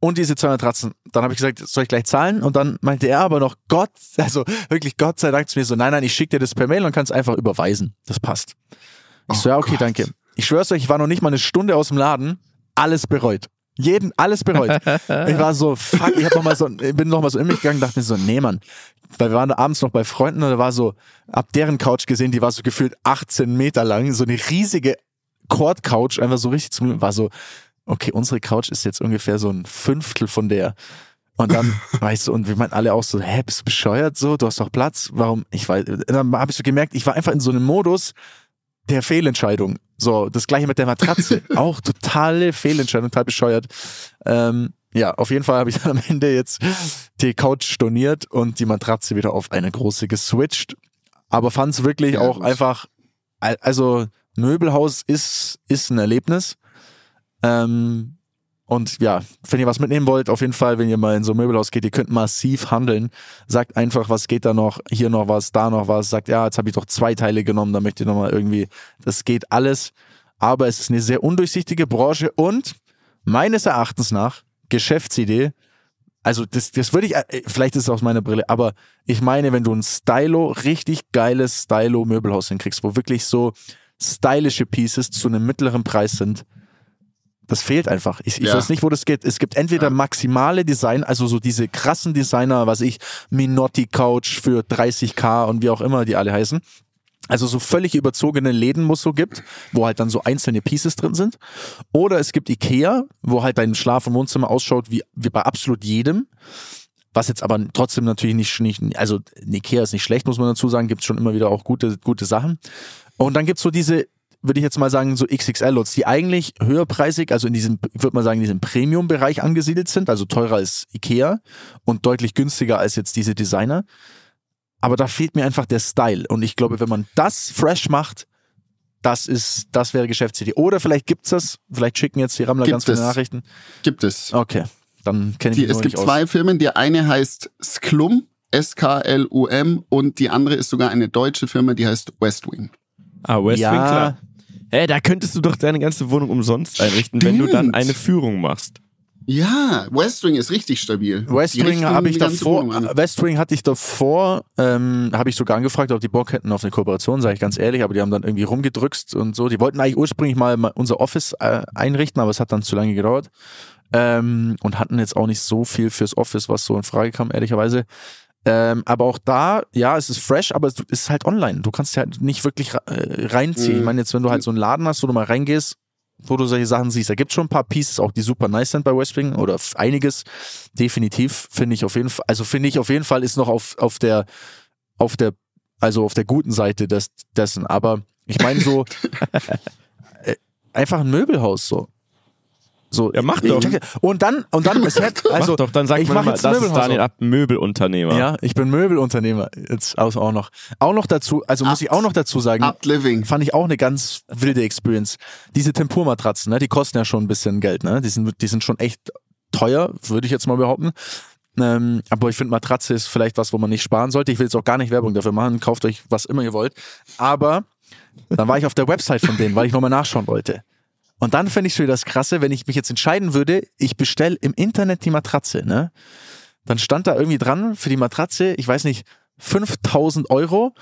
Und 0.00 0.18
diese 0.18 0.34
zwei 0.34 0.48
Matratzen. 0.48 0.92
Dann 1.14 1.22
habe 1.22 1.32
ich 1.32 1.38
gesagt, 1.38 1.60
soll 1.60 1.84
ich 1.84 1.88
gleich 1.88 2.04
zahlen? 2.04 2.42
Und 2.42 2.56
dann 2.56 2.76
meinte 2.80 3.06
er 3.06 3.20
aber 3.20 3.38
noch, 3.38 3.54
Gott, 3.68 3.90
also 4.16 4.44
wirklich 4.68 4.96
Gott 4.96 5.20
sei 5.20 5.30
Dank 5.30 5.48
zu 5.48 5.58
mir 5.58 5.64
so, 5.64 5.76
nein, 5.76 5.92
nein, 5.92 6.02
ich 6.02 6.12
schicke 6.12 6.30
dir 6.30 6.38
das 6.40 6.54
per 6.54 6.66
Mail 6.66 6.84
und 6.84 6.92
kannst 6.92 7.12
einfach 7.12 7.36
überweisen. 7.36 7.94
Das 8.06 8.18
passt. 8.18 8.54
Ich 9.30 9.38
so, 9.38 9.48
ja, 9.48 9.56
okay, 9.56 9.72
Gott. 9.72 9.80
danke. 9.82 10.08
Ich 10.34 10.46
schwör's 10.46 10.72
euch, 10.72 10.82
ich 10.82 10.88
war 10.88 10.98
noch 10.98 11.06
nicht 11.06 11.22
mal 11.22 11.28
eine 11.28 11.38
Stunde 11.38 11.76
aus 11.76 11.88
dem 11.88 11.98
Laden, 11.98 12.40
alles 12.74 13.06
bereut. 13.06 13.46
Jeden, 13.78 14.12
alles 14.16 14.42
bereut. 14.42 14.80
ich 14.84 15.38
war 15.38 15.54
so, 15.54 15.76
fuck, 15.76 16.16
ich 16.16 16.24
hab 16.24 16.34
noch 16.34 16.42
mal 16.42 16.56
so, 16.56 16.68
ich 16.68 16.94
bin 16.94 17.08
noch 17.08 17.22
mal 17.22 17.30
so 17.30 17.38
in 17.38 17.46
mich 17.46 17.60
gegangen, 17.60 17.78
dachte 17.78 18.00
mir 18.00 18.04
so, 18.04 18.16
nee, 18.16 18.40
Mann. 18.40 18.60
Weil 19.16 19.30
wir 19.30 19.36
waren 19.36 19.50
da 19.50 19.58
abends 19.58 19.82
noch 19.82 19.90
bei 19.90 20.02
Freunden 20.02 20.42
und 20.42 20.50
da 20.50 20.58
war 20.58 20.72
so, 20.72 20.94
ab 21.30 21.52
deren 21.54 21.78
Couch 21.78 22.06
gesehen, 22.06 22.32
die 22.32 22.42
war 22.42 22.50
so 22.50 22.62
gefühlt 22.62 22.94
18 23.04 23.56
Meter 23.56 23.84
lang, 23.84 24.12
so 24.12 24.24
eine 24.24 24.36
riesige 24.50 24.96
Cord-Couch, 25.48 26.18
einfach 26.18 26.38
so 26.38 26.48
richtig 26.48 26.72
zum, 26.72 27.00
war 27.00 27.12
so, 27.12 27.30
okay, 27.86 28.12
unsere 28.12 28.40
Couch 28.40 28.70
ist 28.70 28.84
jetzt 28.84 29.00
ungefähr 29.00 29.38
so 29.38 29.50
ein 29.50 29.64
Fünftel 29.66 30.28
von 30.28 30.48
der. 30.48 30.74
Und 31.36 31.52
dann, 31.52 31.72
weißt 32.00 32.28
du, 32.28 32.32
und 32.32 32.46
wir 32.48 32.56
meinten 32.56 32.74
alle 32.74 32.94
auch 32.94 33.02
so, 33.02 33.20
hä, 33.20 33.42
bist 33.44 33.60
du 33.60 33.64
bescheuert 33.64 34.16
so? 34.16 34.36
Du 34.36 34.46
hast 34.46 34.60
doch 34.60 34.70
Platz. 34.70 35.10
Warum? 35.12 35.44
Ich 35.50 35.68
weiß, 35.68 35.84
dann 36.06 36.32
habe 36.36 36.50
ich 36.50 36.56
so 36.56 36.62
gemerkt, 36.62 36.94
ich 36.94 37.04
war 37.06 37.14
einfach 37.14 37.32
in 37.32 37.40
so 37.40 37.50
einem 37.50 37.64
Modus 37.64 38.12
der 38.88 39.02
Fehlentscheidung. 39.02 39.76
So, 39.96 40.28
das 40.28 40.46
gleiche 40.46 40.66
mit 40.66 40.78
der 40.78 40.86
Matratze. 40.86 41.42
auch 41.56 41.80
totale 41.80 42.52
Fehlentscheidung, 42.52 43.10
total 43.10 43.24
bescheuert. 43.24 43.66
Ähm, 44.26 44.74
ja, 44.92 45.12
auf 45.14 45.30
jeden 45.30 45.42
Fall 45.44 45.58
habe 45.58 45.70
ich 45.70 45.78
dann 45.80 45.98
am 45.98 46.02
Ende 46.06 46.32
jetzt 46.32 46.60
die 47.20 47.34
Couch 47.34 47.64
storniert 47.64 48.30
und 48.30 48.60
die 48.60 48.66
Matratze 48.66 49.16
wieder 49.16 49.32
auf 49.32 49.50
eine 49.50 49.70
große 49.70 50.06
geswitcht. 50.06 50.76
Aber 51.30 51.50
fand 51.50 51.74
es 51.74 51.82
wirklich 51.82 52.14
Ja, 52.14 52.20
auch 52.20 52.36
gut. 52.36 52.44
einfach, 52.44 52.86
al- 53.40 53.56
also 53.60 54.06
Möbelhaus 54.36 55.02
ist, 55.06 55.58
ist 55.68 55.90
ein 55.90 55.98
Erlebnis. 55.98 56.54
Ähm, 57.44 58.16
und 58.66 58.98
ja, 59.00 59.20
wenn 59.50 59.60
ihr 59.60 59.66
was 59.66 59.78
mitnehmen 59.78 60.06
wollt, 60.06 60.30
auf 60.30 60.40
jeden 60.40 60.54
Fall, 60.54 60.78
wenn 60.78 60.88
ihr 60.88 60.96
mal 60.96 61.16
in 61.16 61.24
so 61.24 61.32
ein 61.32 61.36
Möbelhaus 61.36 61.70
geht, 61.70 61.84
ihr 61.84 61.90
könnt 61.90 62.10
massiv 62.10 62.70
handeln. 62.70 63.10
Sagt 63.46 63.76
einfach, 63.76 64.08
was 64.08 64.26
geht 64.26 64.46
da 64.46 64.54
noch, 64.54 64.80
hier 64.90 65.10
noch 65.10 65.28
was, 65.28 65.52
da 65.52 65.68
noch 65.68 65.86
was. 65.86 66.08
Sagt, 66.08 66.28
ja, 66.28 66.46
jetzt 66.46 66.56
habe 66.56 66.70
ich 66.70 66.74
doch 66.74 66.86
zwei 66.86 67.14
Teile 67.14 67.44
genommen, 67.44 67.74
da 67.74 67.80
möchte 67.80 68.04
ich 68.04 68.06
nochmal 68.06 68.30
irgendwie, 68.30 68.68
das 69.04 69.24
geht 69.24 69.52
alles. 69.52 69.90
Aber 70.38 70.66
es 70.66 70.80
ist 70.80 70.90
eine 70.90 71.02
sehr 71.02 71.22
undurchsichtige 71.22 71.86
Branche 71.86 72.32
und 72.32 72.74
meines 73.24 73.66
Erachtens 73.66 74.10
nach 74.10 74.42
Geschäftsidee. 74.70 75.52
Also 76.22 76.46
das, 76.46 76.70
das 76.70 76.94
würde 76.94 77.06
ich, 77.06 77.14
äh, 77.14 77.42
vielleicht 77.46 77.76
ist 77.76 77.84
es 77.84 77.90
aus 77.90 78.00
meiner 78.00 78.22
Brille, 78.22 78.48
aber 78.48 78.72
ich 79.04 79.20
meine, 79.20 79.52
wenn 79.52 79.62
du 79.62 79.74
ein 79.74 79.82
Stylo, 79.82 80.52
richtig 80.64 81.12
geiles 81.12 81.64
Stylo-Möbelhaus 81.64 82.48
hinkriegst, 82.48 82.82
wo 82.82 82.96
wirklich 82.96 83.26
so 83.26 83.52
stylische 84.02 84.64
Pieces 84.64 85.10
zu 85.10 85.28
einem 85.28 85.44
mittleren 85.44 85.84
Preis 85.84 86.12
sind, 86.12 86.46
das 87.46 87.62
fehlt 87.62 87.88
einfach. 87.88 88.20
Ich, 88.24 88.40
ich 88.40 88.48
Ja. 88.48 88.54
weiß 88.54 88.68
nicht, 88.68 88.82
wo 88.82 88.88
das 88.88 89.04
geht. 89.04 89.24
Es 89.24 89.38
gibt 89.38 89.56
entweder 89.56 89.90
maximale 89.90 90.64
Design, 90.64 91.04
also 91.04 91.26
so 91.26 91.38
diese 91.40 91.68
krassen 91.68 92.14
Designer, 92.14 92.66
was 92.66 92.80
ich, 92.80 92.98
Minotti 93.30 93.86
Couch 93.86 94.40
für 94.40 94.60
30k 94.62 95.44
und 95.44 95.62
wie 95.62 95.70
auch 95.70 95.80
immer 95.80 96.04
die 96.04 96.16
alle 96.16 96.32
heißen. 96.32 96.60
Also 97.28 97.46
so 97.46 97.58
völlig 97.58 97.94
überzogene 97.94 98.52
Läden, 98.52 98.86
wo 98.88 98.92
es 98.92 99.00
so 99.00 99.12
gibt, 99.14 99.42
wo 99.72 99.86
halt 99.86 99.98
dann 99.98 100.10
so 100.10 100.22
einzelne 100.24 100.60
Pieces 100.60 100.94
drin 100.96 101.14
sind. 101.14 101.38
Oder 101.92 102.18
es 102.18 102.32
gibt 102.32 102.50
Ikea, 102.50 103.04
wo 103.22 103.42
halt 103.42 103.56
dein 103.56 103.74
Schlaf- 103.74 104.06
und 104.06 104.12
Wohnzimmer 104.14 104.50
ausschaut 104.50 104.90
wie, 104.90 105.02
wie 105.14 105.30
bei 105.30 105.40
absolut 105.40 105.84
jedem. 105.84 106.26
Was 107.14 107.28
jetzt 107.28 107.42
aber 107.42 107.58
trotzdem 107.72 108.04
natürlich 108.04 108.34
nicht, 108.34 108.60
nicht 108.60 108.98
also 108.98 109.20
Ikea 109.36 109.82
ist 109.82 109.92
nicht 109.92 110.02
schlecht, 110.02 110.26
muss 110.26 110.36
man 110.38 110.48
dazu 110.48 110.68
sagen, 110.68 110.88
gibt 110.88 111.02
schon 111.04 111.16
immer 111.16 111.32
wieder 111.32 111.48
auch 111.48 111.64
gute, 111.64 111.96
gute 111.98 112.26
Sachen. 112.26 112.58
Und 113.16 113.34
dann 113.34 113.46
gibt's 113.46 113.62
so 113.62 113.70
diese, 113.70 114.06
würde 114.46 114.60
ich 114.60 114.64
jetzt 114.64 114.78
mal 114.78 114.90
sagen, 114.90 115.16
so 115.16 115.26
XXL-Lots, 115.26 115.94
die 115.94 116.06
eigentlich 116.06 116.52
höherpreisig, 116.62 117.32
also 117.32 117.46
in 117.46 117.54
diesem, 117.54 117.78
ich 117.94 118.02
würde 118.02 118.14
mal 118.14 118.22
sagen, 118.22 118.38
in 118.38 118.42
diesem 118.44 118.60
Premium-Bereich 118.60 119.42
angesiedelt 119.42 119.88
sind, 119.88 120.10
also 120.10 120.26
teurer 120.26 120.56
als 120.56 120.86
Ikea 120.92 121.40
und 121.84 122.04
deutlich 122.06 122.34
günstiger 122.34 122.78
als 122.78 122.94
jetzt 122.94 123.16
diese 123.16 123.34
Designer. 123.34 123.84
Aber 124.80 124.96
da 124.96 125.06
fehlt 125.06 125.34
mir 125.34 125.46
einfach 125.46 125.64
der 125.64 125.78
Style. 125.78 126.24
Und 126.28 126.42
ich 126.42 126.56
glaube, 126.56 126.78
wenn 126.78 126.90
man 126.90 127.06
das 127.14 127.50
fresh 127.50 127.88
macht, 127.88 128.26
das 129.00 129.26
ist, 129.26 129.68
das 129.72 129.94
wäre 129.94 130.06
Geschäftsidee. 130.06 130.52
Oder 130.54 130.78
vielleicht 130.78 131.06
gibt's 131.06 131.30
das, 131.30 131.58
vielleicht 131.72 131.98
schicken 131.98 132.20
jetzt 132.20 132.38
die 132.38 132.44
Rammler 132.44 132.64
Gibt 132.66 132.72
ganz 132.74 132.84
viele 132.84 132.98
es. 132.98 133.00
Nachrichten. 133.02 133.42
Gibt 133.82 134.04
es. 134.04 134.32
Okay, 134.34 134.64
dann 135.04 135.36
kenne 135.38 135.54
ich 135.54 135.60
Die, 135.62 135.66
es 135.66 135.78
gibt 135.80 135.84
nicht 135.94 135.98
aus. 135.98 136.04
zwei 136.04 136.26
Firmen. 136.26 136.58
Die 136.58 136.68
eine 136.68 137.06
heißt 137.06 137.50
Sklum, 137.62 138.26
S-K-L-U-M, 138.50 139.84
und 139.88 140.18
die 140.18 140.30
andere 140.30 140.54
ist 140.54 140.70
sogar 140.70 140.90
eine 140.90 141.08
deutsche 141.08 141.46
Firma, 141.48 141.74
die 141.74 141.86
heißt 141.86 142.12
Westwing. 142.20 142.70
Ah, 143.22 143.42
West 143.42 143.58
Ja. 143.60 143.72
Wing, 143.72 143.80
klar. 143.80 144.18
Hä, 144.74 144.88
da 144.88 144.98
könntest 144.98 145.36
du 145.36 145.40
doch 145.40 145.54
deine 145.54 145.78
ganze 145.78 146.10
Wohnung 146.10 146.30
umsonst 146.30 146.80
einrichten, 146.80 147.22
wenn 147.22 147.38
du 147.38 147.46
dann 147.46 147.66
Stimmt. 147.66 147.76
eine 147.76 147.94
Führung 147.94 148.40
machst. 148.40 148.80
Ja, 149.24 149.86
Westwing 149.92 150.34
ist 150.34 150.50
richtig 150.50 150.80
stabil. 150.80 151.24
Westwing 151.28 151.84
habe 151.84 152.08
ich 152.08 152.18
davor. 152.18 152.68
Westwing 152.96 153.38
hatte 153.38 153.54
ich 153.54 153.62
davor, 153.62 154.42
ähm, 154.58 155.10
habe 155.12 155.30
ich 155.30 155.36
sogar 155.36 155.58
angefragt, 155.58 155.92
ob 155.92 156.00
die 156.00 156.08
Bock 156.08 156.32
hätten 156.32 156.50
auf 156.50 156.64
eine 156.64 156.72
Kooperation, 156.72 157.22
sage 157.22 157.34
ich 157.34 157.40
ganz 157.40 157.56
ehrlich, 157.56 157.84
aber 157.84 157.94
die 157.94 158.00
haben 158.00 158.10
dann 158.10 158.24
irgendwie 158.24 158.42
rumgedrückt 158.42 159.14
und 159.14 159.36
so. 159.36 159.48
Die 159.48 159.60
wollten 159.60 159.78
eigentlich 159.78 159.96
ursprünglich 159.96 160.36
mal 160.36 160.56
mal 160.56 160.72
unser 160.74 160.98
Office 160.98 161.36
äh, 161.38 161.62
einrichten, 161.72 162.20
aber 162.20 162.32
es 162.32 162.40
hat 162.40 162.50
dann 162.50 162.62
zu 162.62 162.74
lange 162.74 162.94
gedauert. 162.94 163.30
Ähm, 163.92 164.56
und 164.64 164.80
hatten 164.80 164.98
jetzt 164.98 165.16
auch 165.16 165.28
nicht 165.28 165.40
so 165.40 165.64
viel 165.64 165.90
fürs 165.90 166.16
Office, 166.16 166.48
was 166.48 166.64
so 166.64 166.76
in 166.76 166.82
Frage 166.82 167.12
kam, 167.12 167.30
ehrlicherweise. 167.32 167.84
Ähm, 168.46 168.82
aber 168.84 169.04
auch 169.06 169.18
da, 169.18 169.62
ja, 169.72 169.96
es 169.96 170.10
ist 170.10 170.18
fresh, 170.18 170.52
aber 170.52 170.68
es 170.68 170.74
ist 170.88 171.10
halt 171.10 171.24
online. 171.24 171.60
Du 171.60 171.70
kannst 171.70 171.96
ja 171.96 172.02
halt 172.02 172.20
nicht 172.20 172.44
wirklich 172.44 172.74
äh, 172.74 173.26
reinziehen. 173.26 173.74
Mhm. 173.74 173.78
Ich 173.78 173.84
meine, 173.84 174.00
jetzt, 174.00 174.12
wenn 174.12 174.22
du 174.22 174.30
halt 174.30 174.42
so 174.42 174.50
einen 174.50 174.58
Laden 174.58 174.86
hast, 174.86 175.02
wo 175.02 175.06
du 175.06 175.12
mal 175.12 175.24
reingehst, 175.24 175.76
wo 176.18 176.36
du 176.36 176.46
solche 176.46 176.66
Sachen 176.66 176.90
siehst, 176.90 177.10
da 177.10 177.14
gibt 177.14 177.32
schon 177.32 177.46
ein 177.46 177.50
paar 177.50 177.64
Pieces, 177.64 177.98
auch 177.98 178.12
die 178.12 178.22
super 178.22 178.48
nice 178.48 178.70
sind 178.70 178.84
bei 178.84 178.96
Westwing 178.96 179.34
oder 179.36 179.56
einiges. 179.76 180.24
Definitiv 180.72 181.48
finde 181.50 181.74
ich 181.74 181.84
auf 181.84 181.96
jeden 181.96 182.10
Fall, 182.10 182.24
also 182.28 182.44
finde 182.44 182.68
ich 182.68 182.78
auf 182.78 182.88
jeden 182.88 183.04
Fall 183.04 183.24
ist 183.24 183.36
noch 183.36 183.48
auf, 183.48 183.76
auf 183.78 183.98
der, 183.98 184.26
auf 184.98 185.16
der, 185.16 185.32
also 185.80 186.04
auf 186.04 186.14
der 186.14 186.24
guten 186.24 186.52
Seite 186.52 186.86
des, 186.86 187.08
dessen. 187.36 187.66
Aber 187.66 188.02
ich 188.26 188.40
meine 188.40 188.60
so, 188.60 188.84
äh, 190.22 190.36
einfach 190.72 191.00
ein 191.00 191.10
Möbelhaus 191.10 191.66
so. 191.66 191.88
So, 192.94 193.12
Ja, 193.12 193.22
mach 193.22 193.42
ich- 193.42 193.50
doch. 193.50 193.62
ich- 193.64 193.80
Und 194.00 194.22
dann, 194.22 194.44
und 194.50 194.66
dann, 194.66 194.82
es 194.86 194.98
hätte, 195.00 195.32
also, 195.32 195.52
Mach 195.52 195.56
doch, 195.56 195.70
dann 195.70 195.86
sag 195.86 196.00
ich 196.00 196.08
mal, 196.08 196.14
mach 196.14 196.22
immer, 196.22 196.30
jetzt 196.32 196.44
das 196.44 196.62
ist 196.62 196.72
Daniel. 196.72 197.00
Ab, 197.00 197.12
Möbelunternehmer. 197.20 198.16
Ja, 198.16 198.36
ich 198.40 198.54
bin 198.54 198.70
Möbelunternehmer. 198.70 199.50
Jetzt 199.68 199.98
auch 199.98 200.14
auch 200.16 200.32
noch. 200.32 200.50
Auch 200.78 200.92
noch 200.94 201.06
dazu, 201.06 201.42
also 201.46 201.64
muss 201.64 201.80
ich 201.82 201.90
auch 201.90 202.02
noch 202.02 202.12
dazu 202.12 202.40
sagen, 202.40 202.64
Living. 202.84 203.24
fand 203.24 203.42
ich 203.42 203.52
auch 203.54 203.64
eine 203.64 203.76
ganz 203.76 204.22
wilde 204.28 204.62
Experience. 204.62 205.16
Diese 205.54 205.72
Tempurmatratzen, 205.72 206.50
ne, 206.50 206.58
die 206.58 206.68
kosten 206.68 206.96
ja 206.98 207.04
schon 207.04 207.24
ein 207.24 207.28
bisschen 207.28 207.60
Geld, 207.60 207.84
ne? 207.84 208.00
Die 208.00 208.08
sind, 208.08 208.32
die 208.40 208.46
sind 208.46 208.62
schon 208.64 208.78
echt 208.78 209.12
teuer, 209.52 209.90
würde 210.06 210.26
ich 210.26 210.30
jetzt 210.32 210.46
mal 210.46 210.56
behaupten. 210.56 210.90
Ähm, 211.58 212.02
aber 212.10 212.28
ich 212.30 212.36
finde, 212.36 212.50
Matratze 212.50 212.94
ist 212.94 213.06
vielleicht 213.06 213.38
was, 213.38 213.52
wo 213.52 213.58
man 213.58 213.70
nicht 213.70 213.82
sparen 213.82 214.10
sollte. 214.10 214.32
Ich 214.32 214.38
will 214.38 214.46
jetzt 214.46 214.56
auch 214.56 214.64
gar 214.64 214.76
nicht 214.78 214.90
Werbung 214.90 215.14
dafür 215.14 215.30
machen. 215.32 215.60
Kauft 215.60 215.84
euch 215.84 216.02
was 216.10 216.24
immer 216.24 216.42
ihr 216.42 216.52
wollt. 216.52 216.74
Aber 217.16 217.64
dann 218.28 218.48
war 218.48 218.58
ich 218.58 218.66
auf 218.66 218.74
der 218.74 218.88
Website 218.88 219.20
von 219.24 219.36
denen, 219.36 219.54
weil 219.54 219.66
ich 219.66 219.72
nochmal 219.72 219.90
nachschauen 219.90 220.26
wollte. 220.26 220.62
Und 221.20 221.34
dann 221.34 221.48
fände 221.48 221.68
ich 221.68 221.74
schon 221.74 221.84
wieder 221.84 221.92
das 221.94 222.04
Krasse, 222.04 222.40
wenn 222.40 222.52
ich 222.52 222.66
mich 222.66 222.76
jetzt 222.76 222.90
entscheiden 222.90 223.34
würde, 223.34 223.66
ich 223.78 223.96
bestelle 223.96 224.36
im 224.40 224.52
Internet 224.54 225.04
die 225.04 225.10
Matratze, 225.10 225.64
ne? 225.64 225.92
Dann 226.64 226.78
stand 226.78 227.06
da 227.06 227.14
irgendwie 227.14 227.38
dran 227.38 227.76
für 227.76 227.88
die 227.88 227.96
Matratze, 227.96 228.54
ich 228.54 228.66
weiß 228.66 228.84
nicht, 228.84 229.06
5000 229.38 230.30
Euro. 230.30 230.74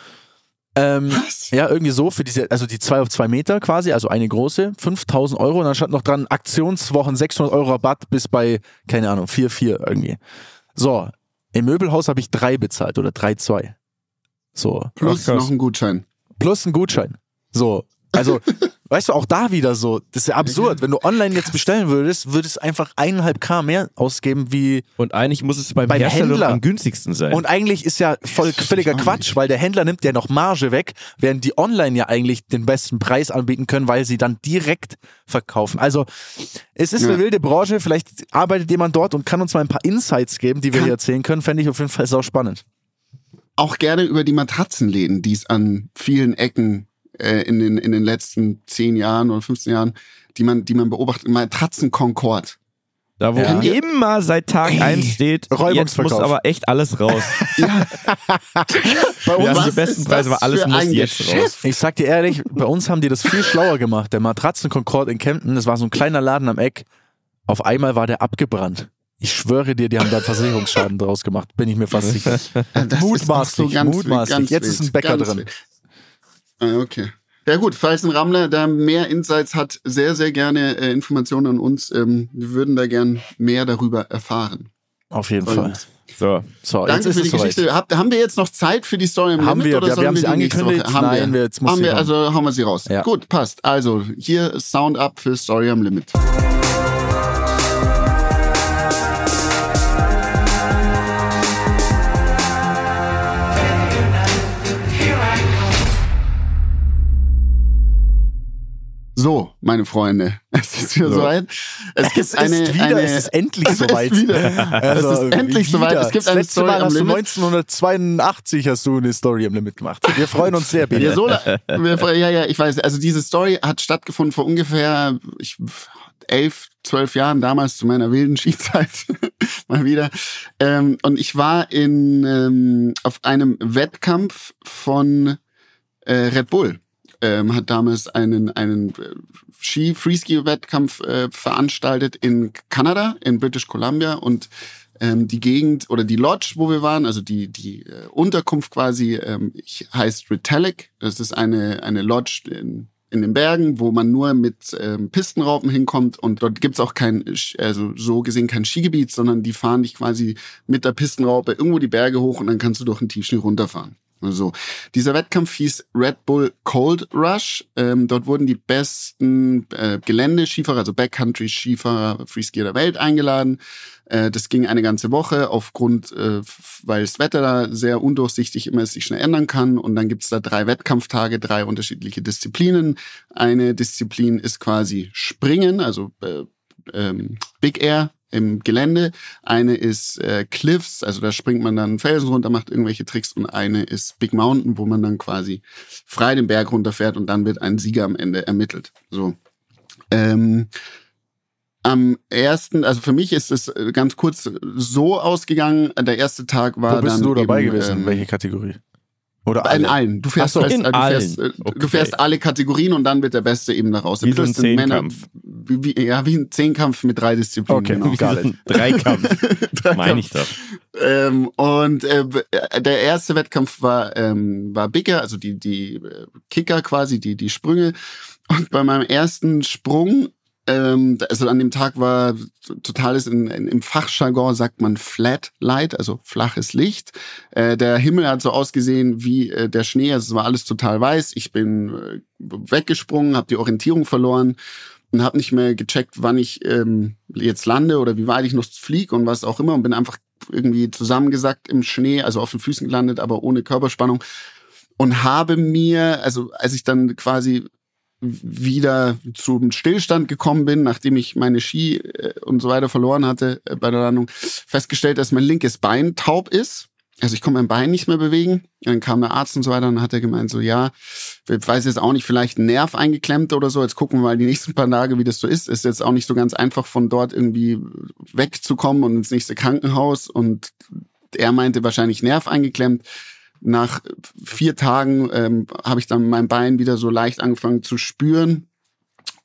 Ähm, 0.75 1.11
Was? 1.11 1.51
ja, 1.51 1.69
irgendwie 1.69 1.93
so 1.93 2.11
für 2.11 2.25
diese, 2.25 2.51
also 2.51 2.67
die 2.67 2.79
zwei 2.79 3.01
auf 3.01 3.09
zwei 3.11 3.29
Meter 3.29 3.61
quasi, 3.61 3.93
also 3.93 4.09
eine 4.09 4.27
große, 4.27 4.73
5000 4.79 5.39
Euro 5.39 5.59
und 5.59 5.65
dann 5.67 5.75
stand 5.75 5.93
noch 5.93 6.01
dran 6.03 6.27
Aktionswochen 6.29 7.15
600 7.15 7.53
Euro 7.53 7.71
Rabatt 7.73 8.09
bis 8.09 8.27
bei, 8.27 8.61
keine 8.89 9.11
Ahnung, 9.11 9.27
4,4 9.27 9.87
irgendwie. 9.87 10.17
So, 10.75 11.11
im 11.53 11.67
Möbelhaus 11.67 12.09
habe 12.09 12.21
ich 12.21 12.31
drei 12.31 12.57
bezahlt 12.57 12.97
oder 12.99 13.11
3,2. 13.11 13.75
So, 14.55 14.87
Plus 14.95 15.29
Ach, 15.29 15.35
noch 15.35 15.51
ein 15.51 15.59
Gutschein. 15.59 16.07
plus 16.39 16.65
ein 16.65 16.73
Gutschein. 16.73 17.19
So, 17.51 17.85
also, 18.13 18.41
Weißt 18.93 19.09
du, 19.09 19.15
auch 19.15 19.25
da 19.25 19.51
wieder 19.51 19.75
so. 19.75 20.01
Das 20.13 20.25
ist 20.25 20.27
ja 20.27 20.35
absurd. 20.35 20.83
Wenn 20.83 20.91
du 20.91 20.99
online 21.03 21.35
jetzt 21.35 21.51
bestellen 21.51 21.89
würdest, 21.89 22.35
würdest 22.35 22.57
du 22.57 22.63
einfach 22.63 22.93
eineinhalb 22.97 23.41
K 23.41 23.63
mehr 23.63 23.89
ausgeben 23.95 24.53
wie. 24.53 24.83
Und 24.99 25.15
eigentlich 25.15 25.43
muss 25.43 25.57
es 25.57 25.73
beim, 25.73 25.89
Beim 25.89 26.03
Händler. 26.03 26.51
am 26.51 26.61
günstigsten 26.61 27.15
sein. 27.15 27.33
Und 27.33 27.47
eigentlich 27.47 27.87
ist 27.87 27.99
ja 28.01 28.17
voll 28.23 28.53
das 28.53 28.67
völliger 28.67 28.93
Quatsch, 28.93 29.35
weil 29.35 29.49
der 29.49 29.57
Händler 29.57 29.87
nimmt 29.87 30.05
ja 30.05 30.13
noch 30.13 30.29
Marge 30.29 30.73
weg, 30.73 30.93
während 31.17 31.43
die 31.43 31.57
online 31.57 31.97
ja 31.97 32.09
eigentlich 32.11 32.47
den 32.49 32.67
besten 32.67 32.99
Preis 32.99 33.31
anbieten 33.31 33.67
können, 33.67 33.89
weil 33.89 34.05
sie 34.05 34.19
dann 34.19 34.37
direkt 34.45 34.97
verkaufen. 35.25 35.81
Also 35.81 36.05
es 36.75 36.93
ist 36.93 37.01
Ja. 37.01 37.09
eine 37.09 37.19
wilde 37.19 37.41
Branche. 37.41 37.81
Vielleicht 37.81 38.11
arbeitet 38.31 38.71
jemand 38.71 38.95
dort 38.95 39.15
und 39.15 39.25
kann 39.25 39.41
uns 39.41 39.55
mal 39.55 39.61
ein 39.61 39.69
paar 39.69 39.83
Insights 39.85 40.37
geben, 40.37 40.61
die 40.61 40.75
wir 40.75 40.81
Kann- 40.81 40.85
hier 40.85 40.93
erzählen 40.93 41.23
können. 41.23 41.41
Fände 41.41 41.63
ich 41.63 41.71
auf 41.71 41.79
jeden 41.79 41.89
Fall 41.89 42.07
sau 42.07 42.21
spannend. 42.21 42.67
Auch 43.57 43.79
gerne 43.79 44.03
über 44.03 44.23
die 44.23 44.35
Matratzenläden, 44.35 45.23
die 45.23 45.33
es 45.33 45.47
an 45.47 45.89
vielen 45.95 46.35
Ecken 46.35 46.89
äh, 47.19 47.43
in, 47.43 47.59
den, 47.59 47.79
in 47.79 47.93
den 47.93 48.03
letzten 48.05 48.63
10 48.67 48.97
Jahren 48.97 49.31
oder 49.31 49.43
15 49.43 49.73
Jahren, 49.73 49.95
die 50.37 50.45
man, 50.45 50.65
die 50.65 50.75
man 50.75 50.91
beobachtet. 50.91 51.29
Matratzen 51.29 51.91
Concord. 51.91 52.59
da, 53.19 53.35
wo 53.37 53.41
Ja. 53.41 53.61
immer 53.61 54.21
seit 54.23 54.47
Tag 54.49 54.73
Ey, 54.73 54.81
1 54.81 55.07
steht, 55.07 55.49
jetzt 55.75 55.99
muss 55.99 56.13
aber 56.13 56.41
echt 56.45 56.69
alles 56.69 56.99
raus. 57.01 57.23
Ja, 57.59 57.87
Bei 59.27 59.37
uns, 59.37 59.49
haben 59.59 59.65
die 59.71 59.71
besten 59.77 60.03
ist 60.03 60.09
Preise, 60.09 60.31
das 60.31 60.39
aber 60.39 60.43
alles 60.43 60.63
für 60.63 60.69
muss 60.69 60.85
jetzt 60.85 61.19
Geschäft? 61.19 61.43
raus. 61.45 61.59
ich 61.65 61.77
sag 61.77 61.97
dir 61.97 62.07
ehrlich, 62.07 62.43
bei 62.51 62.65
uns 62.65 62.89
haben 62.89 63.01
die 63.01 63.09
das 63.09 63.23
viel 63.23 63.43
schlauer 63.43 63.79
gemacht. 63.79 64.13
Der 64.13 64.21
Matratzen 64.21 64.71
Concord 64.71 65.09
in 65.09 65.19
Kempten, 65.19 65.55
das 65.55 65.67
war 65.67 65.77
so 65.77 65.85
ein 65.85 65.91
kleiner 65.91 66.21
Laden 66.21 66.49
am 66.49 66.59
Eck. 66.59 66.85
Auf 67.47 67.65
einmal 67.65 67.95
war 67.95 68.07
der 68.07 68.23
abgebrannt. 68.23 68.89
Ich 69.19 69.33
schwöre 69.33 69.77
dir, 69.77 69.89
die 69.89 69.99
haben 70.01 70.11
da 70.11 70.17
einen 70.17 70.25
Versicherungsschaden 70.25 70.99
draus 70.99 71.23
gemacht. 71.23 71.51
Bin 71.57 71.69
ich 71.69 71.77
mir 71.77 71.87
fast 71.87 72.11
sicher. 72.11 72.31
das 72.33 72.43
ist 72.55 72.95
auch 72.95 73.01
Mutmaßlich, 73.03 73.85
mutmaßlich. 73.85 74.37
ganz 74.39 74.51
Jetzt 74.51 74.67
ist 74.67 74.81
ein 74.81 74.93
Bäcker 74.93 75.17
ganz 75.17 75.29
drin. 75.29 75.39
wild. 75.39 75.51
Ah, 76.63 76.79
okay. 76.79 77.11
Ja 77.47 77.57
gut, 77.57 77.75
falls 77.75 78.05
ein 78.05 78.11
Rammler 78.13 78.47
da 78.49 78.69
mehr 78.69 79.09
Insights 79.09 79.57
hat, 79.57 79.81
sehr, 79.83 80.15
sehr 80.15 80.31
gerne 80.31 80.77
äh, 80.79 80.93
Informationen 80.93 81.47
an 81.49 81.59
uns. 81.59 81.91
Ähm, 81.91 82.29
wir 82.33 82.51
würden 82.51 82.77
da 82.77 82.87
gern 82.87 83.21
mehr 83.37 83.67
darüber 83.67 84.03
erfahren. 84.11 84.69
Auf 85.09 85.31
jeden 85.31 85.49
Und 85.49 85.55
Fall. 85.57 85.73
So. 86.17 86.45
So, 86.63 86.87
Danke 86.87 87.09
jetzt 87.09 87.17
für 87.19 87.23
die. 87.25 87.31
Geschichte. 87.31 87.75
Hab, 87.75 87.93
haben 87.93 88.13
wir 88.13 88.19
jetzt 88.19 88.37
noch 88.37 88.49
Zeit 88.49 88.87
für 88.87 88.97
die 88.97 89.09
Story 89.09 89.35
im 89.35 89.45
Haben 89.45 89.59
Limit 89.61 89.73
wir, 89.73 89.77
oder 89.79 89.87
wir- 89.89 89.97
wir 90.03 90.07
haben 90.09 90.17
sie 90.17 90.27
angekündigt. 90.27 90.87
Haben 90.93 91.07
Nein, 91.07 91.33
wir. 91.33 91.43
jetzt 91.43 91.61
muss 91.61 91.73
haben 91.73 91.83
wir, 91.83 91.97
also 91.97 92.33
hauen 92.33 92.45
wir 92.45 92.53
sie 92.53 92.63
raus. 92.63 92.85
Ja. 92.89 93.03
Gut, 93.03 93.29
passt. 93.29 93.65
Also, 93.65 94.05
hier 94.17 94.61
Sound 94.61 94.97
up 94.97 95.19
für 95.19 95.37
Story 95.37 95.69
am 95.69 95.83
Limit. 95.83 96.13
So, 109.23 109.53
meine 109.61 109.85
Freunde, 109.85 110.41
es 110.51 110.77
ist 110.83 110.97
wieder 110.97 111.09
So. 111.11 111.15
soweit. 111.21 111.47
Es 111.95 112.09
gibt 112.13 112.27
Es 112.27 112.35
eine, 112.35 112.63
ist 112.65 112.75
wieder, 112.75 112.85
eine, 112.87 113.03
es 113.03 113.13
ist 113.13 113.29
endlich 113.29 113.69
es 113.69 113.81
ist 113.81 113.89
soweit. 113.89 114.11
wieder. 114.17 114.83
Also, 114.83 115.11
es 115.13 115.21
ist 115.21 115.35
endlich 115.35 115.69
wieder. 115.69 115.79
soweit. 115.79 115.97
Es 115.99 116.11
gibt 116.11 116.25
das 116.25 116.29
eine 116.29 116.41
letzte 116.41 116.53
Story 116.53 116.67
Mal 116.67 116.83
hast 116.85 116.93
du 116.95 116.99
Limit. 116.99 117.17
1982 117.19 118.69
hast 118.69 118.87
du 118.87 118.97
eine 118.99 119.13
Story 119.13 119.47
am 119.47 119.55
Limit 119.55 119.77
gemacht. 119.77 120.03
Wir 120.17 120.27
freuen 120.27 120.55
uns 120.57 120.71
sehr, 120.71 120.87
Bene. 120.89 121.05
Ja, 121.05 121.15
so, 121.15 121.29
wir- 121.29 122.17
ja, 122.17 122.31
ja, 122.31 122.47
ich 122.47 122.59
weiß. 122.59 122.81
Also 122.81 122.99
diese 122.99 123.23
Story 123.23 123.59
hat 123.63 123.81
stattgefunden 123.81 124.33
vor 124.33 124.45
ungefähr 124.45 125.19
ich, 125.39 125.57
elf, 126.27 126.69
zwölf 126.83 127.15
Jahren, 127.15 127.41
damals 127.41 127.77
zu 127.77 127.87
meiner 127.87 128.11
wilden 128.11 128.37
Skizeit 128.37 128.89
mal 129.69 129.85
wieder. 129.85 130.11
Ähm, 130.59 130.99
und 131.03 131.19
ich 131.19 131.37
war 131.37 131.71
in 131.71 132.25
ähm, 132.25 132.95
auf 133.05 133.21
einem 133.23 133.57
Wettkampf 133.61 134.53
von 134.65 135.37
äh, 136.07 136.13
Red 136.15 136.51
Bull. 136.51 136.81
Ähm, 137.23 137.55
hat 137.55 137.71
damals 137.71 138.09
einen 138.09 138.51
einen 138.51 138.91
äh, 138.91 139.15
Ski 139.61 139.95
Freeski 139.95 140.45
Wettkampf 140.45 141.01
äh, 141.01 141.29
veranstaltet 141.31 142.17
in 142.17 142.53
Kanada 142.69 143.15
in 143.21 143.39
British 143.39 143.69
Columbia 143.69 144.15
und 144.15 144.49
ähm, 145.01 145.29
die 145.29 145.41
Gegend 145.41 145.89
oder 145.89 146.05
die 146.05 146.17
Lodge, 146.17 146.55
wo 146.57 146.69
wir 146.69 146.83
waren, 146.83 147.07
also 147.07 147.21
die 147.21 147.49
die 147.49 147.83
äh, 147.83 148.07
Unterkunft 148.11 148.73
quasi, 148.73 149.15
ähm, 149.15 149.53
heißt 149.95 150.31
Retallick. 150.31 150.91
Das 150.99 151.21
ist 151.21 151.33
eine 151.33 151.83
eine 151.83 152.03
Lodge 152.03 152.43
in 152.51 152.89
in 153.13 153.21
den 153.21 153.35
Bergen, 153.35 153.79
wo 153.79 153.93
man 153.93 154.11
nur 154.11 154.33
mit 154.33 154.77
ähm, 154.81 155.11
Pistenraupen 155.11 155.69
hinkommt 155.69 156.19
und 156.19 156.43
dort 156.43 156.63
gibt's 156.63 156.81
auch 156.81 156.95
kein, 156.95 157.23
also 157.59 157.93
so 157.95 158.23
gesehen 158.23 158.47
kein 158.47 158.65
Skigebiet, 158.65 159.13
sondern 159.13 159.43
die 159.43 159.53
fahren 159.53 159.83
dich 159.83 159.95
quasi 159.95 160.37
mit 160.67 160.87
der 160.87 160.93
Pistenraupe 160.93 161.53
irgendwo 161.53 161.79
die 161.79 161.89
Berge 161.89 162.21
hoch 162.23 162.41
und 162.41 162.47
dann 162.47 162.57
kannst 162.57 162.81
du 162.81 162.87
durch 162.87 163.01
den 163.01 163.11
Tiefschnee 163.11 163.39
runterfahren. 163.39 163.97
Also 164.23 164.53
dieser 164.95 165.15
Wettkampf 165.15 165.53
hieß 165.55 165.87
Red 165.95 166.25
Bull 166.27 166.53
Cold 166.65 167.09
Rush. 167.15 167.65
Ähm, 167.77 168.09
dort 168.09 168.27
wurden 168.27 168.47
die 168.47 168.55
besten 168.55 169.67
äh, 169.75 169.99
Gelände-Skifahrer, 170.05 170.79
also 170.79 170.93
Backcountry-Skifahrer, 170.93 172.27
Freeskier 172.27 172.65
der 172.65 172.75
Welt 172.75 172.97
eingeladen. 172.97 173.59
Äh, 174.07 174.31
das 174.31 174.49
ging 174.49 174.67
eine 174.67 174.83
ganze 174.83 175.11
Woche 175.11 175.51
aufgrund, 175.51 176.13
äh, 176.13 176.43
weil 176.85 177.03
das 177.03 177.19
Wetter 177.19 177.41
da 177.41 177.75
sehr 177.75 178.03
undurchsichtig 178.03 178.67
immer 178.67 178.85
sich 178.87 179.05
schnell 179.05 179.21
ändern 179.21 179.47
kann. 179.47 179.79
Und 179.79 179.97
dann 179.97 180.09
gibt's 180.09 180.29
da 180.29 180.41
drei 180.41 180.67
Wettkampftage, 180.67 181.39
drei 181.39 181.65
unterschiedliche 181.65 182.23
Disziplinen. 182.23 182.99
Eine 183.31 183.75
Disziplin 183.75 184.39
ist 184.39 184.61
quasi 184.61 185.11
Springen, 185.13 185.81
also 185.81 186.13
äh, 186.23 186.45
ähm, 186.93 187.39
Big 187.61 187.83
Air 187.83 188.11
im 188.33 188.59
Gelände. 188.61 189.13
Eine 189.43 189.75
ist 189.77 190.19
äh, 190.21 190.45
Cliffs, 190.51 191.03
also 191.05 191.21
da 191.21 191.31
springt 191.33 191.63
man 191.63 191.77
dann 191.77 191.99
Felsen 191.99 192.29
runter, 192.29 192.51
macht 192.51 192.71
irgendwelche 192.71 193.05
Tricks. 193.05 193.33
Und 193.33 193.47
eine 193.47 193.85
ist 193.85 194.19
Big 194.19 194.33
Mountain, 194.33 194.79
wo 194.79 194.87
man 194.87 195.03
dann 195.03 195.19
quasi 195.19 195.63
frei 196.05 196.35
den 196.35 196.47
Berg 196.49 196.73
runterfährt 196.73 197.17
und 197.17 197.27
dann 197.27 197.45
wird 197.45 197.63
ein 197.63 197.79
Sieger 197.79 198.05
am 198.05 198.17
Ende 198.17 198.47
ermittelt. 198.47 198.93
So. 199.11 199.35
Ähm, 200.11 200.69
am 201.85 202.17
ersten, 202.31 202.85
also 202.85 203.01
für 203.01 203.13
mich 203.13 203.33
ist 203.33 203.51
es 203.51 203.69
äh, 203.69 203.91
ganz 203.93 204.17
kurz 204.17 204.49
so 204.77 205.21
ausgegangen. 205.21 205.93
Der 206.01 206.17
erste 206.17 206.47
Tag 206.47 206.81
war 206.81 206.99
Wo 206.99 207.03
bist 207.03 207.17
dann 207.17 207.23
du 207.23 207.35
dabei 207.35 207.63
eben, 207.63 207.73
gewesen? 207.73 207.99
ähm, 207.99 208.07
Welche 208.07 208.27
Kategorie? 208.27 208.75
Oder 209.45 209.63
in 209.63 209.67
alle? 209.67 209.91
allen. 209.91 210.23
Du 210.23 210.31
fährst, 210.31 210.55
so, 210.55 210.61
in 210.61 210.85
äh, 210.85 210.93
du, 210.93 210.99
fährst, 211.01 211.41
allen. 211.41 211.51
äh, 211.51 211.55
Okay. 211.65 211.79
du 211.81 211.89
fährst 211.89 212.21
alle 212.21 212.39
Kategorien 212.39 212.93
und 212.93 213.03
dann 213.03 213.21
wird 213.23 213.35
der 213.35 213.41
Beste 213.41 213.75
eben 213.75 213.91
daraus. 213.91 214.23
Wie 214.23 214.31
so 214.33 214.43
ein 214.43 214.53
sind 214.55 214.77
Männer- 214.77 215.01
Zehnkampf. 215.01 215.29
Wie, 215.81 216.01
ja, 216.01 216.25
wie 216.27 216.37
ein 216.37 216.51
Zehnkampf 216.51 217.05
mit 217.05 217.21
drei 217.21 217.37
Disziplinen. 217.37 218.03
Okay, 218.03 218.17
genau. 218.17 218.35
got 218.35 218.45
it. 218.45 218.55
Dreikampf, 218.65 219.97
meine 219.97 220.21
ich 220.21 220.31
doch. 220.31 220.47
Ähm, 221.01 221.49
und 221.57 222.05
äh, 222.05 222.25
der 222.81 223.01
erste 223.01 223.35
Wettkampf 223.35 223.81
war 223.81 224.17
ähm, 224.17 224.75
war 224.75 224.89
Bigger, 224.89 225.21
also 225.21 225.37
die 225.37 225.59
die 225.59 225.97
äh, 225.97 226.27
Kicker 226.51 226.83
quasi, 226.83 227.19
die 227.19 227.37
die 227.37 227.51
Sprünge. 227.51 227.93
Und 228.49 228.71
bei 228.71 228.85
meinem 228.85 229.07
ersten 229.07 229.63
Sprung, 229.63 230.29
ähm, 230.67 231.19
also 231.29 231.49
an 231.49 231.59
dem 231.59 231.71
Tag 231.71 231.99
war 231.99 232.35
totales 232.83 233.27
in, 233.27 233.49
in, 233.49 233.69
im 233.69 233.83
Fachjargon 233.83 234.55
sagt 234.55 234.81
man 234.81 234.97
Flat 234.97 235.53
Light, 235.61 235.99
also 235.99 236.21
flaches 236.23 236.73
Licht. 236.73 237.13
Äh, 237.51 237.77
der 237.77 237.99
Himmel 237.99 238.29
hat 238.29 238.43
so 238.43 238.51
ausgesehen 238.51 239.25
wie 239.25 239.51
äh, 239.51 239.69
der 239.69 239.85
Schnee, 239.85 240.13
also 240.13 240.33
es 240.33 240.35
war 240.35 240.45
alles 240.45 240.65
total 240.65 241.01
weiß. 241.01 241.33
Ich 241.35 241.53
bin 241.53 241.89
äh, 241.89 242.21
weggesprungen, 242.39 243.37
habe 243.37 243.47
die 243.49 243.57
Orientierung 243.57 244.05
verloren 244.05 244.57
und 245.13 245.23
habe 245.23 245.37
nicht 245.37 245.53
mehr 245.53 245.75
gecheckt, 245.75 246.23
wann 246.23 246.39
ich 246.39 246.65
ähm, 246.65 247.17
jetzt 247.35 247.67
lande 247.67 247.99
oder 247.99 248.17
wie 248.17 248.27
weit 248.27 248.45
ich 248.45 248.55
noch 248.55 248.65
fliege 248.65 249.15
und 249.15 249.27
was 249.27 249.45
auch 249.45 249.61
immer 249.61 249.75
und 249.75 249.83
bin 249.83 249.93
einfach 249.93 250.19
irgendwie 250.51 250.91
zusammengesackt 250.91 251.69
im 251.69 251.83
Schnee, 251.83 252.23
also 252.23 252.41
auf 252.41 252.51
den 252.51 252.61
Füßen 252.61 252.87
gelandet, 252.87 253.21
aber 253.21 253.43
ohne 253.43 253.63
Körperspannung 253.63 254.23
und 254.97 255.23
habe 255.23 255.57
mir, 255.57 256.23
also 256.23 256.51
als 256.53 256.75
ich 256.75 256.85
dann 256.85 257.17
quasi 257.17 257.65
wieder 258.21 259.19
zum 259.35 259.73
Stillstand 259.73 260.29
gekommen 260.29 260.65
bin, 260.65 260.85
nachdem 260.85 261.17
ich 261.17 261.35
meine 261.35 261.61
Ski 261.61 261.97
äh, 261.97 262.39
und 262.41 262.63
so 262.63 262.69
weiter 262.69 262.89
verloren 262.89 263.27
hatte 263.27 263.61
äh, 263.65 263.75
bei 263.75 263.91
der 263.91 264.01
Landung, 264.01 264.29
festgestellt, 264.31 265.19
dass 265.19 265.33
mein 265.33 265.43
linkes 265.43 265.79
Bein 265.79 266.15
taub 266.15 266.49
ist. 266.49 266.89
Also 267.23 267.35
ich 267.35 267.41
konnte 267.41 267.61
mein 267.61 267.69
Bein 267.69 267.93
nicht 267.93 268.09
mehr 268.09 268.19
bewegen. 268.19 268.65
Dann 268.81 268.99
kam 268.99 269.21
der 269.21 269.31
Arzt 269.31 269.57
und 269.57 269.63
so 269.63 269.71
weiter 269.71 269.87
und 269.87 270.01
hat 270.01 270.13
er 270.13 270.21
gemeint, 270.21 270.51
so 270.51 270.59
ja, 270.59 270.91
ich 271.49 271.69
weiß 271.69 271.85
jetzt 271.85 272.01
auch 272.01 272.13
nicht, 272.13 272.25
vielleicht 272.25 272.59
ein 272.59 272.67
Nerv 272.67 272.97
eingeklemmt 272.97 273.53
oder 273.53 273.71
so. 273.71 273.81
Jetzt 273.81 273.95
gucken 273.95 274.19
wir 274.19 274.25
mal 274.25 274.37
die 274.37 274.45
nächsten 274.45 274.75
paar 274.75 274.91
Tage, 274.91 275.17
wie 275.19 275.25
das 275.25 275.39
so 275.39 275.47
ist. 275.47 275.69
Ist 275.69 275.85
jetzt 275.85 276.03
auch 276.03 276.11
nicht 276.11 276.27
so 276.27 276.35
ganz 276.35 276.53
einfach, 276.53 276.85
von 276.85 277.09
dort 277.09 277.33
irgendwie 277.33 277.79
wegzukommen 278.33 279.05
und 279.05 279.15
ins 279.15 279.31
nächste 279.31 279.55
Krankenhaus. 279.55 280.29
Und 280.29 280.73
er 281.37 281.53
meinte 281.53 281.85
wahrscheinlich 281.85 282.25
Nerv 282.25 282.49
eingeklemmt. 282.49 283.07
Nach 283.61 284.01
vier 284.45 284.75
Tagen 284.75 285.31
ähm, 285.33 285.69
habe 285.85 286.01
ich 286.01 286.09
dann 286.09 286.29
mein 286.29 286.49
Bein 286.49 286.81
wieder 286.81 286.97
so 286.97 287.09
leicht 287.09 287.41
angefangen 287.41 287.85
zu 287.85 287.99
spüren. 287.99 288.67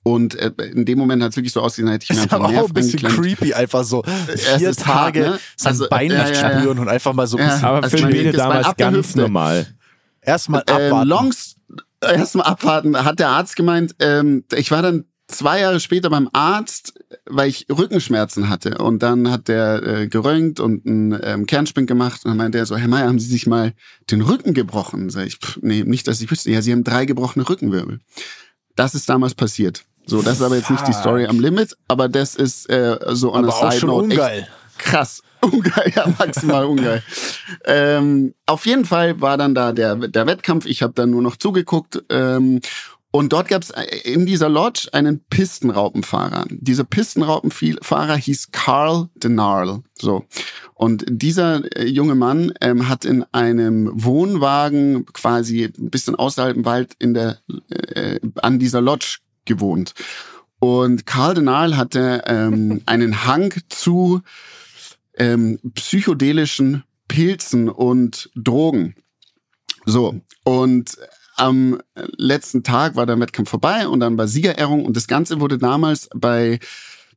Und 0.04 0.36
äh, 0.36 0.52
in 0.74 0.86
dem 0.86 0.98
Moment 0.98 1.22
hat 1.22 1.32
es 1.32 1.36
wirklich 1.36 1.52
so 1.52 1.62
ausgesehen, 1.62 1.90
hätte 1.92 2.04
ich 2.06 2.10
mir 2.12 2.16
ist 2.18 2.22
einfach 2.24 2.40
aber 2.40 2.48
auch 2.62 2.68
ein 2.68 2.74
bisschen 2.74 3.00
eingeklemmt. 3.06 3.38
creepy, 3.40 3.54
einfach 3.54 3.84
so 3.84 4.04
vier 4.58 4.70
ist 4.70 4.86
hart, 4.86 5.16
Tage 5.16 5.20
ne? 5.22 5.40
sein 5.58 5.72
Also, 5.74 5.88
Bein 5.90 6.12
ja, 6.12 6.24
nicht 6.30 6.42
ja, 6.42 6.50
ja. 6.52 6.60
spüren 6.60 6.80
und 6.80 6.88
einfach 6.88 7.14
mal 7.14 7.28
so 7.28 7.38
ein 7.38 7.44
Ja. 7.44 7.50
bisschen 7.52 7.66
Aber 7.68 7.84
Also 7.84 7.98
für 7.98 8.04
mein 8.04 8.14
Bene 8.14 8.32
damals 8.32 8.76
ganz 8.78 8.98
Hüfte. 8.98 9.20
normal. 9.20 9.68
erstmal 10.22 10.64
Ähm, 10.70 10.76
abwarten. 10.76 11.10
Longs 11.10 11.56
erstmal 12.02 12.46
abwarten, 12.48 13.04
hat 13.04 13.20
der 13.20 13.30
Arzt 13.30 13.56
gemeint. 13.58 13.96
Ähm, 14.00 14.46
ich 14.56 14.72
war 14.72 14.82
dann 14.82 15.06
zwei 15.28 15.60
Jahre 15.60 15.82
später 15.82 16.10
beim 16.10 16.30
Arzt, 16.32 16.94
weil 17.26 17.50
ich 17.50 17.66
Rückenschmerzen 17.70 18.48
hatte. 18.48 18.78
Und 18.78 19.04
dann 19.04 19.30
hat 19.30 19.50
der 19.50 19.84
äh, 19.84 20.08
geröntgt 20.08 20.62
und 20.62 20.86
einen 20.86 21.20
ähm, 21.22 21.46
Kernspind 21.48 21.86
gemacht. 21.88 22.24
Und 22.24 22.30
dann 22.32 22.38
meinte 22.38 22.58
er 22.58 22.66
so, 22.66 22.78
Herr 22.78 22.88
Meier, 22.88 23.08
haben 23.10 23.20
Sie 23.20 23.28
sich 23.28 23.46
mal 23.46 23.74
den 24.10 24.22
Rücken 24.22 24.54
gebrochen? 24.54 25.10
Sag 25.10 25.28
ich, 25.28 25.36
pff, 25.38 25.60
nee, 25.62 25.84
nicht, 25.84 26.08
dass 26.08 26.22
ich 26.22 26.32
wüsste. 26.32 26.50
Ja, 26.52 26.62
Sie 26.62 26.72
haben 26.72 26.86
drei 26.86 27.04
gebrochene 27.06 27.48
Rückenwirbel. 27.50 28.00
Das 28.78 28.96
ist 28.96 29.10
damals 29.10 29.36
passiert. 29.36 29.84
So, 30.06 30.22
das 30.22 30.38
ist 30.38 30.42
aber 30.42 30.56
jetzt 30.56 30.70
nicht 30.72 30.88
die 30.88 30.94
Story 30.94 31.26
am 31.28 31.42
Limit, 31.42 31.76
aber 31.90 32.08
das 32.08 32.36
ist 32.36 32.70
äh, 32.70 32.98
so 33.10 33.34
on 33.34 33.44
Aber 33.44 33.54
a 33.54 33.58
auch 33.58 33.72
side 33.72 33.80
schon 33.82 33.90
note 33.90 34.04
ungeil. 34.06 34.48
krass. 34.78 35.22
Ungeil, 35.42 35.94
ja, 35.96 36.08
maximal 36.18 36.66
ungeil. 36.66 37.04
ähm, 37.66 38.34
auf 38.48 38.66
jeden 38.66 38.86
Fall 38.86 39.22
war 39.22 39.38
dann 39.38 39.54
da 39.54 39.72
der, 39.72 39.96
der 39.96 40.26
Wettkampf. 40.26 40.66
Ich 40.66 40.82
habe 40.82 40.94
dann 40.94 41.12
nur 41.12 41.22
noch 41.22 41.36
zugeguckt. 41.36 42.04
Ähm, 42.10 42.60
und 43.12 43.34
dort 43.34 43.48
gab 43.48 43.62
es 43.62 43.72
in 44.04 44.26
dieser 44.26 44.50
Lodge 44.50 44.90
einen 44.92 45.22
Pistenraupenfahrer. 45.22 46.46
Dieser 46.50 46.84
Pistenraupenfahrer 46.84 48.16
hieß 48.16 48.52
Carl 48.52 49.10
Denarl. 49.16 49.82
So. 49.98 50.26
Und 50.74 51.06
dieser 51.08 51.64
äh, 51.76 51.86
junge 51.86 52.16
Mann 52.16 52.54
ähm, 52.62 52.90
hat 52.90 53.06
in 53.06 53.24
einem 53.32 53.90
Wohnwagen 53.94 55.06
quasi 55.06 55.64
ein 55.64 55.90
bisschen 55.90 56.16
außerhalb 56.16 56.58
im 56.58 56.66
Wald 56.66 56.94
in 57.00 57.14
der, 57.14 57.40
äh, 57.70 58.20
an 58.36 58.60
dieser 58.60 58.82
Lodge 58.82 59.20
gewohnt. 59.46 59.94
Und 60.60 61.06
Karl 61.06 61.34
Denal 61.36 61.78
hatte 61.78 62.24
ähm, 62.26 62.82
einen 62.86 63.26
Hang 63.26 63.54
zu 63.70 64.22
ähm, 65.16 65.60
psychedelischen 65.74 66.84
Pilzen 67.08 67.70
und 67.70 68.30
Drogen. 68.36 68.96
So, 69.86 70.20
und 70.44 70.98
am 71.38 71.80
letzten 71.96 72.64
Tag 72.64 72.96
war 72.96 73.06
der 73.06 73.20
Wettkampf 73.20 73.50
vorbei 73.50 73.88
und 73.88 74.00
dann 74.00 74.18
war 74.18 74.28
Siegerehrung 74.28 74.86
und 74.86 74.98
das 74.98 75.08
Ganze 75.08 75.40
wurde 75.40 75.58
damals 75.58 76.10
bei, 76.14 76.60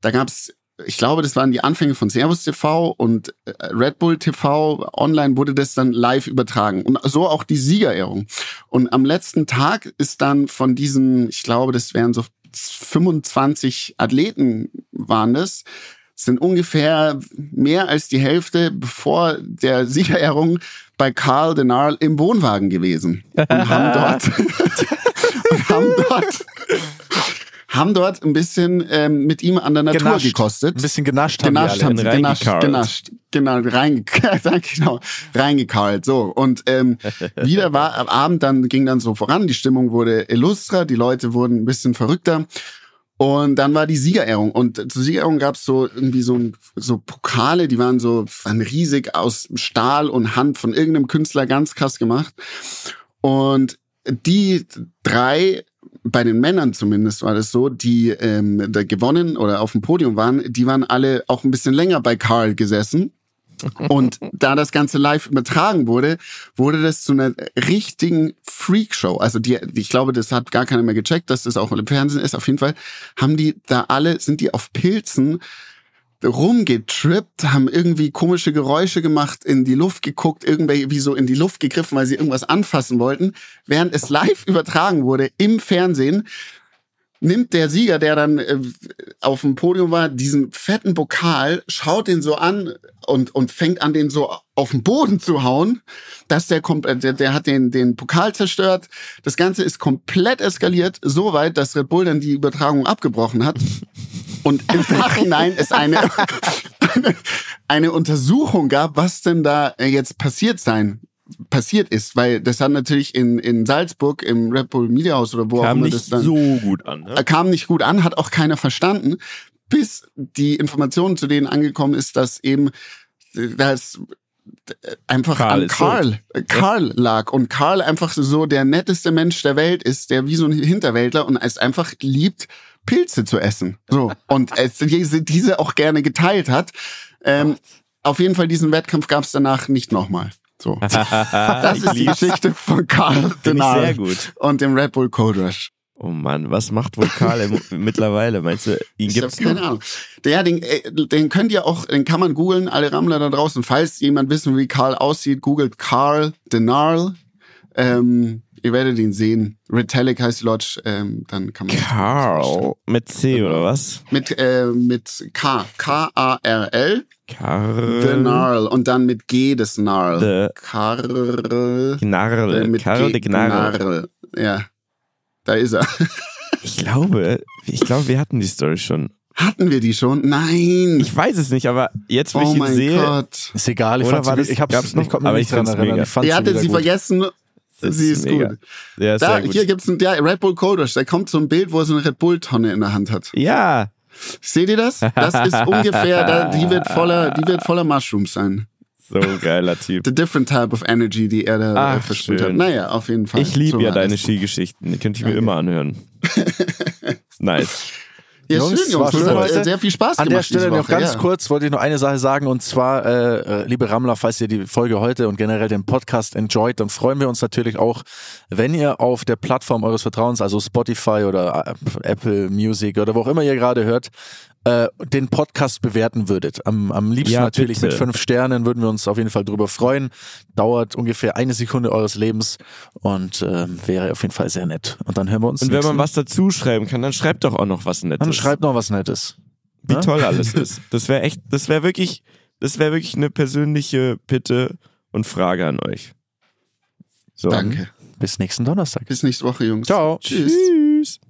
da 0.01 0.11
gab's 0.11 0.53
ich 0.87 0.97
glaube, 0.97 1.23
das 1.23 1.37
waren 1.37 1.53
die 1.53 1.63
Anfänge 1.63 1.95
von 1.95 2.09
Servus 2.09 2.45
TV 2.45 2.91
und 2.97 3.35
äh, 3.45 3.53
Red 3.67 3.99
Bull 3.99 4.19
TV. 4.19 4.89
Online 4.95 5.37
wurde 5.37 5.55
das 5.55 5.75
dann 5.75 5.93
live 5.93 6.27
übertragen. 6.27 6.83
Und 6.83 6.99
so 7.05 7.29
auch 7.29 7.45
die 7.45 7.59
Siegerehrung. 7.59 8.27
Und 8.69 8.93
am 8.93 9.05
letzten 9.05 9.47
Tag 9.47 9.93
ist 9.99 10.23
dann 10.23 10.49
von 10.49 10.75
diesen, 10.75 11.29
ich 11.29 11.43
glaube, 11.43 11.73
das 11.73 11.93
wären 11.93 12.15
so 12.15 12.25
25 12.55 13.95
Athleten 13.99 14.71
waren 14.91 15.35
das, 15.35 15.65
sind 16.25 16.41
ungefähr 16.41 17.19
mehr 17.37 17.89
als 17.89 18.09
die 18.09 18.19
Hälfte 18.19 18.71
bevor 18.71 19.39
der 19.41 19.87
Siegerehrung 19.87 20.59
bei 20.97 21.11
Karl 21.13 21.55
Denarl 21.55 21.97
im 22.01 22.19
Wohnwagen 22.19 22.69
gewesen 22.71 23.25
und 23.35 23.69
haben 23.69 23.93
dort 23.95 24.39
und 25.51 25.69
haben 25.69 25.87
dort 25.97 26.47
haben 27.71 27.95
dort 27.95 28.23
ein 28.25 28.33
bisschen 28.33 28.85
ähm, 28.91 29.27
mit 29.27 29.43
ihm 29.43 29.57
an 29.57 29.75
der 29.75 29.85
Natur 29.85 30.01
Genascht. 30.01 30.27
gekostet. 30.27 30.77
Ein 30.77 30.83
bisschen 30.83 31.05
genascht 31.05 31.45
haben 31.45 31.55
Genascht 31.55 31.83
haben 31.83 31.97
sie, 31.97 32.03
genascht, 32.03 32.45
genascht, 32.61 33.11
genau, 33.31 33.61
rein, 33.61 34.05
genau, 34.75 35.01
reingekarlt, 35.35 36.05
so. 36.05 36.23
Und 36.23 36.65
ähm, 36.67 36.99
wieder 37.37 37.73
war 37.73 37.97
am 37.97 38.09
Abend, 38.09 38.43
dann 38.43 38.69
ging 38.69 38.87
dann 38.87 38.99
so 38.99 39.15
voran, 39.15 39.47
die 39.47 39.55
Stimmung 39.55 39.93
wurde 39.93 40.27
illustrer, 40.29 40.85
die 40.85 40.97
Leute 40.97 41.33
wurden 41.33 41.59
ein 41.59 41.65
bisschen 41.65 41.95
verrückter. 41.95 42.47
Und 43.21 43.57
dann 43.57 43.75
war 43.75 43.87
die 43.87 43.99
Siegerehrung. 43.99 44.51
Und 44.51 44.91
zur 44.91 45.03
Siegerehrung 45.03 45.39
gab 45.39 45.55
es 45.55 45.67
so 45.67 45.87
irgendwie 45.87 46.23
so, 46.23 46.41
so 46.75 46.97
Pokale, 46.97 47.69
die 47.69 47.77
waren 47.77 48.01
so 48.01 48.25
waren 48.45 48.63
riesig 48.63 49.15
aus 49.15 49.47
Stahl 49.57 50.09
und 50.09 50.37
Hand 50.37 50.57
von 50.57 50.73
irgendeinem 50.73 51.07
Künstler 51.07 51.45
ganz 51.45 51.75
krass 51.75 51.99
gemacht. 51.99 52.33
Und 53.21 53.79
die 54.09 54.67
drei, 55.03 55.67
bei 56.03 56.25
den 56.25 56.41
Männern 56.41 56.73
zumindest 56.73 57.21
war 57.21 57.35
das 57.35 57.53
so, 57.53 57.69
die 57.69 58.09
ähm, 58.09 58.73
da 58.73 58.85
gewonnen 58.85 59.37
oder 59.37 59.61
auf 59.61 59.73
dem 59.73 59.83
Podium 59.83 60.17
waren, 60.17 60.51
die 60.51 60.65
waren 60.65 60.85
alle 60.85 61.23
auch 61.27 61.45
ein 61.45 61.51
bisschen 61.51 61.75
länger 61.75 62.01
bei 62.01 62.17
Karl 62.17 62.55
gesessen. 62.55 63.13
Und 63.89 64.19
da 64.33 64.55
das 64.55 64.73
Ganze 64.73 64.99
live 64.99 65.27
übertragen 65.27 65.87
wurde, 65.87 66.19
wurde 66.57 66.83
das 66.83 67.03
zu 67.03 67.13
einer 67.13 67.33
richtigen 67.57 68.35
Freakshow. 68.43 69.17
Also 69.17 69.39
die, 69.39 69.59
ich 69.75 69.89
glaube, 69.89 70.13
das 70.13 70.33
hat 70.33 70.51
gar 70.51 70.67
keiner 70.67 70.83
mehr 70.83 70.95
gecheckt, 70.95 71.31
dass 71.31 71.45
das 71.45 71.57
auch 71.57 71.73
im 71.73 71.87
Fernsehen 71.87 72.23
ist. 72.23 72.35
Auf 72.35 72.47
jeden 72.47 72.59
Fall 72.59 72.75
haben 73.17 73.37
die 73.37 73.57
da 73.67 73.85
alle, 73.89 74.21
sind 74.21 74.41
die 74.41 74.53
auf 74.53 74.73
Pilzen 74.73 75.41
rumgetrippt, 76.25 77.45
haben 77.45 77.69
irgendwie 77.69 78.11
komische 78.11 78.53
Geräusche 78.53 79.01
gemacht, 79.01 79.45
in 79.45 79.65
die 79.65 79.75
Luft 79.75 80.03
geguckt, 80.03 80.45
irgendwie 80.45 80.99
so 80.99 81.15
in 81.15 81.27
die 81.27 81.35
Luft 81.35 81.61
gegriffen, 81.61 81.97
weil 81.97 82.07
sie 82.07 82.17
irgendwas 82.17 82.45
anfassen 82.45 82.99
wollten. 82.99 83.33
Während 83.67 83.95
es 83.95 84.11
live 84.11 84.45
übertragen 84.47 85.05
wurde 85.05 85.31
im 85.39 85.61
Fernsehen, 85.61 86.29
nimmt 87.21 87.53
der 87.53 87.69
Sieger, 87.69 87.99
der 87.99 88.17
dann 88.17 88.39
äh, 88.39 88.59
auf 89.21 89.43
dem 89.43 89.55
Podium 89.55 89.91
war, 89.91 90.09
diesen 90.09 90.51
fetten 90.53 90.95
Pokal, 90.95 91.63
schaut 91.69 92.09
den 92.09 92.23
so 92.23 92.35
an 92.35 92.75
und, 93.07 93.35
und 93.35 93.53
fängt 93.53 93.83
an, 93.83 93.93
den 93.93 94.11
so 94.11 94.35
auf 94.55 94.71
den 94.71 94.83
Boden 94.83 95.21
zu 95.21 95.43
hauen. 95.43 95.83
Dass 96.29 96.47
der, 96.47 96.61
kommt, 96.63 96.87
äh, 96.87 96.97
der, 96.97 97.13
der 97.13 97.35
hat 97.35 97.47
den, 97.47 97.71
den 97.71 97.97
Pokal 97.97 98.35
zerstört. 98.35 98.89
Das 99.23 99.37
Ganze 99.37 99.63
ist 99.63 99.79
komplett 99.79 100.41
eskaliert, 100.41 100.99
so 101.03 101.33
weit, 101.33 101.57
dass 101.57 101.77
Red 101.77 101.89
Bull 101.89 102.07
dann 102.07 102.21
die 102.21 102.33
Übertragung 102.33 102.87
abgebrochen 102.87 103.45
hat. 103.45 103.59
Und 104.43 104.65
im 104.73 104.81
Nachhinein 104.97 105.55
es 105.57 105.73
eine, 105.73 106.01
eine, 106.95 107.15
eine 107.69 107.93
Untersuchung 107.93 108.69
gab, 108.69 108.97
was 108.97 109.21
denn 109.21 109.43
da 109.43 109.75
äh, 109.79 109.87
jetzt 109.87 110.19
passiert 110.19 110.59
sein 110.59 111.01
passiert 111.49 111.89
ist, 111.89 112.17
weil 112.17 112.41
das 112.41 112.61
hat 112.61 112.71
natürlich 112.71 113.15
in, 113.15 113.39
in 113.39 113.67
Salzburg 113.67 114.23
im 114.23 114.53
Red 114.53 114.71
Bull 114.71 114.89
Media 114.89 115.17
House 115.17 115.35
oder 115.35 115.51
wo 115.51 115.61
auch 115.61 115.65
Kam 115.65 115.79
immer 115.79 115.87
nicht 115.87 115.97
das 115.97 116.09
dann 116.09 116.23
so 116.23 116.35
gut 116.63 116.87
an. 116.87 117.03
Ne? 117.03 117.17
äh, 117.17 117.25
kam 117.25 117.51
nicht 117.51 117.67
gut 117.67 117.83
an, 117.83 118.05
hat 118.05 118.17
auch 118.19 118.31
keiner 118.31 118.57
verstanden, 118.57 119.17
bis 119.69 120.09
die 120.17 120.57
Information 120.57 121.17
zu 121.17 121.27
denen 121.27 121.47
angekommen 121.47 121.95
ist, 121.95 122.17
dass 122.17 122.41
eben 122.41 122.71
das 123.35 124.01
äh, 124.83 124.97
einfach 125.07 125.39
Karl 125.39 125.63
an 125.63 125.69
Karl, 125.69 126.21
äh, 126.35 126.43
Karl 126.43 126.93
lag 126.97 127.33
und 127.33 127.49
Karl 127.49 127.83
einfach 127.83 128.13
so 128.13 128.47
der 128.47 128.65
netteste 128.65 129.13
Mensch 129.13 129.43
der 129.43 129.57
Welt 129.57 129.83
ist, 129.83 130.11
der 130.11 130.27
wie 130.27 130.37
so 130.37 130.47
ein 130.47 130.53
Hinterwäldler 130.53 131.27
und 131.27 131.37
es 131.37 131.59
einfach 131.59 131.93
liebt, 132.01 132.49
Pilze 132.87 133.25
zu 133.25 133.39
essen. 133.39 133.79
So 133.89 134.13
und 134.27 134.57
es 134.59 134.79
diese, 134.79 135.23
diese 135.23 135.59
auch 135.59 135.75
gerne 135.75 136.03
geteilt 136.03 136.49
hat. 136.49 136.73
Ähm, 137.25 137.57
auf 138.03 138.19
jeden 138.19 138.35
Fall 138.35 138.49
diesen 138.49 138.73
Wettkampf 138.73 139.07
gab 139.07 139.25
es 139.25 139.33
danach 139.33 139.69
nicht 139.69 139.93
nochmal. 139.93 140.31
So. 140.61 140.79
Das 141.33 141.79
Ich 141.79 141.85
ist 141.85 141.95
die. 141.95 142.05
Geschichte 142.07 142.55
von 142.55 142.87
Karl 142.87 143.27
ich 143.27 143.43
Denal 143.43 143.81
sehr 143.81 143.95
gut. 143.95 144.33
und 144.37 144.61
dem 144.61 144.75
Red 144.77 144.93
Bull 144.93 145.09
Code 145.11 145.45
Rush. 145.47 145.71
Oh 146.03 146.09
Mann, 146.09 146.51
was 146.51 146.71
macht 146.71 146.97
wohl 146.97 147.09
Karl 147.09 147.51
mittlerweile? 147.71 148.41
Meinst 148.41 148.67
du, 148.67 148.79
ihn 148.97 149.09
Ich 149.09 149.15
gibt's 149.15 149.37
keine 149.37 149.61
noch? 149.61 149.67
Ahnung. 149.67 149.81
Der, 150.25 150.43
den, 150.43 150.63
äh, 150.63 150.91
den 150.93 151.29
könnt 151.29 151.53
ihr 151.53 151.67
auch, 151.67 151.85
den 151.85 152.05
kann 152.07 152.21
man 152.21 152.33
googeln, 152.35 152.69
alle 152.69 152.91
Rammler 152.91 153.19
da 153.19 153.29
draußen. 153.29 153.63
Falls 153.63 154.01
jemand 154.01 154.31
wissen, 154.31 154.55
will, 154.55 154.63
wie 154.63 154.67
Karl 154.69 154.95
aussieht, 154.95 155.43
googelt 155.43 155.77
Karl 155.79 156.33
Denarl. 156.53 157.15
Ähm, 157.75 158.43
ihr 158.63 158.73
werdet 158.73 158.99
ihn 158.99 159.13
sehen. 159.13 159.59
Retallic 159.71 160.21
heißt 160.21 160.41
die 160.41 160.45
Lodge, 160.45 160.81
ähm, 160.85 161.25
dann 161.29 161.53
kann 161.53 161.67
man 161.69 161.77
Karl 161.77 162.75
mit 162.87 163.09
C 163.09 163.43
oder 163.43 163.63
was? 163.65 164.03
mit 164.11 164.37
äh, 164.39 164.67
mit 164.67 165.31
K 165.33 165.65
K-A-R-L 165.79 167.05
Karl. 167.29 168.01
Denarl 168.03 168.67
und 168.67 168.89
dann 168.89 169.07
mit 169.07 169.29
G 169.29 169.55
des 169.55 169.79
Narl. 169.79 170.19
De 170.21 170.49
Karl 170.55 171.97
Gnarl. 172.01 172.55
äh, 172.55 172.67
mit 172.69 172.83
Karl 172.83 173.07
G 173.07 173.13
de 173.13 173.21
Gnarl. 173.21 173.79
Gnarl. 173.79 174.09
Ja, 174.37 174.65
da 175.45 175.55
ist 175.55 175.73
er. 175.75 175.87
Ich 176.63 176.77
glaube, 176.77 177.41
ich 177.65 177.81
glaube, 177.81 178.07
wir 178.09 178.19
hatten 178.21 178.39
die 178.39 178.47
Story 178.47 178.77
schon. 178.77 179.09
Hatten 179.35 179.71
wir 179.71 179.81
die 179.81 179.95
schon? 179.95 180.21
Nein. 180.29 180.99
Ich 181.01 181.17
weiß 181.17 181.39
es 181.39 181.49
nicht, 181.51 181.67
aber 181.67 181.89
jetzt, 182.07 182.35
wo 182.35 182.41
oh 182.41 182.43
ich 182.43 182.49
ihn 182.51 182.59
mein 182.59 182.75
sehe, 182.75 183.01
Gott. 183.01 183.51
Ist 183.55 183.67
egal, 183.67 184.03
ich, 184.03 184.07
Oder 184.09 184.17
fand 184.17 184.27
war 184.27 184.35
sie, 184.37 184.41
das- 184.43 184.49
ich, 184.51 184.61
hab's, 184.61 184.95
noch? 184.95 185.03
ich 185.05 185.09
mich 185.11 185.15
Aber 185.15 185.33
nicht 185.39 185.49
ich 185.49 185.55
dran 185.57 185.67
erinnern. 185.67 185.89
mega. 185.93 186.03
Ich 186.03 186.09
fand 186.11 186.27
Ihr 186.27 186.33
sie 186.33 186.37
hattet 186.37 186.59
sie 186.59 186.67
gut. 186.67 186.75
vergessen. 186.77 187.25
Das 187.81 187.97
sie 187.97 188.11
ist 188.11 188.25
ist 188.27 188.29
gut. 188.33 188.59
Ja, 188.99 189.19
Da, 189.19 189.33
sehr 189.35 189.43
gut. 189.43 189.53
hier 189.53 189.67
gibt's 189.67 189.89
ein 189.89 189.99
ja, 190.01 190.13
Red 190.13 190.41
Bull 190.41 190.55
Coders. 190.55 190.95
Da 190.95 191.05
kommt 191.05 191.29
so 191.31 191.39
ein 191.39 191.49
Bild, 191.49 191.73
wo 191.73 191.81
er 191.81 191.85
so 191.85 191.97
eine 191.97 192.05
Red 192.05 192.19
Bull 192.19 192.39
Tonne 192.41 192.73
in 192.73 192.81
der 192.81 192.93
Hand 192.93 193.11
hat. 193.11 193.31
ja, 193.35 193.89
Seht 194.43 194.69
ihr 194.69 194.77
das? 194.77 195.01
Das 195.15 195.47
ist 195.47 195.55
ungefähr, 195.67 196.25
da, 196.27 196.45
die 196.51 196.69
wird 196.69 196.87
voller, 196.89 197.31
die 197.31 197.47
wird 197.47 197.63
voller 197.65 197.85
Mushrooms 197.85 198.33
sein. 198.35 198.67
so 199.09 199.21
geiler 199.41 199.79
Typ. 199.79 200.05
The 200.05 200.15
different 200.15 200.49
type 200.49 200.71
of 200.73 200.83
energy, 200.87 201.27
die 201.29 201.47
er 201.47 201.59
da 201.59 201.75
Ach, 201.75 201.97
äh, 201.97 202.01
versprüht 202.01 202.41
hat. 202.41 202.49
schön. 202.49 202.57
Naja, 202.57 202.89
auf 202.91 203.09
jeden 203.09 203.27
Fall. 203.29 203.41
Ich 203.41 203.57
liebe 203.57 203.79
So 203.79 203.81
ja 203.81 203.93
deine. 203.93 204.19
Skigeschichten. 204.19 204.91
Die 204.93 204.99
könnte 204.99 205.19
ich 205.19 205.23
mir 205.25 205.31
Danke. 205.31 205.39
immer 205.39 205.55
anhören. 205.57 205.97
nice. 207.39 207.85
Ja, 208.51 208.59
Jungs, 208.59 208.81
schön, 208.81 208.93
Jungs. 208.93 209.13
war 209.15 209.21
schön 209.21 209.39
hat 209.39 209.51
äh, 209.51 209.65
sehr 209.65 209.79
viel 209.79 209.93
Spaß 209.93 210.19
An 210.19 210.29
gemacht. 210.29 210.51
der 210.51 210.59
Stelle 210.59 210.77
noch 210.77 210.89
ganz 210.89 211.13
ja. 211.13 211.19
kurz 211.21 211.49
wollte 211.51 211.67
ich 211.67 211.71
noch 211.71 211.79
eine 211.79 211.99
Sache 211.99 212.19
sagen 212.19 212.49
und 212.49 212.63
zwar, 212.63 213.07
äh, 213.07 213.63
äh, 213.63 213.65
liebe 213.67 213.89
Rammler, 213.89 214.17
falls 214.17 214.41
ihr 214.41 214.49
die 214.49 214.67
Folge 214.67 214.99
heute 214.99 215.29
und 215.29 215.37
generell 215.37 215.69
den 215.69 215.85
Podcast 215.85 216.35
enjoyt, 216.35 216.81
dann 216.81 216.89
freuen 216.89 217.21
wir 217.21 217.29
uns 217.29 217.41
natürlich 217.43 217.79
auch, 217.79 218.03
wenn 218.49 218.75
ihr 218.75 219.01
auf 219.01 219.25
der 219.25 219.37
Plattform 219.37 219.85
eures 219.85 220.03
Vertrauens, 220.03 220.41
also 220.41 220.59
Spotify 220.59 221.23
oder 221.29 221.65
äh, 221.65 222.09
Apple 222.09 222.51
Music 222.51 222.99
oder 222.99 223.15
wo 223.15 223.21
auch 223.21 223.29
immer 223.29 223.43
ihr 223.43 223.55
gerade 223.55 223.85
hört, 223.85 224.09
äh, 224.65 224.89
den 225.07 225.29
Podcast 225.29 225.81
bewerten 225.81 226.29
würdet. 226.29 226.67
Am, 226.67 226.93
am 226.93 227.13
liebsten 227.13 227.33
Ja, 227.35 227.41
natürlich 227.41 227.81
bitte. 227.81 227.93
mit 227.93 227.97
fünf 227.97 228.19
Sternen 228.19 228.67
würden 228.67 228.83
wir 228.83 228.91
uns 228.91 229.09
auf 229.09 229.17
jeden 229.17 229.31
Fall 229.31 229.45
drüber 229.45 229.69
freuen. 229.69 230.11
Dauert 230.55 230.97
ungefähr 230.97 231.37
eine 231.37 231.55
Sekunde 231.55 231.91
eures 231.93 232.15
Lebens 232.15 232.59
und 232.93 233.43
ähm, 233.43 233.79
wäre 233.87 234.13
auf 234.13 234.21
jeden 234.23 234.33
Fall 234.35 234.51
sehr 234.51 234.67
nett. 234.67 234.99
Und 235.05 235.17
dann 235.17 235.31
hören 235.31 235.43
wir 235.43 235.49
uns. 235.49 235.63
Und 235.63 235.73
wenn 235.73 235.83
man 235.85 235.97
was 235.99 236.13
dazu 236.13 236.51
schreiben 236.51 236.87
kann, 236.87 237.01
dann 237.01 237.13
schreibt 237.15 237.45
doch 237.45 237.55
auch 237.55 237.65
noch 237.67 237.85
was 237.87 238.05
Nettes. 238.05 238.25
dann 238.27 238.33
schreibt 238.35 238.63
noch 238.63 238.75
was 238.75 238.91
Nettes. 238.91 239.37
wie 239.83 239.95
ne? 239.95 240.01
toll 240.01 240.23
alles 240.23 240.53
ist. 240.55 240.81
Das 240.91 241.09
wäre 241.09 241.23
echt, 241.23 241.41
das 241.49 241.69
wäre 241.71 241.83
wirklich, 241.83 242.23
das 242.61 242.79
wäre 242.79 242.93
wirklich 242.93 243.15
eine 243.15 243.31
persönliche 243.31 244.19
Bitte 244.27 244.77
und 245.11 245.27
Frage 245.27 245.67
an 245.67 245.79
euch. 245.81 246.13
So. 247.35 247.49
Danke. 247.49 247.89
Bis 248.19 248.39
nächsten 248.39 248.67
Donnerstag. 248.67 249.07
Bis 249.07 249.23
nächste 249.23 249.45
Woche, 249.47 249.65
Jungs. 249.65 249.87
Ciao. 249.87 250.19
Tschüss. 250.21 250.53
Tschüss. 250.53 251.30